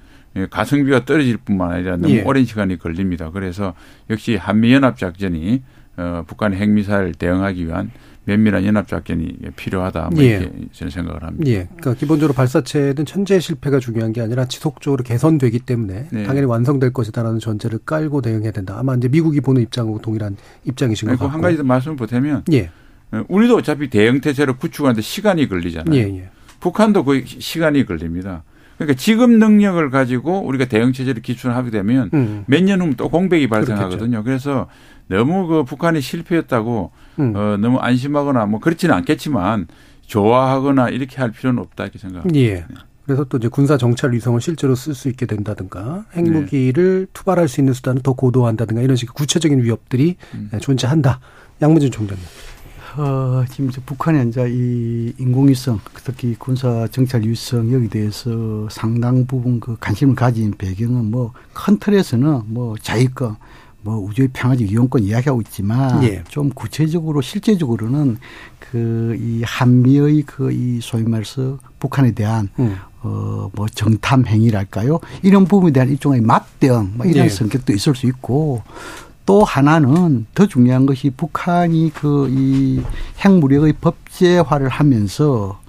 가성비가 0.49 1.05
떨어질 1.05 1.37
뿐만 1.37 1.71
아니라 1.71 1.97
너무 1.97 2.15
예. 2.15 2.21
오랜 2.21 2.45
시간이 2.45 2.79
걸립니다. 2.79 3.31
그래서 3.31 3.73
역시 4.09 4.35
한미연합 4.35 4.97
작전이 4.97 5.61
어 5.97 6.23
북한의 6.27 6.59
핵미사일 6.59 7.13
대응하기 7.13 7.67
위한 7.67 7.91
면밀한 8.25 8.65
연합 8.65 8.87
작전이 8.87 9.37
필요하다. 9.55 10.11
뭐 10.13 10.23
이렇게 10.23 10.45
예. 10.45 10.65
저는 10.71 10.91
생각을 10.91 11.23
합니다. 11.23 11.49
예. 11.49 11.67
그러니까 11.75 11.93
기본적으로 11.95 12.33
발사체는 12.33 13.05
천재 13.05 13.39
실패가 13.39 13.79
중요한 13.79 14.13
게 14.13 14.21
아니라 14.21 14.45
지속적으로 14.45 15.03
개선되기 15.03 15.59
때문에 15.59 16.07
네. 16.09 16.23
당연히 16.23 16.47
완성될 16.47 16.93
것이다라는 16.93 17.39
전제를 17.39 17.79
깔고 17.85 18.21
대응해야 18.21 18.51
된다. 18.51 18.77
아마 18.77 18.95
이제 18.95 19.09
미국이 19.09 19.41
보는 19.41 19.61
입장하고 19.61 19.99
동일한 19.99 20.37
입장이신 20.63 21.09
것 21.09 21.19
같고. 21.19 21.33
한 21.33 21.41
가지 21.41 21.57
더 21.57 21.63
말씀을 21.63 21.97
보태면 21.97 22.45
예. 22.53 22.69
어, 23.11 23.23
우리도 23.27 23.57
어차피 23.57 23.89
대응 23.89 24.21
태세를 24.21 24.57
구축하는데 24.57 25.01
시간이 25.01 25.49
걸리잖아요. 25.49 25.93
예, 25.95 26.17
예. 26.17 26.29
북한도 26.61 27.03
그 27.03 27.23
시간이 27.25 27.85
걸립니다. 27.85 28.43
그러니까 28.77 28.97
지금 28.97 29.37
능력을 29.37 29.89
가지고 29.89 30.39
우리가 30.45 30.65
대응 30.65 30.93
체제를 30.93 31.21
기준하게 31.21 31.71
되면 31.71 32.09
음. 32.13 32.43
몇년 32.47 32.81
후면 32.81 32.95
또 32.95 33.09
공백이 33.09 33.47
발생하거든요. 33.47 34.23
그렇겠죠. 34.23 34.23
그래서 34.23 34.67
너무 35.07 35.47
그 35.47 35.63
북한이 35.63 36.01
실패했다고 36.01 36.91
음. 37.19 37.33
어, 37.35 37.57
너무 37.57 37.77
안심하거나 37.79 38.45
뭐 38.45 38.59
그렇지는 38.59 38.95
않겠지만 38.95 39.67
좋아하거나 40.07 40.89
이렇게 40.89 41.17
할 41.17 41.31
필요는 41.31 41.61
없다 41.61 41.83
이렇게 41.83 41.99
생각합니다. 41.99 42.39
예. 42.39 42.53
네. 42.55 42.65
그래서 43.05 43.25
또 43.25 43.37
이제 43.37 43.49
군사 43.49 43.77
정찰 43.77 44.13
위성을 44.13 44.39
실제로 44.39 44.75
쓸 44.75 44.93
수 44.93 45.09
있게 45.09 45.25
된다든가 45.25 46.05
핵무기를 46.15 46.99
네. 47.01 47.05
투발할 47.11 47.49
수 47.49 47.59
있는 47.59 47.73
수단을 47.73 48.01
더 48.01 48.13
고도화한다든가 48.13 48.81
이런 48.81 48.95
식의 48.95 49.13
구체적인 49.13 49.61
위협들이 49.61 50.15
음. 50.35 50.49
존재한다. 50.61 51.19
양문진 51.61 51.91
총장님. 51.91 52.23
어, 52.95 53.43
지금 53.49 53.69
이제 53.69 53.81
북한의 53.85 54.27
이제 54.29 54.45
이 54.49 55.13
인공위성, 55.17 55.79
특히 56.03 56.35
군사 56.37 56.87
정찰 56.91 57.23
위성 57.23 57.73
여기 57.73 57.89
대해서 57.89 58.67
상당 58.69 59.25
부분 59.25 59.59
그 59.59 59.75
관심을 59.79 60.15
가진 60.15 60.51
배경은 60.57 61.09
뭐 61.09 61.33
큰 61.53 61.79
틀에서는 61.79 62.43
뭐 62.47 62.75
자유권, 62.79 63.35
뭐 63.83 63.97
우주의 63.97 64.29
평화적 64.31 64.69
이용권 64.71 65.03
이야기하고 65.03 65.41
있지만 65.41 66.01
예. 66.03 66.23
좀 66.29 66.49
구체적으로 66.49 67.21
실제적으로는 67.21 68.17
그 68.59 69.15
이 69.19 69.43
한미의 69.45 70.23
그 70.23 70.51
이 70.51 70.79
소위 70.81 71.03
말해서 71.03 71.59
북한에 71.79 72.11
대한 72.11 72.49
음. 72.59 72.77
어뭐 73.01 73.67
정탐 73.73 74.25
행위랄까요 74.25 74.99
이런 75.21 75.45
부분에 75.45 75.71
대한 75.73 75.89
일종의 75.89 76.21
맞대응 76.21 76.93
뭐 76.95 77.05
이런 77.05 77.25
예. 77.25 77.29
성격도 77.29 77.73
있을 77.73 77.93
수 77.95 78.07
있고 78.07 78.63
또 79.25 79.43
하나는 79.43 80.25
더 80.33 80.47
중요한 80.47 80.85
것이 80.85 81.09
북한이 81.11 81.91
그 81.93 82.27
이 82.31 82.81
핵무력의 83.23 83.73
법제화를 83.81 84.69
하면서 84.69 85.59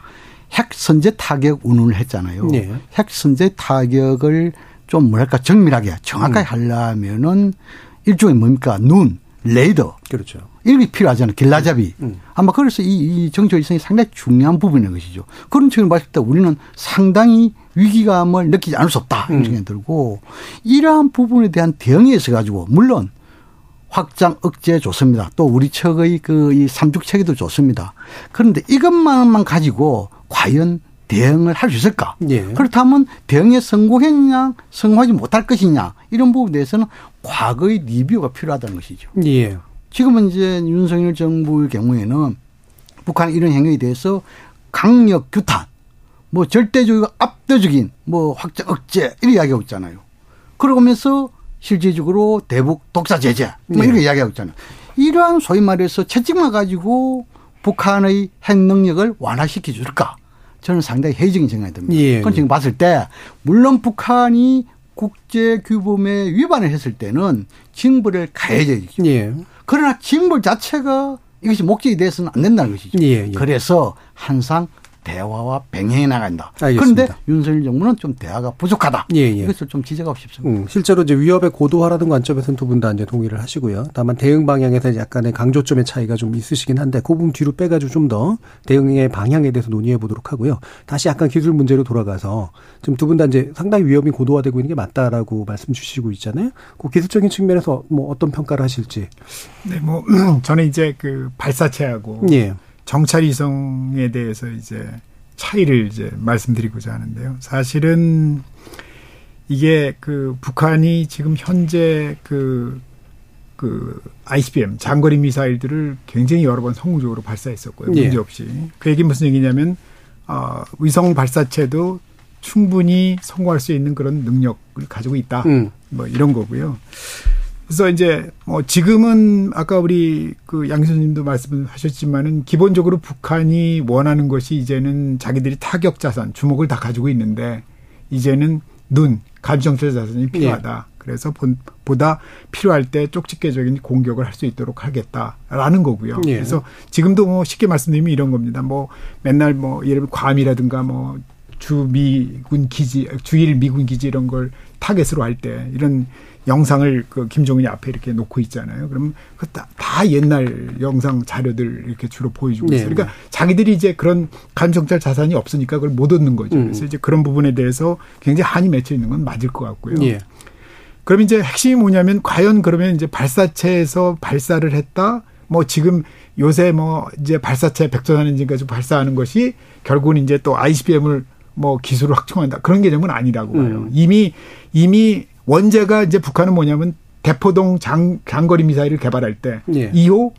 핵 0.53 0.73
선제 0.73 1.13
타격 1.17 1.61
운운을 1.65 1.97
했잖아요. 1.97 2.47
네. 2.47 2.73
핵 2.97 3.11
선제 3.11 3.51
타격을 3.57 4.53
좀 4.87 5.11
뭐랄까 5.11 5.39
정밀하게 5.39 5.97
정확하게 6.03 6.41
음. 6.41 6.45
하려면은 6.45 7.55
일종의 8.07 8.35
뭡니까 8.37 8.79
눈 8.81 9.19
레이더 9.45 9.97
그렇죠. 10.11 10.41
이런 10.65 10.81
게 10.81 10.91
필요하잖아요. 10.91 11.35
길라잡이. 11.35 11.95
음. 12.01 12.21
아마 12.33 12.51
그래서 12.53 12.83
이, 12.83 12.87
이 13.27 13.31
정치 13.31 13.57
일성이 13.57 13.79
상당히 13.79 14.09
중요한 14.15 14.59
부분인 14.59 14.93
것이죠. 14.93 15.25
그런 15.51 15.69
측면을 15.69 15.91
봤을 15.91 16.07
때 16.11 16.21
우리는 16.21 16.57
상당히 16.75 17.53
위기감을 17.75 18.49
느끼지 18.51 18.77
않을 18.77 18.91
수 18.91 18.99
없다. 18.99 19.27
이런 19.29 19.41
음. 19.41 19.45
생각이 19.45 19.65
들고 19.67 20.21
이러한 20.65 21.11
부분에 21.13 21.49
대한 21.49 21.75
대응에 21.79 22.15
있어 22.15 22.33
가지고 22.33 22.67
물론 22.71 23.11
확장 23.91 24.37
억제 24.41 24.79
좋습니다. 24.81 25.31
또 25.37 25.45
우리 25.45 25.69
측의 25.69 26.19
그 26.21 26.53
이 26.55 26.67
삼죽 26.67 27.05
체계도 27.05 27.35
좋습니다. 27.35 27.93
그런데 28.33 28.63
이것만만 28.69 29.45
가지고 29.45 30.09
과연 30.31 30.81
대응을 31.15 31.53
할 31.55 31.71
수 31.71 31.77
있을까? 31.77 32.17
예. 32.29 32.43
그렇다면 32.43 33.07
대응에 33.27 33.61
성공했냐, 33.61 34.55
성공하지 34.71 35.13
못할 35.13 35.47
것이냐 35.47 35.95
이런 36.11 36.33
부분에 36.33 36.53
대해서는 36.53 36.87
과거의 37.23 37.79
리뷰가 37.87 38.33
필요하다는 38.33 38.77
것이죠. 38.77 39.11
예. 39.25 39.59
지금은 39.91 40.31
이제 40.31 40.59
윤석열 40.59 41.15
정부의 41.15 41.69
경우에는 41.69 42.37
북한 43.05 43.33
이런 43.33 43.53
행위에 43.53 43.77
대해서 43.77 44.23
강력 44.73 45.31
규탄, 45.31 45.67
뭐 46.31 46.47
절대적이고 46.47 47.07
압도적인 47.19 47.93
뭐 48.05 48.33
확장 48.33 48.69
억제 48.69 49.15
이런 49.23 49.35
이야기하고 49.35 49.63
있잖아요. 49.63 49.99
그러면서 50.57 51.29
실질적으로 51.61 52.43
대북 52.47 52.83
독사 52.93 53.19
제재 53.19 53.55
뭐 53.67 53.83
네. 53.83 53.87
이렇게 53.87 54.03
이야기하고 54.03 54.31
있잖아요. 54.31 54.55
이러한 54.97 55.41
소위 55.41 55.61
말해서 55.61 56.05
채찍만 56.05 56.53
가지고 56.53 57.27
북한의 57.63 58.31
핵 58.45 58.59
능력을 58.59 59.15
완화시켜 59.19 59.73
줄까? 59.73 60.17
저는 60.65 60.81
상당히 60.81 61.15
회의적인 61.15 61.47
생각이 61.47 61.75
듭니다. 61.75 61.95
예. 62.03 62.19
그건 62.19 62.35
지금 62.35 62.49
봤을 62.49 62.77
때 62.77 63.07
물론 63.43 63.83
북한이 63.83 64.67
국제 64.95 65.59
규범에 65.59 66.31
위반을 66.33 66.71
했을 66.71 66.95
때는 66.95 67.47
징벌을 67.75 68.29
가해야죠. 68.33 68.87
예. 69.05 69.35
그러나 69.67 69.99
징벌 69.99 70.41
자체가 70.41 71.19
이것이 71.43 71.63
목적이 71.63 71.99
돼서는 71.99 72.31
안 72.35 72.43
된다는 72.43 72.73
것이죠. 72.73 72.99
예, 73.03 73.27
예. 73.29 73.33
그래서 73.33 73.95
항상 74.15 74.67
대화와 75.05 75.63
병행해 75.71 76.07
나간다. 76.07 76.53
알겠습니다. 76.61 77.05
그런데 77.05 77.15
윤석열 77.29 77.63
정부는 77.65 77.97
좀 77.97 78.15
대화가 78.15 78.51
부족하다. 78.53 79.07
예, 79.15 79.21
예. 79.21 79.29
이것을 79.31 79.69
좀 79.69 79.85
지적하고 79.85 80.19
싶습니다. 80.19 80.59
음, 80.61 80.67
실제로 80.69 81.03
이제 81.03 81.15
위협의 81.15 81.51
고도화라는 81.51 82.09
관점에서는 82.09 82.57
두 82.57 82.67
분 82.67 82.81
다 82.81 82.91
이제 82.93 83.05
동의를 83.05 83.41
하시고요. 83.41 83.85
다만 83.95 84.17
대응 84.17 84.47
방향에서 84.47 84.97
약간의 84.97 85.33
강조점의 85.33 85.85
차이가 85.85 86.17
좀 86.17 86.35
있으시긴 86.35 86.79
한데 86.79 87.01
그 87.01 87.15
부분 87.15 87.33
뒤로 87.33 87.53
빼가지고 87.53 87.91
좀 87.93 88.09
더 88.09 88.37
대응의 88.67 89.09
방향에 89.11 89.51
대해서 89.51 89.71
논의해 89.71 89.97
보도록 89.99 90.33
하고요. 90.33 90.59
다시 90.87 91.09
약간 91.09 91.29
기술 91.29 91.53
문제로 91.53 91.85
돌아가서 91.85 92.51
지금 92.83 92.97
두 92.97 93.07
분 93.07 93.17
다 93.17 93.27
이제 93.27 93.51
상당히 93.55 93.85
위협이 93.85 94.11
고도화되고 94.11 94.59
있는 94.61 94.69
게 94.69 94.75
맞다라고 94.75 95.45
말씀 95.45 95.73
주시고 95.75 96.11
있잖아요. 96.13 96.51
그 96.79 96.89
기술적인 96.91 97.29
측면에서 97.31 97.85
뭐 97.89 98.11
어떤 98.11 98.31
평가를 98.31 98.63
하실지. 98.65 99.09
네, 99.65 99.79
뭐 99.81 100.03
저는 100.43 100.67
이제 100.67 100.95
그 100.99 101.31
발사체하고 101.39 102.27
예. 102.33 102.55
정찰 102.85 103.25
이성에 103.25 104.11
대해서 104.11 104.49
이제 104.49 104.89
차이를 105.37 105.87
이제 105.87 106.11
말씀드리고자 106.17 106.93
하는데요. 106.93 107.37
사실은 107.41 108.43
이게 109.49 109.95
그 110.01 110.37
북한이 110.41 111.07
지금 111.07 111.35
현재 111.37 112.17
그, 112.23 112.81
그 113.57 114.01
ICBM 114.25 114.79
장거리 114.79 115.19
미사일들을 115.19 115.99
굉장히 116.07 116.45
여러 116.45 116.63
번 116.63 116.75
성공적으로 116.75 117.23
발사했었고요. 117.23 117.93
예. 117.97 118.03
문제 118.03 118.19
없이. 118.19 118.49
그 118.79 118.91
얘기 118.91 119.03
무슨 119.03 119.27
얘기냐면, 119.27 119.77
어, 120.27 120.63
위성 120.79 121.15
발사체도 121.15 122.01
충분히 122.41 123.17
성공할 123.23 123.61
수 123.61 123.73
있는 123.73 123.95
그런 123.95 124.23
능력을 124.25 124.89
가지고 124.89 125.17
있다. 125.17 125.43
음. 125.47 125.71
뭐 125.89 126.07
이런 126.07 126.33
거고요. 126.33 126.79
그래서 127.67 127.89
이제 127.89 128.31
뭐 128.45 128.63
지금은 128.63 129.53
아까 129.55 129.79
우리 129.79 130.35
그양 130.47 130.81
교수님도 130.81 131.25
말씀하셨지만은 131.25 132.45
기본적으로 132.45 132.99
북한이 132.99 133.83
원하는 133.87 134.29
것이 134.29 134.57
이제는 134.57 135.19
자기들이 135.19 135.57
타격 135.61 135.99
자산 135.99 136.33
주목을 136.35 136.69
다 136.69 136.77
가지고 136.77 137.09
있는데 137.09 137.63
이제는 138.11 138.61
눈 138.91 139.21
감정적 139.43 139.93
자산이 139.93 140.29
필요하다. 140.29 140.87
네. 140.89 140.95
그래서 140.99 141.35
보다 141.85 142.19
필요할 142.51 142.91
때 142.91 143.07
쪽집게적인 143.07 143.79
공격을 143.83 144.25
할 144.25 144.35
수 144.35 144.47
있도록 144.47 144.85
하겠다라는 144.85 145.83
거고요. 145.83 146.21
네. 146.23 146.35
그래서 146.35 146.65
지금도 146.91 147.27
뭐 147.27 147.45
쉽게 147.45 147.67
말씀드리면 147.67 148.11
이런 148.11 148.31
겁니다. 148.31 148.63
뭐 148.63 148.89
맨날 149.23 149.55
뭐 149.55 149.83
예를 149.85 149.97
들면 149.97 150.11
괌이라든가 150.11 150.83
뭐 150.83 151.19
주미군 151.59 152.69
기지, 152.69 153.07
주일 153.23 153.55
미군 153.55 153.87
기지 153.87 154.09
이런 154.09 154.27
걸 154.27 154.51
타겟으로 154.81 155.23
할 155.23 155.37
때 155.37 155.71
이런 155.73 156.07
영상을 156.47 157.05
그 157.09 157.29
김종인이 157.29 157.67
앞에 157.69 157.91
이렇게 157.91 158.13
놓고 158.13 158.41
있잖아요. 158.43 158.89
그럼 158.89 159.15
그다 159.37 159.67
다 159.77 160.09
옛날 160.09 160.77
영상 160.81 161.23
자료들 161.25 161.85
이렇게 161.89 162.09
주로 162.09 162.31
보여주고 162.31 162.73
있어요. 162.73 162.89
네. 162.89 162.95
그러니까 162.95 163.17
자기들이 163.31 163.73
이제 163.73 163.95
그런 163.95 164.29
감정찰 164.55 165.01
자산이 165.01 165.35
없으니까 165.35 165.77
그걸 165.77 165.91
못 165.91 166.13
얻는 166.13 166.37
거죠. 166.37 166.57
음. 166.57 166.65
그래서 166.65 166.85
이제 166.85 166.99
그런 167.01 167.23
부분에 167.23 167.55
대해서 167.55 167.97
굉장히 168.21 168.49
한이 168.49 168.69
맺혀 168.69 168.95
있는 168.95 169.09
건 169.09 169.25
맞을 169.25 169.49
것 169.51 169.65
같고요. 169.65 169.97
예. 170.03 170.19
그럼 171.05 171.21
이제 171.21 171.41
핵심이 171.41 171.75
뭐냐면 171.75 172.23
과연 172.23 172.63
그러면 172.63 172.95
이제 172.95 173.07
발사체에서 173.07 174.19
발사를 174.21 174.71
했다. 174.73 175.23
뭐 175.47 175.65
지금 175.65 176.03
요새 176.39 176.73
뭐 176.73 177.09
이제 177.21 177.39
발사체 177.39 177.91
백조단 177.91 178.27
엔진 178.27 178.47
가지고 178.47 178.69
발사하는 178.69 179.15
것이 179.15 179.55
결국은 179.85 180.17
이제 180.17 180.39
또 180.39 180.57
ICBM을 180.57 181.25
뭐 181.55 181.79
기술을 181.79 182.17
확충한다 182.17 182.59
그런 182.59 182.83
개념은 182.83 183.11
아니라고 183.11 183.53
봐요. 183.53 183.65
음. 183.65 183.91
이미 183.93 184.33
이미 184.73 185.27
원제가 185.47 186.03
이제 186.03 186.19
북한은 186.19 186.55
뭐냐면 186.55 186.95
대포동 187.23 187.79
장, 187.79 188.21
장거리 188.27 188.65
미사일을 188.65 188.99
개발할 188.99 189.37
때 189.37 189.61
예. 189.75 189.91
2호 189.93 190.33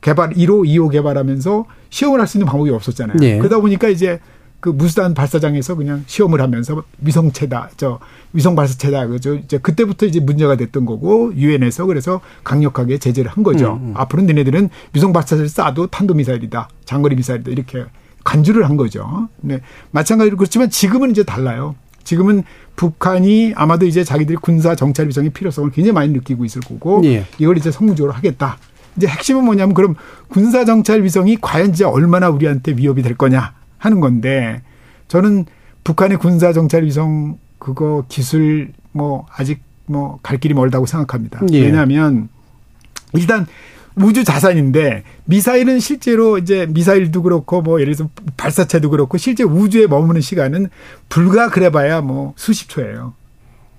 개발 0.00 0.30
1호, 0.30 0.66
2호 0.66 0.90
개발하면서 0.90 1.66
시험을 1.90 2.20
할 2.20 2.26
수 2.26 2.38
있는 2.38 2.46
방법이 2.46 2.70
없었잖아요. 2.70 3.18
예. 3.22 3.38
그러다 3.38 3.60
보니까 3.60 3.88
이제 3.88 4.18
그 4.58 4.68
무수단 4.68 5.14
발사장에서 5.14 5.74
그냥 5.74 6.04
시험을 6.06 6.40
하면서 6.40 6.84
위성체다, 7.00 7.70
저 7.76 7.98
위성 8.32 8.54
발사체다, 8.54 9.08
그죠? 9.08 9.34
이제 9.34 9.58
그때부터 9.58 10.06
이제 10.06 10.20
문제가 10.20 10.56
됐던 10.56 10.86
거고 10.86 11.32
유엔에서 11.34 11.86
그래서 11.86 12.20
강력하게 12.44 12.98
제재를 12.98 13.28
한 13.30 13.42
거죠. 13.42 13.72
음, 13.82 13.88
음. 13.88 13.92
앞으로 13.96 14.22
너네들은 14.22 14.70
위성 14.94 15.12
발사체를 15.12 15.46
쏴도 15.48 15.90
탄도 15.90 16.14
미사일이다, 16.14 16.68
장거리 16.84 17.16
미사일이다 17.16 17.50
이렇게 17.50 17.84
간주를 18.22 18.68
한 18.68 18.76
거죠. 18.76 19.28
네. 19.40 19.60
마찬가지로 19.90 20.36
그렇지만 20.36 20.70
지금은 20.70 21.10
이제 21.10 21.24
달라요. 21.24 21.74
지금은 22.04 22.42
북한이 22.76 23.52
아마도 23.56 23.86
이제 23.86 24.02
자기들이 24.04 24.38
군사 24.40 24.74
정찰 24.74 25.08
위성의 25.08 25.30
필요성을 25.30 25.70
굉장히 25.70 25.92
많이 25.92 26.12
느끼고 26.12 26.44
있을 26.44 26.60
거고 26.62 27.02
예. 27.04 27.26
이걸 27.38 27.56
이제 27.58 27.70
성공적으로 27.70 28.12
하겠다. 28.12 28.58
이제 28.96 29.06
핵심은 29.06 29.44
뭐냐면 29.44 29.74
그럼 29.74 29.94
군사 30.28 30.64
정찰 30.64 31.02
위성이 31.02 31.36
과연 31.40 31.70
이제 31.70 31.84
얼마나 31.84 32.28
우리한테 32.28 32.72
위협이 32.76 33.02
될 33.02 33.16
거냐 33.16 33.54
하는 33.78 34.00
건데 34.00 34.62
저는 35.08 35.46
북한의 35.84 36.18
군사 36.18 36.52
정찰 36.52 36.84
위성 36.84 37.38
그거 37.58 38.04
기술 38.08 38.72
뭐 38.92 39.26
아직 39.34 39.60
뭐 39.86 40.18
갈 40.22 40.38
길이 40.38 40.54
멀다고 40.54 40.86
생각합니다. 40.86 41.40
예. 41.52 41.60
왜냐하면 41.62 42.28
일단 43.14 43.46
우주 43.96 44.24
자산인데 44.24 45.02
미사일은 45.24 45.80
실제로 45.80 46.38
이제 46.38 46.66
미사일도 46.70 47.22
그렇고 47.22 47.62
뭐 47.62 47.80
예를 47.80 47.94
들어서 47.94 48.10
발사체도 48.36 48.90
그렇고 48.90 49.18
실제 49.18 49.44
우주에 49.44 49.86
머무는 49.86 50.20
시간은 50.20 50.68
불과 51.08 51.50
그래봐야 51.50 52.00
뭐 52.00 52.34
수십 52.36 52.68
초예요. 52.68 53.14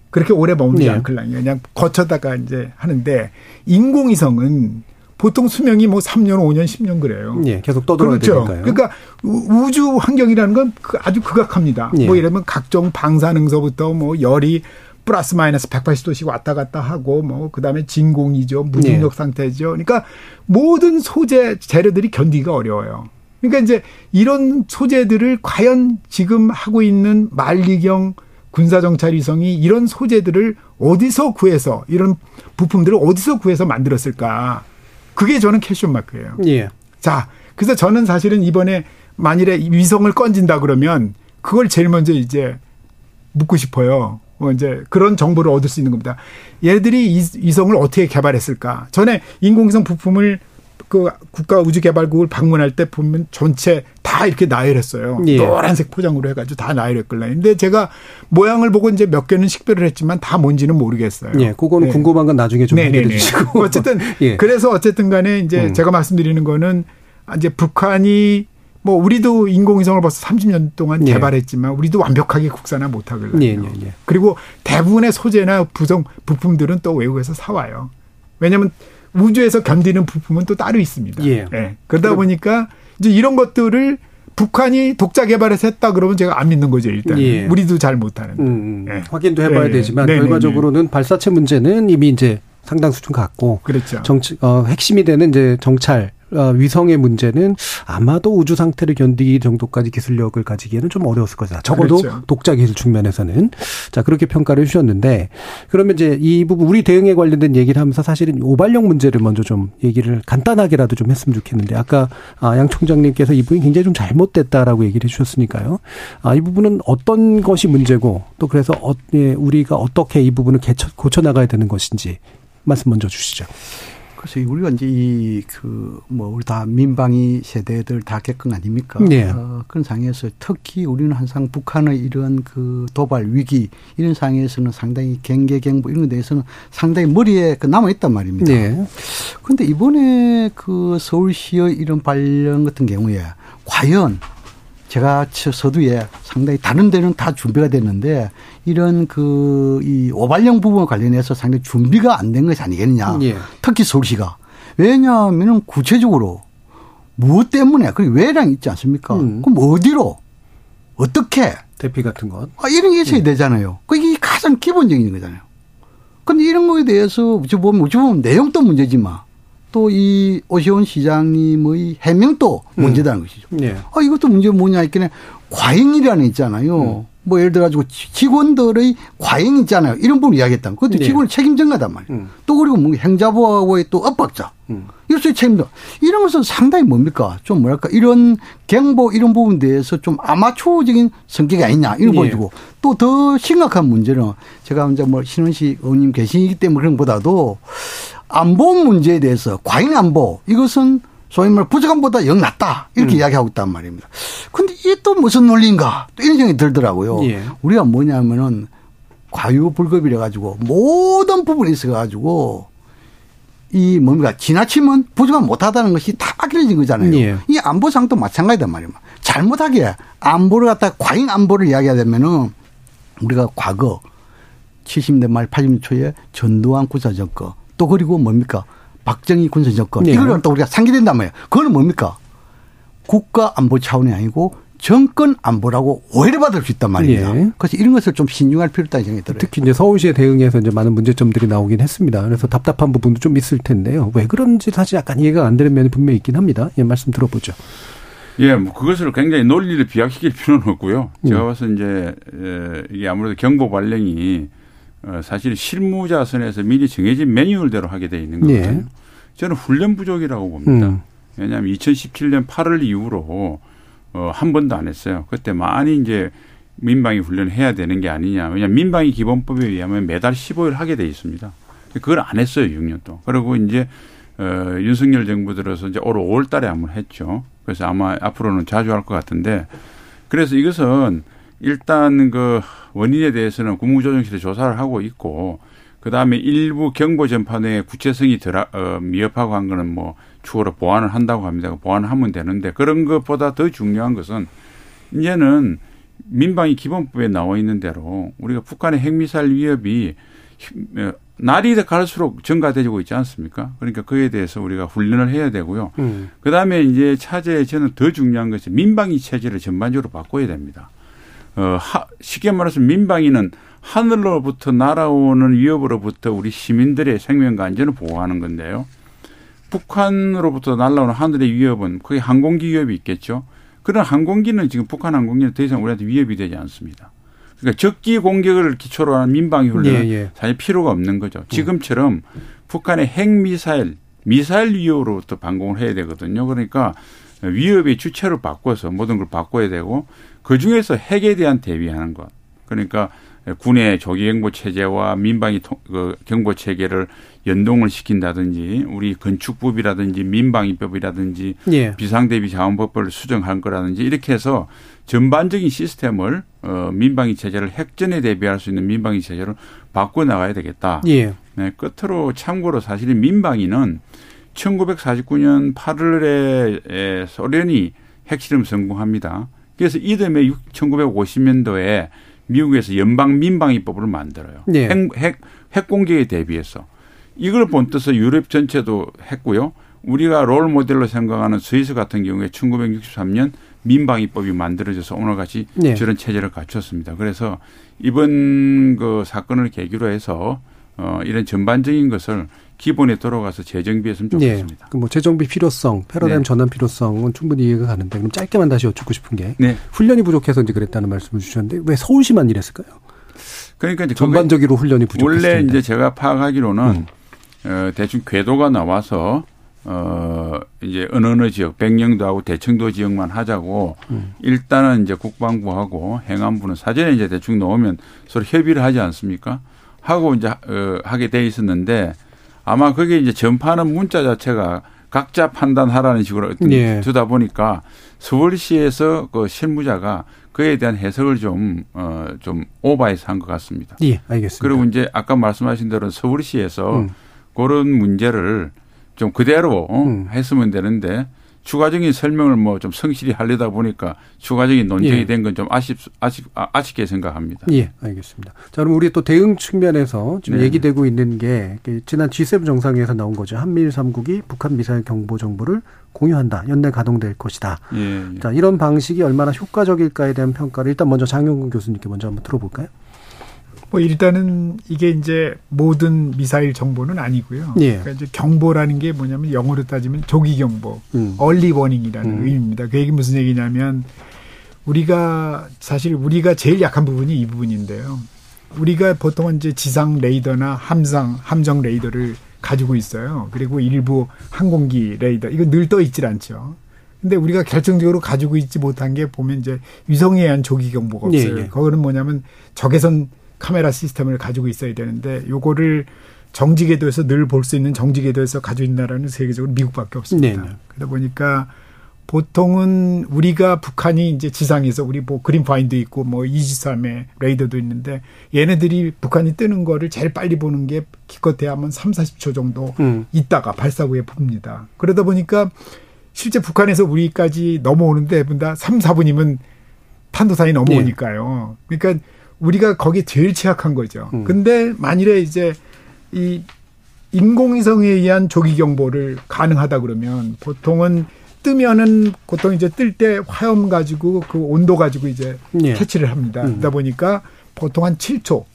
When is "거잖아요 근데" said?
165.12-166.44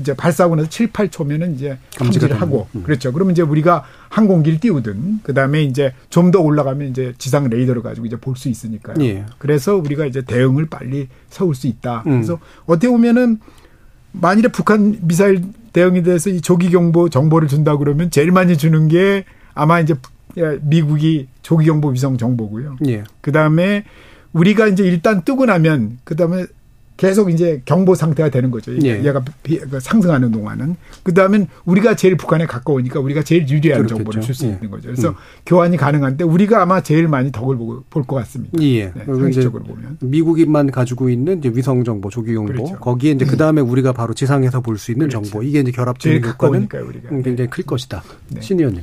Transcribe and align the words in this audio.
이제 0.00 0.14
발사하고 0.14 0.56
나서 0.56 0.68
7, 0.68 0.90
8초면은 0.92 1.54
이제 1.54 1.78
감지를 1.96 2.40
하고 2.40 2.66
음. 2.74 2.82
그렇죠. 2.84 3.12
그러면 3.12 3.32
이제 3.32 3.42
우리가 3.42 3.84
항공기를 4.08 4.60
띄우든 4.60 5.20
그다음에 5.22 5.62
이제 5.62 5.92
좀 6.10 6.30
더 6.30 6.40
올라가면 6.40 6.88
이제 6.88 7.12
지상 7.18 7.48
레이더를 7.48 7.82
가지고 7.82 8.06
이제 8.06 8.16
볼 8.16 8.36
수 8.36 8.48
있으니까요. 8.48 8.96
예. 9.04 9.24
그래서 9.38 9.76
우리가 9.76 10.06
이제 10.06 10.22
대응을 10.22 10.66
빨리 10.66 11.08
세울 11.28 11.54
수 11.54 11.66
있다. 11.66 12.02
음. 12.06 12.12
그래서 12.12 12.38
어떻게 12.66 12.88
보면은 12.88 13.38
만일에 14.12 14.48
북한 14.48 14.96
미사일 15.02 15.42
대응에 15.72 16.02
대해서 16.02 16.30
이 16.30 16.40
조기 16.40 16.70
경보 16.70 17.10
정보를 17.10 17.48
준다 17.48 17.76
그러면 17.76 18.10
제일 18.10 18.30
많이 18.32 18.56
주는 18.56 18.88
게 18.88 19.24
아마 19.54 19.80
이제 19.80 19.94
미국이 20.62 21.28
조기 21.42 21.66
경보 21.66 21.88
위성 21.90 22.16
정보고요. 22.16 22.76
예. 22.88 23.04
그다음에 23.20 23.84
우리가 24.32 24.66
이제 24.68 24.84
일단 24.84 25.22
뜨고 25.24 25.46
나면 25.46 25.98
그다음에 26.04 26.46
계속 26.96 27.30
이제 27.30 27.60
경보 27.64 27.96
상태가 27.96 28.28
되는 28.30 28.50
거죠. 28.52 28.72
예. 28.84 29.04
얘가 29.04 29.20
그 29.42 29.80
상승하는 29.80 30.30
동안은 30.30 30.76
그 31.02 31.12
다음엔 31.12 31.48
우리가 31.64 31.96
제일 31.96 32.16
북한에 32.16 32.46
가까우니까 32.46 33.00
우리가 33.00 33.24
제일 33.24 33.48
유리한 33.48 33.78
그렇겠죠. 33.80 33.96
정보를 33.96 34.20
줄수 34.22 34.46
예. 34.46 34.50
있는 34.50 34.70
거죠. 34.70 34.82
그래서 34.90 35.08
음. 35.08 35.14
교환이 35.44 35.76
가능한데 35.76 36.22
우리가 36.24 36.62
아마 36.62 36.80
제일 36.82 37.08
많이 37.08 37.32
덕을 37.32 37.56
볼 37.56 38.04
것 38.06 38.16
같습니다. 38.16 38.62
예. 38.62 38.92
네, 38.94 39.04
상식적으로 39.06 39.64
보면 39.64 39.98
미국인만 40.02 40.70
가지고 40.70 41.08
있는 41.08 41.40
위성 41.44 41.82
정보, 41.82 42.10
조기 42.10 42.32
정보 42.34 42.52
그렇죠. 42.52 42.76
거기에 42.78 43.12
이제 43.12 43.24
그 43.24 43.36
다음에 43.36 43.60
우리가 43.60 43.92
바로 43.92 44.14
지상에서 44.14 44.60
볼 44.60 44.78
수 44.78 44.92
있는 44.92 45.08
그렇죠. 45.08 45.28
정보 45.28 45.42
이게 45.42 45.60
이제 45.60 45.72
결합적인 45.72 46.24
효과는 46.24 46.68
굉장히 47.24 47.50
클 47.50 47.64
것이다. 47.64 48.02
네. 48.28 48.40
신 48.40 48.58
의원님. 48.60 48.82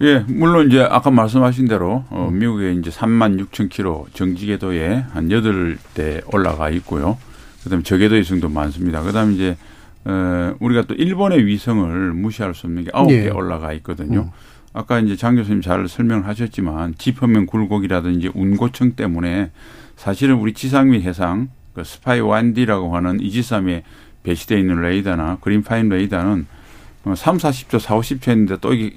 예, 0.00 0.24
물론 0.26 0.68
이제 0.68 0.80
아까 0.82 1.10
말씀하신 1.10 1.68
대로 1.68 2.04
어, 2.10 2.28
미국에 2.32 2.72
이제 2.72 2.90
3만 2.90 3.40
6천 3.46 3.68
킬로 3.68 4.06
정지궤도에 4.12 5.04
한 5.12 5.28
8대 5.28 6.34
올라가 6.34 6.68
있고요. 6.70 7.16
그다음에 7.62 7.82
저궤도 7.82 8.16
위성도 8.16 8.48
많습니다. 8.48 9.02
그다음에 9.02 9.34
이제 9.34 9.56
어, 10.04 10.54
우리가 10.58 10.82
또 10.82 10.94
일본의 10.94 11.46
위성을 11.46 12.12
무시할 12.12 12.54
수 12.54 12.66
없는 12.66 12.84
게 12.84 12.90
9개 12.90 13.26
예. 13.26 13.28
올라가 13.30 13.72
있거든요. 13.74 14.20
음. 14.20 14.30
아까 14.72 14.98
이제 14.98 15.14
장 15.14 15.36
교수님 15.36 15.62
잘 15.62 15.86
설명을 15.86 16.26
하셨지만 16.26 16.96
지표면 16.98 17.46
굴곡이라든지 17.46 18.32
운고청 18.34 18.96
때문에 18.96 19.52
사실은 19.96 20.34
우리 20.34 20.52
지상 20.52 20.90
및 20.90 21.02
해상 21.02 21.48
그 21.72 21.84
스파이 21.84 22.20
1D라고 22.20 22.90
하는 22.90 23.20
이지삼에 23.20 23.84
배치되어 24.24 24.58
있는 24.58 24.80
레이더나 24.80 25.38
그린파인 25.40 25.88
레이더는 25.88 26.46
3, 27.14 27.36
40초, 27.36 27.78
4, 27.78 27.96
50초 27.98 28.28
했는데 28.28 28.56
또 28.60 28.74
이게 28.74 28.96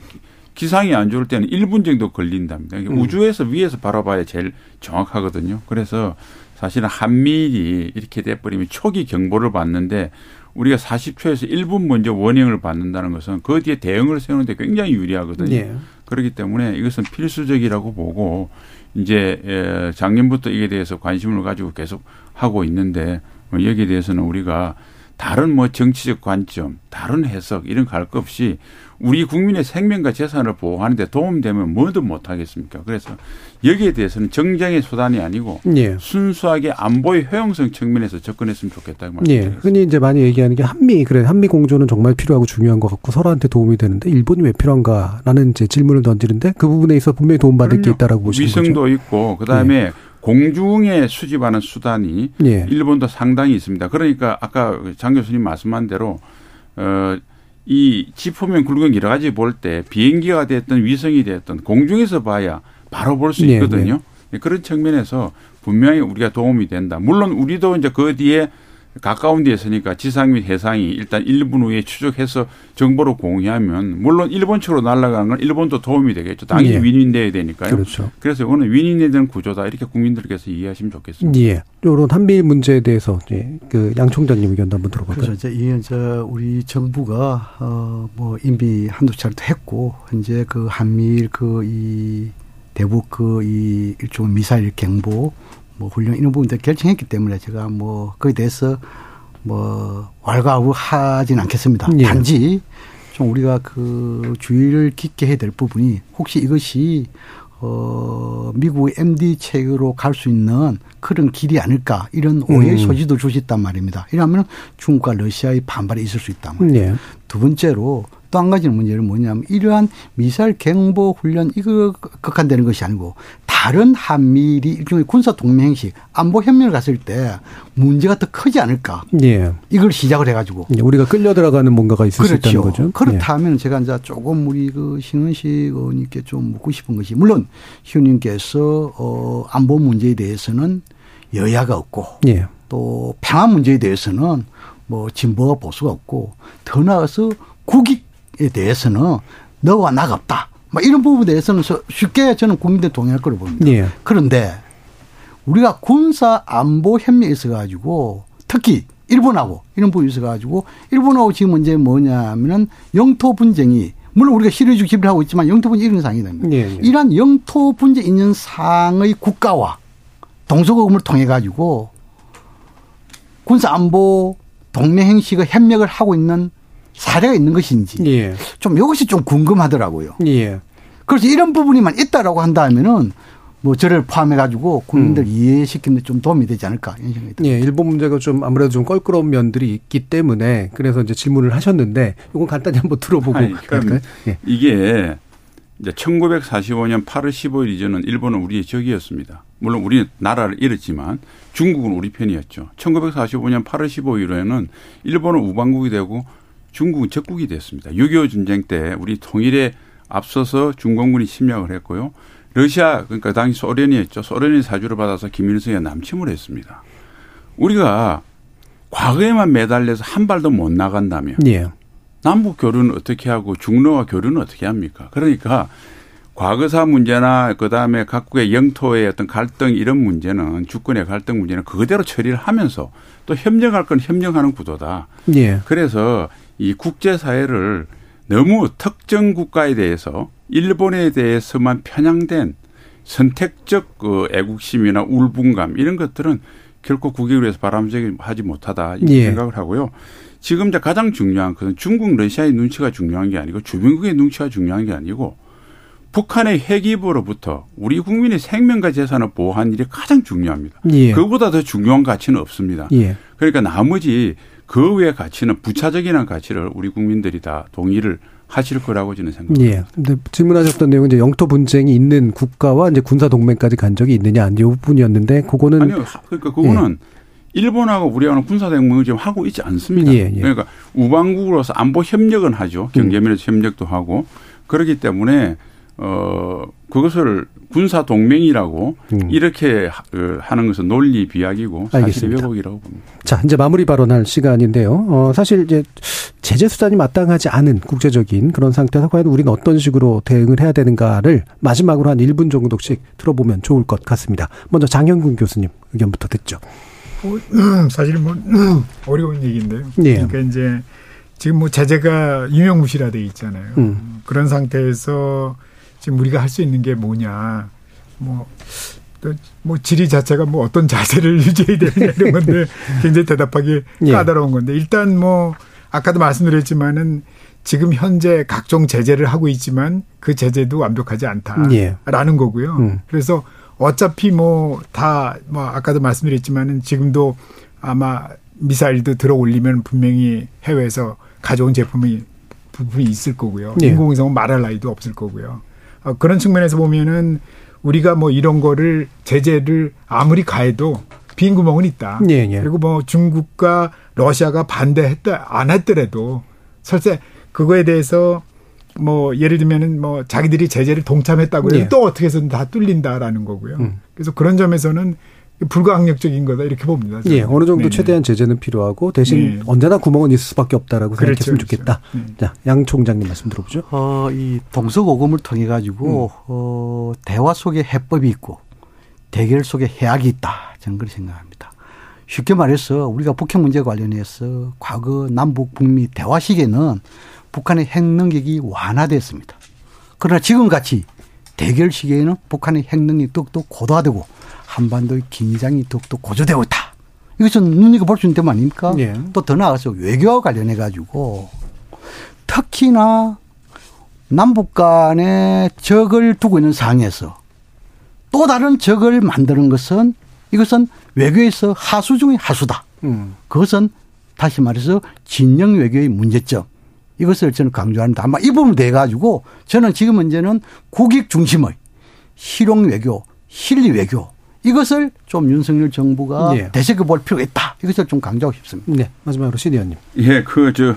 기상이 0.58 0.96
안 0.96 1.12
좋을 1.12 1.28
때는 1.28 1.50
1분 1.50 1.86
정도 1.86 2.10
걸린답니다. 2.10 2.78
음. 2.78 2.98
우주에서 2.98 3.44
위에서 3.44 3.78
바라봐야 3.78 4.24
제일 4.24 4.54
정확하거든요. 4.80 5.62
그래서 5.68 6.16
사실은 6.56 6.90
한미일이 6.90 7.92
이렇게 7.94 8.24
돼버리면 8.24 8.66
초기 8.72 9.06
경보를 9.06 9.52
받는데 9.52 10.10
우리가 10.56 10.78
40초에서 10.78 11.48
1분 11.48 11.86
먼저 11.86 12.12
원행을 12.12 12.60
받는다는 12.60 13.12
것은 13.12 13.42
그 13.44 13.62
뒤에 13.62 13.76
대응을 13.76 14.20
세우는데 14.20 14.56
굉장히 14.56 14.94
유리하거든요. 14.94 15.48
네. 15.48 15.76
그렇기 16.06 16.32
때문에 16.32 16.76
이것은 16.76 17.04
필수적이라고 17.04 17.94
보고 17.94 18.50
이제 18.96 19.92
작년부터 19.94 20.50
이에 20.50 20.70
대해서 20.70 20.98
관심을 20.98 21.44
가지고 21.44 21.74
계속 21.74 22.04
하고 22.34 22.64
있는데 22.64 23.22
뭐 23.52 23.64
여기에 23.64 23.86
대해서는 23.86 24.24
우리가 24.24 24.74
다른 25.18 25.56
뭐 25.56 25.68
정치적 25.68 26.22
관점, 26.22 26.80
다른 26.90 27.26
해석 27.26 27.70
이런 27.70 27.86
거할것 27.86 28.22
없이 28.22 28.58
우리 29.00 29.26
국민의 29.26 29.64
생명과 29.64 30.12
재산을 30.12 30.54
보호하는데 30.56 31.08
도움되면 31.08 31.74
뭐든 31.74 32.08
못하겠습니까? 32.08 32.82
그래서 32.86 33.16
여기에 33.64 33.94
대해서는 33.94 34.32
정쟁의 34.32 34.82
수단이 34.82 35.20
아니고 35.20 35.62
예. 35.76 35.98
순수하게 36.00 36.72
안보의 36.72 37.28
효용성 37.32 37.72
측면에서 37.72 38.20
접근했으면 38.20 38.72
좋겠다고 38.72 39.14
말씀드립니다. 39.14 39.56
예. 39.56 39.60
흔히 39.62 39.84
이제 39.84 40.00
많이 40.00 40.22
얘기하는 40.22 40.56
게 40.56 40.64
한미 40.64 41.04
그래 41.04 41.24
한미 41.24 41.48
공조는 41.48 41.88
정말 41.88 42.16
필요하고 42.16 42.46
중요한 42.46 42.80
것 42.80 42.88
같고 42.88 43.12
서로한테 43.12 43.48
도움이 43.48 43.78
되는데 43.78 44.10
일본이 44.10 44.42
왜 44.42 44.52
필요한가라는 44.52 45.52
이제 45.52 45.68
질문을 45.68 46.02
던지는데 46.02 46.54
그 46.58 46.68
부분에 46.68 46.96
있어 46.98 47.12
분명히 47.12 47.38
도움받을 47.38 47.82
게 47.82 47.92
있다라고 47.92 48.24
보시는 48.24 48.48
거죠. 48.48 48.62
위성도 48.62 48.88
있고 48.88 49.38
그다음에 49.38 49.76
예. 49.76 49.92
공중에 50.22 51.08
수집하는 51.08 51.62
수단이 51.62 52.32
예. 52.46 52.66
일본도 52.68 53.08
상당히 53.08 53.56
있습니다. 53.56 53.90
그러니까 53.90 54.38
아까 54.42 54.80
장 54.98 55.14
교수님 55.14 55.44
말씀한 55.44 55.88
대로 55.88 56.20
어. 56.76 57.18
이 57.70 58.08
지표면 58.16 58.64
굵은 58.66 58.96
여러 58.96 59.10
가지 59.10 59.32
볼 59.32 59.54
때 59.60 59.84
비행기가 59.90 60.48
됐든 60.48 60.84
위성이 60.86 61.24
됐든 61.24 61.58
공중에서 61.64 62.24
봐야 62.24 62.62
바로 62.90 63.18
볼수 63.18 63.46
네, 63.46 63.56
있거든요. 63.56 63.96
네, 63.96 64.00
네. 64.32 64.40
그런 64.40 64.64
측면에서 64.64 65.34
분명히 65.62 66.00
우리가 66.00 66.30
도움이 66.30 66.68
된다. 66.68 66.98
물론 67.00 67.32
우리도 67.34 67.76
이제 67.76 67.90
그 67.94 68.16
뒤에 68.16 68.50
가까운 69.02 69.44
데 69.44 69.52
있으니까 69.54 69.96
지상 69.96 70.34
및 70.34 70.46
해상이 70.46 70.90
일단 70.92 71.24
일본 71.26 71.64
후에 71.64 71.82
추적해서 71.82 72.48
정보를 72.76 73.16
공유하면 73.18 74.02
물론 74.02 74.32
일본 74.32 74.60
측으로 74.62 74.82
날아가는 74.82 75.30
건 75.30 75.40
일본도 75.40 75.82
도움이 75.82 76.14
되겠죠. 76.14 76.46
당연히 76.46 76.76
예. 76.76 76.82
윈윈 76.82 77.12
돼야 77.12 77.32
되니까요. 77.32 77.72
그렇죠. 77.76 78.12
그래서 78.20 78.44
이거는 78.44 78.72
윈윈에 78.72 79.10
대한 79.10 79.28
구조다 79.28 79.68
이렇게 79.68 79.86
국민들께서 79.86 80.50
이해하시면 80.52 80.92
좋겠습니다. 80.92 81.40
예. 81.40 81.64
이런 81.82 82.08
한미 82.10 82.42
문제에 82.42 82.80
대해서 82.82 83.20
예. 83.32 83.58
그양 83.70 84.10
총장님 84.10 84.52
의견도 84.52 84.76
한번 84.78 84.92
들어볼까요? 84.92 85.26
그래서 85.26 85.50
이제 85.50 85.78
이제 85.78 85.96
우리 85.96 86.64
정부가 86.64 87.56
어뭐 87.60 88.38
인비 88.44 88.88
한두 88.88 89.16
차례도 89.16 89.44
했고 89.44 89.96
이제 90.14 90.46
그 90.48 90.68
한미일 90.70 91.30
그 91.30 91.64
이 91.64 92.30
대북 92.74 93.10
그 93.10 93.42
이 93.44 93.96
일종의 94.02 94.34
미사일 94.34 94.72
경보 94.76 95.34
뭐 95.78 95.90
훈련 95.90 96.16
이런 96.16 96.32
부분들 96.32 96.58
결정했기 96.60 97.06
때문에 97.06 97.38
제가 97.38 97.70
뭐 97.70 98.14
거기에 98.20 98.34
대해서 98.34 98.78
뭐 99.44 100.10
왈가왈부하지는 100.24 101.42
않겠습니다. 101.44 101.90
예. 102.00 102.04
단지 102.04 102.62
좀 103.14 103.32
우리가 103.32 103.60
그 103.60 104.34
주의를 104.40 104.92
깊게 104.96 105.28
해야 105.28 105.36
될 105.38 105.52
부분이 105.52 106.02
혹시 106.18 106.40
이것이 106.40 107.06
어 107.60 108.52
미국의 108.54 108.94
MD 109.00 109.38
체계로 109.38 109.94
갈 109.94 110.14
수 110.14 110.30
있는 110.30 110.78
그런 111.00 111.32
길이 111.32 111.60
아닐까 111.60 112.08
이런 112.12 112.44
오해의 112.48 112.74
음. 112.74 112.78
소지도 112.78 113.18
주셨단 113.18 113.60
말입니다. 113.60 114.06
이러면 114.12 114.46
중국과 114.78 115.14
러시아의 115.14 115.62
반발이 115.66 116.04
있을 116.04 116.20
수 116.20 116.30
있단 116.30 116.58
말이에요. 116.60 116.92
예. 116.92 116.96
두 117.28 117.40
번째로 117.40 118.06
또 118.32 118.40
한 118.40 118.50
가지 118.50 118.70
문제는 118.70 119.06
뭐냐면 119.06 119.44
이러한 119.50 119.90
미사일 120.16 120.58
경보 120.58 121.18
훈련 121.20 121.52
이거 121.56 121.94
극한되는 122.22 122.66
것이 122.66 122.84
아니고 122.84 123.16
다른 123.46 123.96
한미일이 123.96 124.70
일종의 124.70 125.06
군사 125.08 125.36
동맹식 125.36 125.94
안보 126.14 126.44
협력을 126.44 126.72
갔을 126.72 126.98
때 126.98 127.40
문제가 127.74 128.20
더 128.20 128.28
크지 128.30 128.60
않을까. 128.60 129.04
예. 129.24 129.52
이걸 129.70 129.92
시작을 129.92 130.28
해가지고 130.28 130.68
예, 130.78 130.82
우리가 130.82 131.06
끌려 131.06 131.34
들어가는 131.34 131.74
뭔가가 131.74 132.06
있을 132.06 132.26
그렇죠. 132.26 132.28
수 132.28 132.50
있다는 132.50 132.62
거죠. 132.62 132.92
그렇다면 132.92 133.54
예. 133.54 133.58
제가 133.58 133.80
이제 133.80 133.98
조금 134.04 134.48
우리 134.48 134.70
그 134.70 135.00
신은식 135.02 135.50
의원님께 135.50 136.22
좀 136.22 136.52
묻고 136.52 136.72
싶은 136.72 136.96
것이 136.96 137.16
물론 137.16 137.48
희원님께서 137.84 138.94
어 138.98 139.46
안보 139.50 139.80
문제에 139.80 140.14
대해서는 140.14 140.82
여야가 141.34 141.76
없고 141.76 142.06
예. 142.28 142.48
또 142.70 143.16
평화 143.22 143.48
문제에 143.48 143.80
대해서는 143.80 144.46
뭐 144.86 145.10
진보와 145.10 145.56
보수가 145.56 145.92
없고 145.92 146.34
더 146.64 146.84
나아가서 146.84 147.32
국익 147.66 147.98
에 148.00 148.07
대해서는 148.38 149.18
너와 149.62 149.92
나가 149.92 150.14
없다. 150.16 150.50
뭐 150.72 150.82
이런 150.82 151.02
부분에 151.02 151.26
대해서는 151.26 151.64
쉽게 151.90 152.36
저는 152.36 152.58
국민들 152.58 152.90
동의할 152.90 153.22
거로 153.22 153.38
봅니다. 153.38 153.68
예. 153.68 153.88
그런데 154.04 154.54
우리가 155.46 155.78
군사 155.80 156.44
안보 156.46 157.00
협력에 157.00 157.32
있어 157.32 157.50
가지고 157.50 158.26
특히 158.48 158.86
일본하고 159.10 159.64
이런 159.76 159.92
부분이 159.92 160.12
있어 160.12 160.22
가지고 160.22 160.66
일본하고 160.92 161.32
지금 161.32 161.52
문제 161.52 161.78
뭐냐면은 161.78 162.68
영토 162.96 163.34
분쟁이 163.34 163.94
물론 164.14 164.36
우리가 164.36 164.50
실효주 164.50 164.86
기를 164.86 165.08
하고 165.10 165.22
있지만 165.22 165.48
영토 165.48 165.70
분쟁 165.70 165.90
이런 165.90 166.02
상황이 166.02 166.24
됩니다. 166.24 166.50
예, 166.52 166.64
예. 166.64 166.80
이러한 166.82 167.16
영토 167.16 167.72
분쟁 167.74 168.06
있는 168.06 168.34
상의 168.34 169.14
국가와 169.14 169.78
동서고금을 170.48 171.02
통해 171.02 171.26
가지고 171.26 171.90
군사 173.44 173.72
안보 173.72 174.36
동맹 174.74 175.08
행식의 175.08 175.46
협력을 175.50 175.86
하고 175.88 176.14
있는 176.14 176.52
사례가 176.98 177.34
있는 177.34 177.54
것인지 177.54 178.04
예. 178.06 178.34
좀 178.60 178.78
이것이 178.78 179.06
좀 179.06 179.24
궁금하더라고요. 179.24 180.16
예. 180.26 180.60
그래서 181.06 181.28
이런 181.28 181.54
부분이만 181.54 181.98
있다라고 182.00 182.42
한다면은 182.42 183.14
뭐 183.62 183.76
저를 183.76 184.04
포함해 184.06 184.36
가지고 184.36 184.84
국민들 184.86 185.24
음. 185.24 185.28
이해시키는 185.28 186.00
데좀 186.00 186.22
도움이 186.22 186.46
되지 186.48 186.66
않을까 186.66 186.96
이런 187.00 187.14
생각이 187.14 187.36
듭니다. 187.36 187.56
예, 187.56 187.60
일본 187.60 187.88
문제가 187.88 188.20
좀 188.20 188.44
아무래도 188.44 188.70
좀 188.70 188.84
껄끄러운 188.84 189.30
면들이 189.30 189.74
있기 189.74 190.08
때문에 190.08 190.72
그래서 190.74 191.02
이제 191.02 191.14
질문을 191.14 191.54
하셨는데 191.54 192.16
이건 192.34 192.48
간단히 192.48 192.78
한번 192.78 193.00
들어보고 193.00 193.38
아니, 193.38 193.54
그러니까 193.54 194.00
예. 194.28 194.38
이게 194.46 195.16
이제 195.80 195.92
1945년 195.92 197.06
8월 197.06 197.30
15일 197.30 197.70
이전은 197.70 198.04
일본은 198.06 198.40
우리의 198.42 198.66
적이었습니다. 198.66 199.44
물론 199.60 199.84
우리는 199.84 200.08
나라를 200.18 200.56
잃었지만 200.60 201.20
중국은 201.54 201.94
우리 201.94 202.10
편이었죠. 202.12 202.70
1945년 202.78 203.64
8월 203.64 203.88
15일에는 203.88 204.68
일본은 205.04 205.40
우방국이 205.42 205.90
되고 205.90 206.26
중국은 206.78 207.10
적국이 207.10 207.48
됐습니다. 207.48 207.90
6.25 207.90 208.32
전쟁 208.32 208.62
때 208.62 208.96
우리 209.00 209.18
통일에 209.18 209.74
앞서서 210.10 210.74
중공군이 210.78 211.26
침략을 211.26 211.72
했고요. 211.72 212.14
러시아 212.54 213.06
그러니까 213.06 213.34
당시 213.34 213.60
소련이었죠. 213.60 214.22
소련이 214.22 214.62
사주를 214.62 214.96
받아서 214.96 215.28
김일성이 215.28 215.80
남침을 215.80 216.30
했습니다. 216.30 216.84
우리가 217.58 218.22
과거에만 218.92 219.54
매달려서 219.54 220.04
한 220.04 220.28
발도 220.28 220.52
못 220.52 220.72
나간다면 220.72 221.38
예. 221.48 221.66
남북 222.22 222.58
교류는 222.60 222.96
어떻게 222.96 223.32
하고 223.32 223.56
중로와 223.56 224.06
교류는 224.06 224.40
어떻게 224.40 224.68
합니까? 224.68 225.10
그러니까 225.12 225.70
과거사 226.36 226.86
문제나 226.86 227.56
그다음에 227.56 228.06
각국의 228.06 228.54
영토의 228.54 229.08
어떤 229.08 229.26
갈등 229.26 229.74
이런 229.74 229.98
문제는 229.98 230.68
주권의 230.68 231.08
갈등 231.08 231.40
문제는 231.40 231.64
그대로 231.64 232.04
처리를 232.04 232.38
하면서 232.38 232.92
또 233.26 233.34
협력할 233.34 233.88
건 233.88 234.00
협력하는 234.00 234.52
구도다. 234.52 235.08
예. 235.36 235.60
그래서 235.66 236.30
이 236.58 236.74
국제사회를 236.74 237.88
너무 238.28 238.70
특정 238.78 239.34
국가에 239.34 239.76
대해서 239.76 240.30
일본에 240.50 241.12
대해서만 241.12 241.82
편향된 241.84 242.56
선택적 243.04 243.98
그 243.98 244.28
애국심이나 244.34 245.04
울분감 245.04 245.78
이런 245.78 245.96
것들은 245.96 246.42
결코 246.82 247.12
국익을 247.12 247.44
위해서 247.44 247.58
바람직하지 247.60 248.44
못하다 248.44 248.98
이렇게 248.98 249.14
예. 249.14 249.24
생각을 249.26 249.58
하고요. 249.58 249.92
지금 250.40 250.70
이제 250.70 250.80
가장 250.80 251.12
중요한 251.12 251.56
것은 251.56 251.76
중국, 251.76 252.16
러시아의 252.16 252.54
눈치가 252.54 252.92
중요한 252.92 253.30
게 253.30 253.38
아니고 253.38 253.62
주변국의 253.62 254.14
눈치가 254.14 254.50
중요한 254.50 254.86
게 254.86 254.94
아니고 254.94 255.38
북한의 256.12 256.60
핵입으로부터 256.60 257.68
우리 257.76 258.00
국민의 258.00 258.40
생명과 258.40 258.92
재산을 258.92 259.32
보호하는 259.32 259.74
일이 259.74 259.86
가장 259.90 260.24
중요합니다. 260.24 260.80
예. 260.92 261.12
그보다 261.12 261.52
더 261.52 261.62
중요한 261.62 262.04
가치는 262.04 262.40
없습니다. 262.40 262.88
예. 262.94 263.18
그러니까 263.38 263.62
나머지 263.62 264.36
그 264.68 264.94
외의 264.94 265.16
가치는 265.16 265.62
부차적인 265.62 266.26
가치를 266.26 266.70
우리 266.76 266.90
국민들이 266.90 267.40
다 267.40 267.66
동의를 267.72 268.20
하실 268.48 268.82
거라고 268.82 269.16
저는 269.16 269.32
생각합니다. 269.32 269.78
예. 269.78 269.84
근데 269.94 270.16
질문하셨던 270.32 270.90
내용은 270.90 271.08
이제 271.08 271.18
영토 271.18 271.48
분쟁이 271.48 271.94
있는 271.94 272.32
국가와 272.32 272.90
이제 272.90 273.02
군사 273.02 273.28
동맹까지 273.28 273.76
간 273.76 273.96
적이 273.96 274.16
있느냐 274.16 274.50
이 274.50 274.56
부분이었는데 274.56 275.44
그거는 275.44 275.82
아니요. 275.82 276.06
그러니까 276.28 276.54
그거는 276.54 276.98
예. 277.02 277.60
일본하고 277.60 278.08
우리하고는 278.08 278.46
군사 278.46 278.70
동맹을 278.70 279.04
지금 279.04 279.18
하고 279.18 279.46
있지 279.46 279.62
않습니다. 279.62 280.14
예, 280.14 280.32
예. 280.34 280.40
그러니까 280.40 280.66
우방국으로서 280.94 281.74
안보 281.74 282.04
협력은 282.04 282.54
하죠. 282.54 282.90
경제면에서 282.94 283.52
음. 283.52 283.56
협력도 283.56 283.86
하고 283.86 284.26
그렇기 284.68 285.00
때문에 285.00 285.58
어 285.98 286.66
그것을 286.90 287.46
군사 287.70 288.06
동맹이라고 288.06 288.98
음. 289.14 289.30
이렇게 289.30 289.90
그 290.10 290.40
하는 290.42 290.68
것은 290.68 290.88
논리 290.88 291.28
비약이고 291.28 291.90
사실 291.92 292.30
왜곡이라고 292.30 292.80
봅니다. 292.80 293.06
자 293.24 293.42
이제 293.44 293.58
마무리 293.58 293.84
발언할 293.84 294.26
시간인데요. 294.26 295.06
어 295.10 295.32
사실 295.36 295.64
이제 295.64 295.84
제재 296.42 296.70
수단이 296.70 296.96
마땅하지 296.96 297.50
않은 297.50 297.80
국제적인 297.80 298.54
그런 298.54 298.72
상태에서 298.72 299.10
과연 299.10 299.26
우리는 299.26 299.52
어떤 299.52 299.78
식으로 299.80 300.22
대응을 300.24 300.62
해야 300.62 300.72
되는가를 300.72 301.44
마지막으로 301.60 302.10
한 302.10 302.20
1분 302.20 302.50
정도씩 302.50 303.02
들어보면 303.18 303.64
좋을 303.64 303.84
것 303.84 304.04
같습니다. 304.06 304.48
먼저 304.70 304.88
장영근 304.88 305.36
교수님 305.36 305.70
의견부터 305.92 306.30
듣죠. 306.30 306.60
뭐, 307.22 307.38
사실 307.92 308.18
뭐 308.18 308.34
어려운 309.08 309.44
얘기인데요. 309.44 309.82
예. 310.04 310.14
그러니까 310.16 310.40
이제 310.40 310.82
지금 311.38 311.60
뭐 311.60 311.70
제재가 311.70 312.50
유명무실화돼 312.52 313.22
있잖아요. 313.26 313.74
음. 313.78 314.22
그런 314.26 314.48
상태에서 314.48 315.56
지금 316.08 316.20
우리가 316.20 316.40
할 316.42 316.48
수 316.48 316.62
있는 316.62 316.82
게 316.82 316.96
뭐냐. 316.96 317.70
뭐, 318.20 318.48
뭐 319.62 319.78
질의 319.78 320.08
자체가 320.08 320.46
뭐 320.46 320.64
어떤 320.64 320.88
자세를 320.88 321.36
유지해야 321.44 321.78
되느냐 321.78 322.14
이런 322.16 322.32
건데 322.32 322.66
굉장히 323.02 323.26
대답하기 323.26 323.82
예. 324.06 324.12
까다로운 324.14 324.52
건데 324.52 324.74
일단 324.74 325.20
뭐 325.20 325.54
아까도 325.92 326.20
말씀드렸지만은 326.20 327.24
지금 327.66 327.92
현재 327.92 328.46
각종 328.48 328.88
제재를 328.88 329.26
하고 329.26 329.50
있지만 329.50 330.04
그 330.22 330.34
제재도 330.34 330.80
완벽하지 330.80 331.28
않다라는 331.28 331.74
예. 331.74 331.98
거고요. 332.38 332.78
음. 332.78 333.00
그래서 333.10 333.44
어차피 333.78 334.32
뭐 334.32 334.80
다뭐 334.94 335.34
뭐 335.48 335.66
아까도 335.66 336.00
말씀드렸지만은 336.00 336.84
지금도 336.84 337.36
아마 337.82 338.30
미사일도 338.54 339.16
들어 339.16 339.36
올리면 339.36 339.84
분명히 339.84 340.48
해외에서 340.64 341.18
가져온 341.42 341.74
제품이 341.74 342.24
부분이 342.72 343.04
있을 343.04 343.36
거고요. 343.36 343.76
예. 343.84 343.88
인공위성은 343.88 344.34
말할 344.34 344.62
나이도 344.62 344.90
없을 344.90 345.12
거고요. 345.12 345.67
어, 346.08 346.14
그런 346.18 346.40
측면에서 346.40 346.78
보면은 346.78 347.40
우리가 347.84 348.16
뭐 348.16 348.32
이런 348.32 348.62
거를 348.62 349.08
제재를 349.26 349.94
아무리 350.08 350.44
가해도 350.44 351.02
빈 351.36 351.54
구멍은 351.54 351.84
있다. 351.86 352.22
예, 352.30 352.48
예. 352.50 352.60
그리고 352.62 352.78
뭐 352.78 353.02
중국과 353.06 353.92
러시아가 354.16 354.66
반대했다 354.66 355.48
안 355.50 355.70
했더라도 355.70 356.44
설사 356.82 357.18
그거에 357.52 357.84
대해서 357.84 358.42
뭐 359.00 359.36
예를 359.36 359.58
들면은 359.58 360.02
뭐 360.02 360.24
자기들이 360.24 360.70
제재를 360.70 361.04
동참했다고 361.04 361.70
해도 361.70 361.80
예. 361.80 361.90
또 361.90 362.04
어떻게 362.04 362.26
해서든 362.26 362.48
다 362.48 362.66
뚫린다라는 362.66 363.46
거고요. 363.46 363.76
음. 363.76 364.02
그래서 364.16 364.32
그런 364.32 364.58
점에서는 364.58 365.16
불가항력적인 365.70 366.46
거다 366.46 366.64
이렇게 366.64 366.86
봅니다. 366.86 367.22
저는. 367.22 367.38
예, 367.38 367.42
어느 367.42 367.66
정도 367.66 367.78
네네. 367.78 367.90
최대한 367.90 368.22
제재는 368.22 368.60
필요하고 368.60 369.12
대신 369.12 369.58
네. 369.58 369.64
언제나 369.66 369.98
구멍은 369.98 370.32
있을 370.32 370.44
수밖에 370.44 370.76
없다라고 370.76 371.16
그렇죠, 371.16 371.44
생각했으면 371.44 371.58
그렇죠. 371.58 371.78
좋겠다. 371.78 372.02
네. 372.14 372.26
자, 372.40 372.54
양 372.68 372.86
총장님 372.86 373.28
말씀 373.28 373.50
들어보죠. 373.50 373.84
어, 373.90 374.30
이 374.32 374.60
동서고금을 374.72 375.40
통해 375.40 375.66
가지고 375.66 376.26
음. 376.26 376.46
어, 376.48 377.14
대화 377.26 377.54
속에 377.56 377.82
해법이 377.82 378.30
있고 378.30 378.60
대결 379.32 379.64
속에 379.64 379.88
해악이 379.88 380.28
있다. 380.30 380.76
저는 380.80 381.00
그렇게 381.00 381.16
생각합니다. 381.16 381.72
쉽게 382.28 382.54
말해서 382.54 383.08
우리가 383.08 383.34
북핵 383.34 383.62
문제 383.62 383.82
관련해서 383.82 384.74
과거 384.80 385.28
남북 385.32 385.74
북미 385.74 386.08
대화 386.08 386.40
시기에는 386.40 387.00
북한의 387.52 387.86
핵 387.86 388.04
능력이 388.04 388.62
완화됐습니다. 388.64 389.56
그러나 390.20 390.40
지금 390.40 390.68
같이 390.68 391.06
대결 391.56 391.92
시기에는 391.92 392.36
북한의 392.50 392.84
핵 392.90 393.02
능력이 393.02 393.34
더욱더 393.34 393.64
고도화되고 393.68 394.26
한반도의 394.78 395.24
긴장이 395.32 395.86
더욱더 395.90 396.18
고조되고 396.18 396.64
있다. 396.64 396.94
이것은 397.40 397.64
눈이가 397.64 398.06
볼 398.06 398.18
수 398.18 398.28
있는 398.28 398.36
점 398.36 398.48
아닙니까? 398.50 398.94
네. 398.96 399.14
또더 399.34 399.56
나아가서 399.56 399.92
외교와 399.92 400.42
관련해 400.42 400.76
가지고 400.76 401.50
특히나 402.46 403.38
남북 404.30 404.74
간에 404.74 405.70
적을 405.82 406.36
두고 406.36 406.60
있는 406.60 406.74
상황에서 406.74 407.38
또 408.32 408.46
다른 408.46 408.78
적을 408.78 409.22
만드는 409.22 409.70
것은 409.70 410.14
이것은 410.52 410.88
외교에서 411.16 411.74
하수 411.76 412.18
중의 412.18 412.38
하수다. 412.40 412.84
음. 413.04 413.36
그것은 413.48 413.90
다시 414.38 414.62
말해서 414.62 415.02
진영 415.26 415.74
외교의 415.76 416.10
문제점. 416.10 416.64
이것을 417.20 417.52
저는 417.52 417.72
강조하는데 417.72 418.22
아마 418.22 418.38
이 418.40 418.52
부분 418.52 418.76
돼 418.76 418.92
가지고 418.92 419.44
저는 419.66 419.94
지금 419.96 420.16
문제는 420.16 420.62
국익 420.92 421.32
중심의 421.32 421.72
실용 422.36 422.86
외교, 422.86 423.24
실리 423.48 423.90
외교 423.90 424.30
이것을 424.68 425.12
좀 425.26 425.50
윤석열 425.50 425.90
정부가 425.92 426.54
네. 426.54 426.72
되새겨 426.72 427.04
볼 427.06 427.22
필요가 427.24 427.44
있다. 427.44 427.76
이것을 427.84 428.06
좀 428.08 428.20
강조하고 428.20 428.54
싶습니다. 428.58 428.92
네. 429.04 429.10
마지막으로 429.24 429.58
시 429.58 429.70
의원님. 429.70 429.98
예, 430.18 430.44
그, 430.44 430.74
저, 430.74 430.96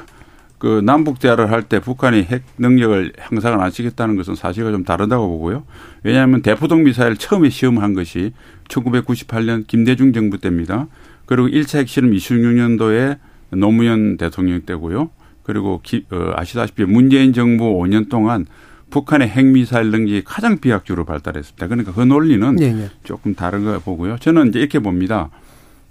그 0.59 0.81
남북 0.85 1.21
대화를 1.21 1.51
할 1.51 1.63
때 1.63 1.79
북한이 1.81 2.25
핵 2.25 2.43
능력을 2.59 3.13
향상을 3.19 3.61
안 3.61 3.71
시켰다는 3.71 4.17
것은 4.17 4.35
사실과 4.35 4.73
좀 4.73 4.85
다르다고 4.85 5.29
보고요. 5.29 5.63
왜냐하면 6.03 6.43
대포동 6.43 6.83
미사일 6.85 7.17
처음에 7.17 7.49
시험한 7.49 7.95
것이 7.95 8.33
1998년 8.69 9.67
김대중 9.67 10.13
정부 10.13 10.39
때입니다. 10.39 10.89
그리고 11.27 11.49
1차 11.49 11.79
핵실험 11.79 12.11
26년도에 12.11 13.19
노무현 13.51 14.17
대통령 14.17 14.61
때고요. 14.63 15.11
그리고 15.45 15.81
기, 15.83 16.05
어, 16.11 16.33
아시다시피 16.35 16.85
문재인 16.85 17.33
정부 17.33 17.65
5년 17.81 18.09
동안 18.09 18.47
북한의 18.91 19.29
핵미사일 19.29 19.91
능력이 19.91 20.25
가장 20.25 20.59
비약적으로 20.59 21.05
발달했습니다. 21.05 21.67
그러니까 21.69 21.93
그 21.93 22.01
논리는 22.01 22.57
네, 22.57 22.73
네. 22.73 22.91
조금 23.05 23.35
다른 23.35 23.65
거 23.65 23.79
보고요. 23.79 24.19
저는 24.19 24.49
이제 24.49 24.59
이렇게 24.59 24.79
봅니다. 24.79 25.31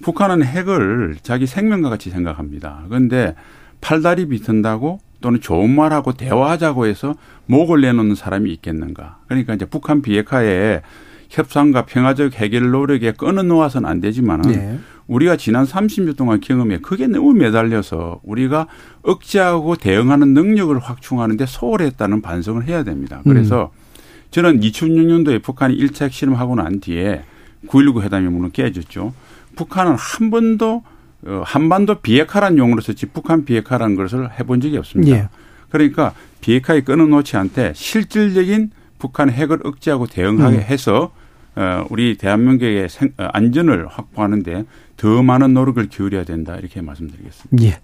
북한은 0.01 0.43
핵을 0.43 1.17
자기 1.23 1.45
생명과 1.45 1.89
같이 1.89 2.09
생각합니다. 2.09 2.83
그런데 2.87 3.35
팔다리 3.81 4.27
비튼다고 4.27 4.99
또는 5.21 5.41
좋은 5.41 5.69
말하고 5.69 6.13
대화하자고 6.13 6.85
해서 6.85 7.15
목을 7.45 7.81
내놓는 7.81 8.15
사람이 8.15 8.51
있겠는가. 8.53 9.19
그러니까 9.27 9.53
이제 9.53 9.65
북한 9.65 10.01
비핵화에 10.01 10.81
협상과 11.29 11.85
평화적 11.85 12.33
해결 12.35 12.71
노력에 12.71 13.11
끊어 13.11 13.43
놓아서는 13.43 13.87
안 13.87 14.01
되지만은 14.01 14.51
네. 14.51 14.79
우리가 15.07 15.37
지난 15.37 15.65
30년 15.65 16.15
동안 16.15 16.39
경험에 16.39 16.79
그게 16.79 17.07
너무 17.07 17.33
매달려서 17.33 18.21
우리가 18.23 18.67
억제하고 19.01 19.75
대응하는 19.75 20.33
능력을 20.33 20.77
확충하는데 20.77 21.45
소홀했다는 21.45 22.21
반성을 22.21 22.67
해야 22.67 22.83
됩니다. 22.83 23.21
그래서 23.23 23.71
음. 23.73 23.79
저는 24.31 24.59
2006년도에 24.59 25.41
북한이 25.41 25.75
1차 25.77 26.05
핵실험하고 26.05 26.55
난 26.55 26.79
뒤에 26.79 27.23
9.19 27.67 28.01
회담이 28.03 28.27
물론 28.27 28.51
깨졌죠. 28.51 29.13
북한은 29.55 29.95
한 29.97 30.29
번도 30.29 30.83
어, 31.25 31.41
한반도 31.43 31.95
비핵화란 31.95 32.57
용어로 32.57 32.81
썼지 32.81 33.07
북한 33.07 33.45
비핵화라는 33.45 33.95
것을 33.95 34.29
해본 34.39 34.61
적이 34.61 34.77
없습니다. 34.77 35.17
예. 35.17 35.29
그러니까 35.69 36.13
비핵화에 36.41 36.81
끊어놓지 36.81 37.35
않되 37.35 37.73
실질적인 37.75 38.71
북한 38.99 39.29
핵을 39.31 39.59
억제하고 39.65 40.05
대응하게 40.07 40.57
음. 40.57 40.61
해서 40.61 41.11
어, 41.55 41.83
우리 41.89 42.15
대한민국의 42.15 42.87
어, 43.17 43.23
안전을 43.33 43.87
확보하는데 43.87 44.65
더 44.97 45.23
많은 45.23 45.53
노력을 45.53 45.83
기울여야 45.89 46.23
된다 46.23 46.55
이렇게 46.57 46.81
말씀드리겠습니다. 46.81 47.65
예. 47.65 47.79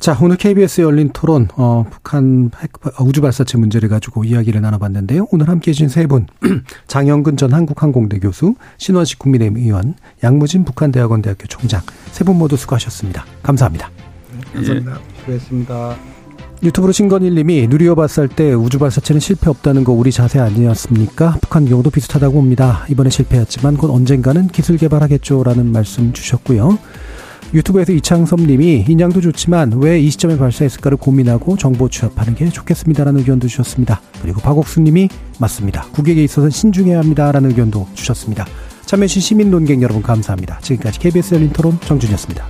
자 0.00 0.16
오늘 0.20 0.36
KBS 0.36 0.80
열린 0.80 1.10
토론 1.12 1.48
어, 1.56 1.84
북한 1.90 2.50
핵, 2.60 2.70
우주 3.00 3.20
발사체 3.20 3.58
문제를 3.58 3.88
가지고 3.88 4.24
이야기를 4.24 4.60
나눠봤는데요. 4.60 5.26
오늘 5.30 5.48
함께해 5.48 5.72
주신 5.74 5.88
세 5.88 6.06
분 6.06 6.26
장영근 6.88 7.36
전 7.36 7.52
한국항공대 7.52 8.18
교수, 8.18 8.54
신원식 8.78 9.18
국민의힘 9.18 9.58
의원, 9.58 9.94
양무진 10.24 10.64
북한대학원대학교 10.64 11.46
총장 11.48 11.82
세 12.12 12.24
분 12.24 12.38
모두 12.38 12.56
수고하셨습니다. 12.56 13.24
감사합니다. 13.42 13.90
네, 14.32 14.40
감사합니다. 14.54 14.92
예. 14.92 15.20
수고했습니다. 15.20 16.11
유튜브로 16.62 16.92
신건일님이 16.92 17.66
누리호 17.66 17.96
발사할 17.96 18.28
때 18.28 18.52
우주 18.52 18.78
발사체는 18.78 19.18
실패 19.20 19.50
없다는 19.50 19.82
거 19.82 19.92
우리 19.92 20.12
자세 20.12 20.38
아니었습니까? 20.38 21.38
북한 21.40 21.64
경우도 21.66 21.90
비슷하다고 21.90 22.34
봅니다. 22.34 22.86
이번에 22.88 23.10
실패했지만 23.10 23.76
곧 23.76 23.90
언젠가는 23.90 24.46
기술 24.46 24.76
개발하겠죠라는 24.76 25.66
말씀 25.72 26.12
주셨고요. 26.12 26.78
유튜브에서 27.52 27.92
이창섭님이 27.92 28.86
인양도 28.88 29.20
좋지만 29.20 29.72
왜 29.82 30.00
이 30.00 30.08
시점에 30.10 30.38
발사했을까를 30.38 30.98
고민하고 30.98 31.56
정보 31.56 31.88
취합하는 31.88 32.36
게 32.36 32.48
좋겠습니다라는 32.48 33.20
의견도 33.20 33.48
주셨습니다. 33.48 34.00
그리고 34.22 34.40
박옥수님이 34.40 35.08
맞습니다. 35.40 35.82
국익에 35.92 36.22
있어서 36.22 36.48
신중해야 36.48 37.00
합니다라는 37.00 37.50
의견도 37.50 37.88
주셨습니다. 37.94 38.46
참여해주신 38.86 39.20
시민 39.20 39.50
논객 39.50 39.82
여러분 39.82 40.00
감사합니다. 40.00 40.60
지금까지 40.60 41.00
KBS 41.00 41.34
열린 41.34 41.50
토론 41.50 41.78
정준이었습니다. 41.80 42.46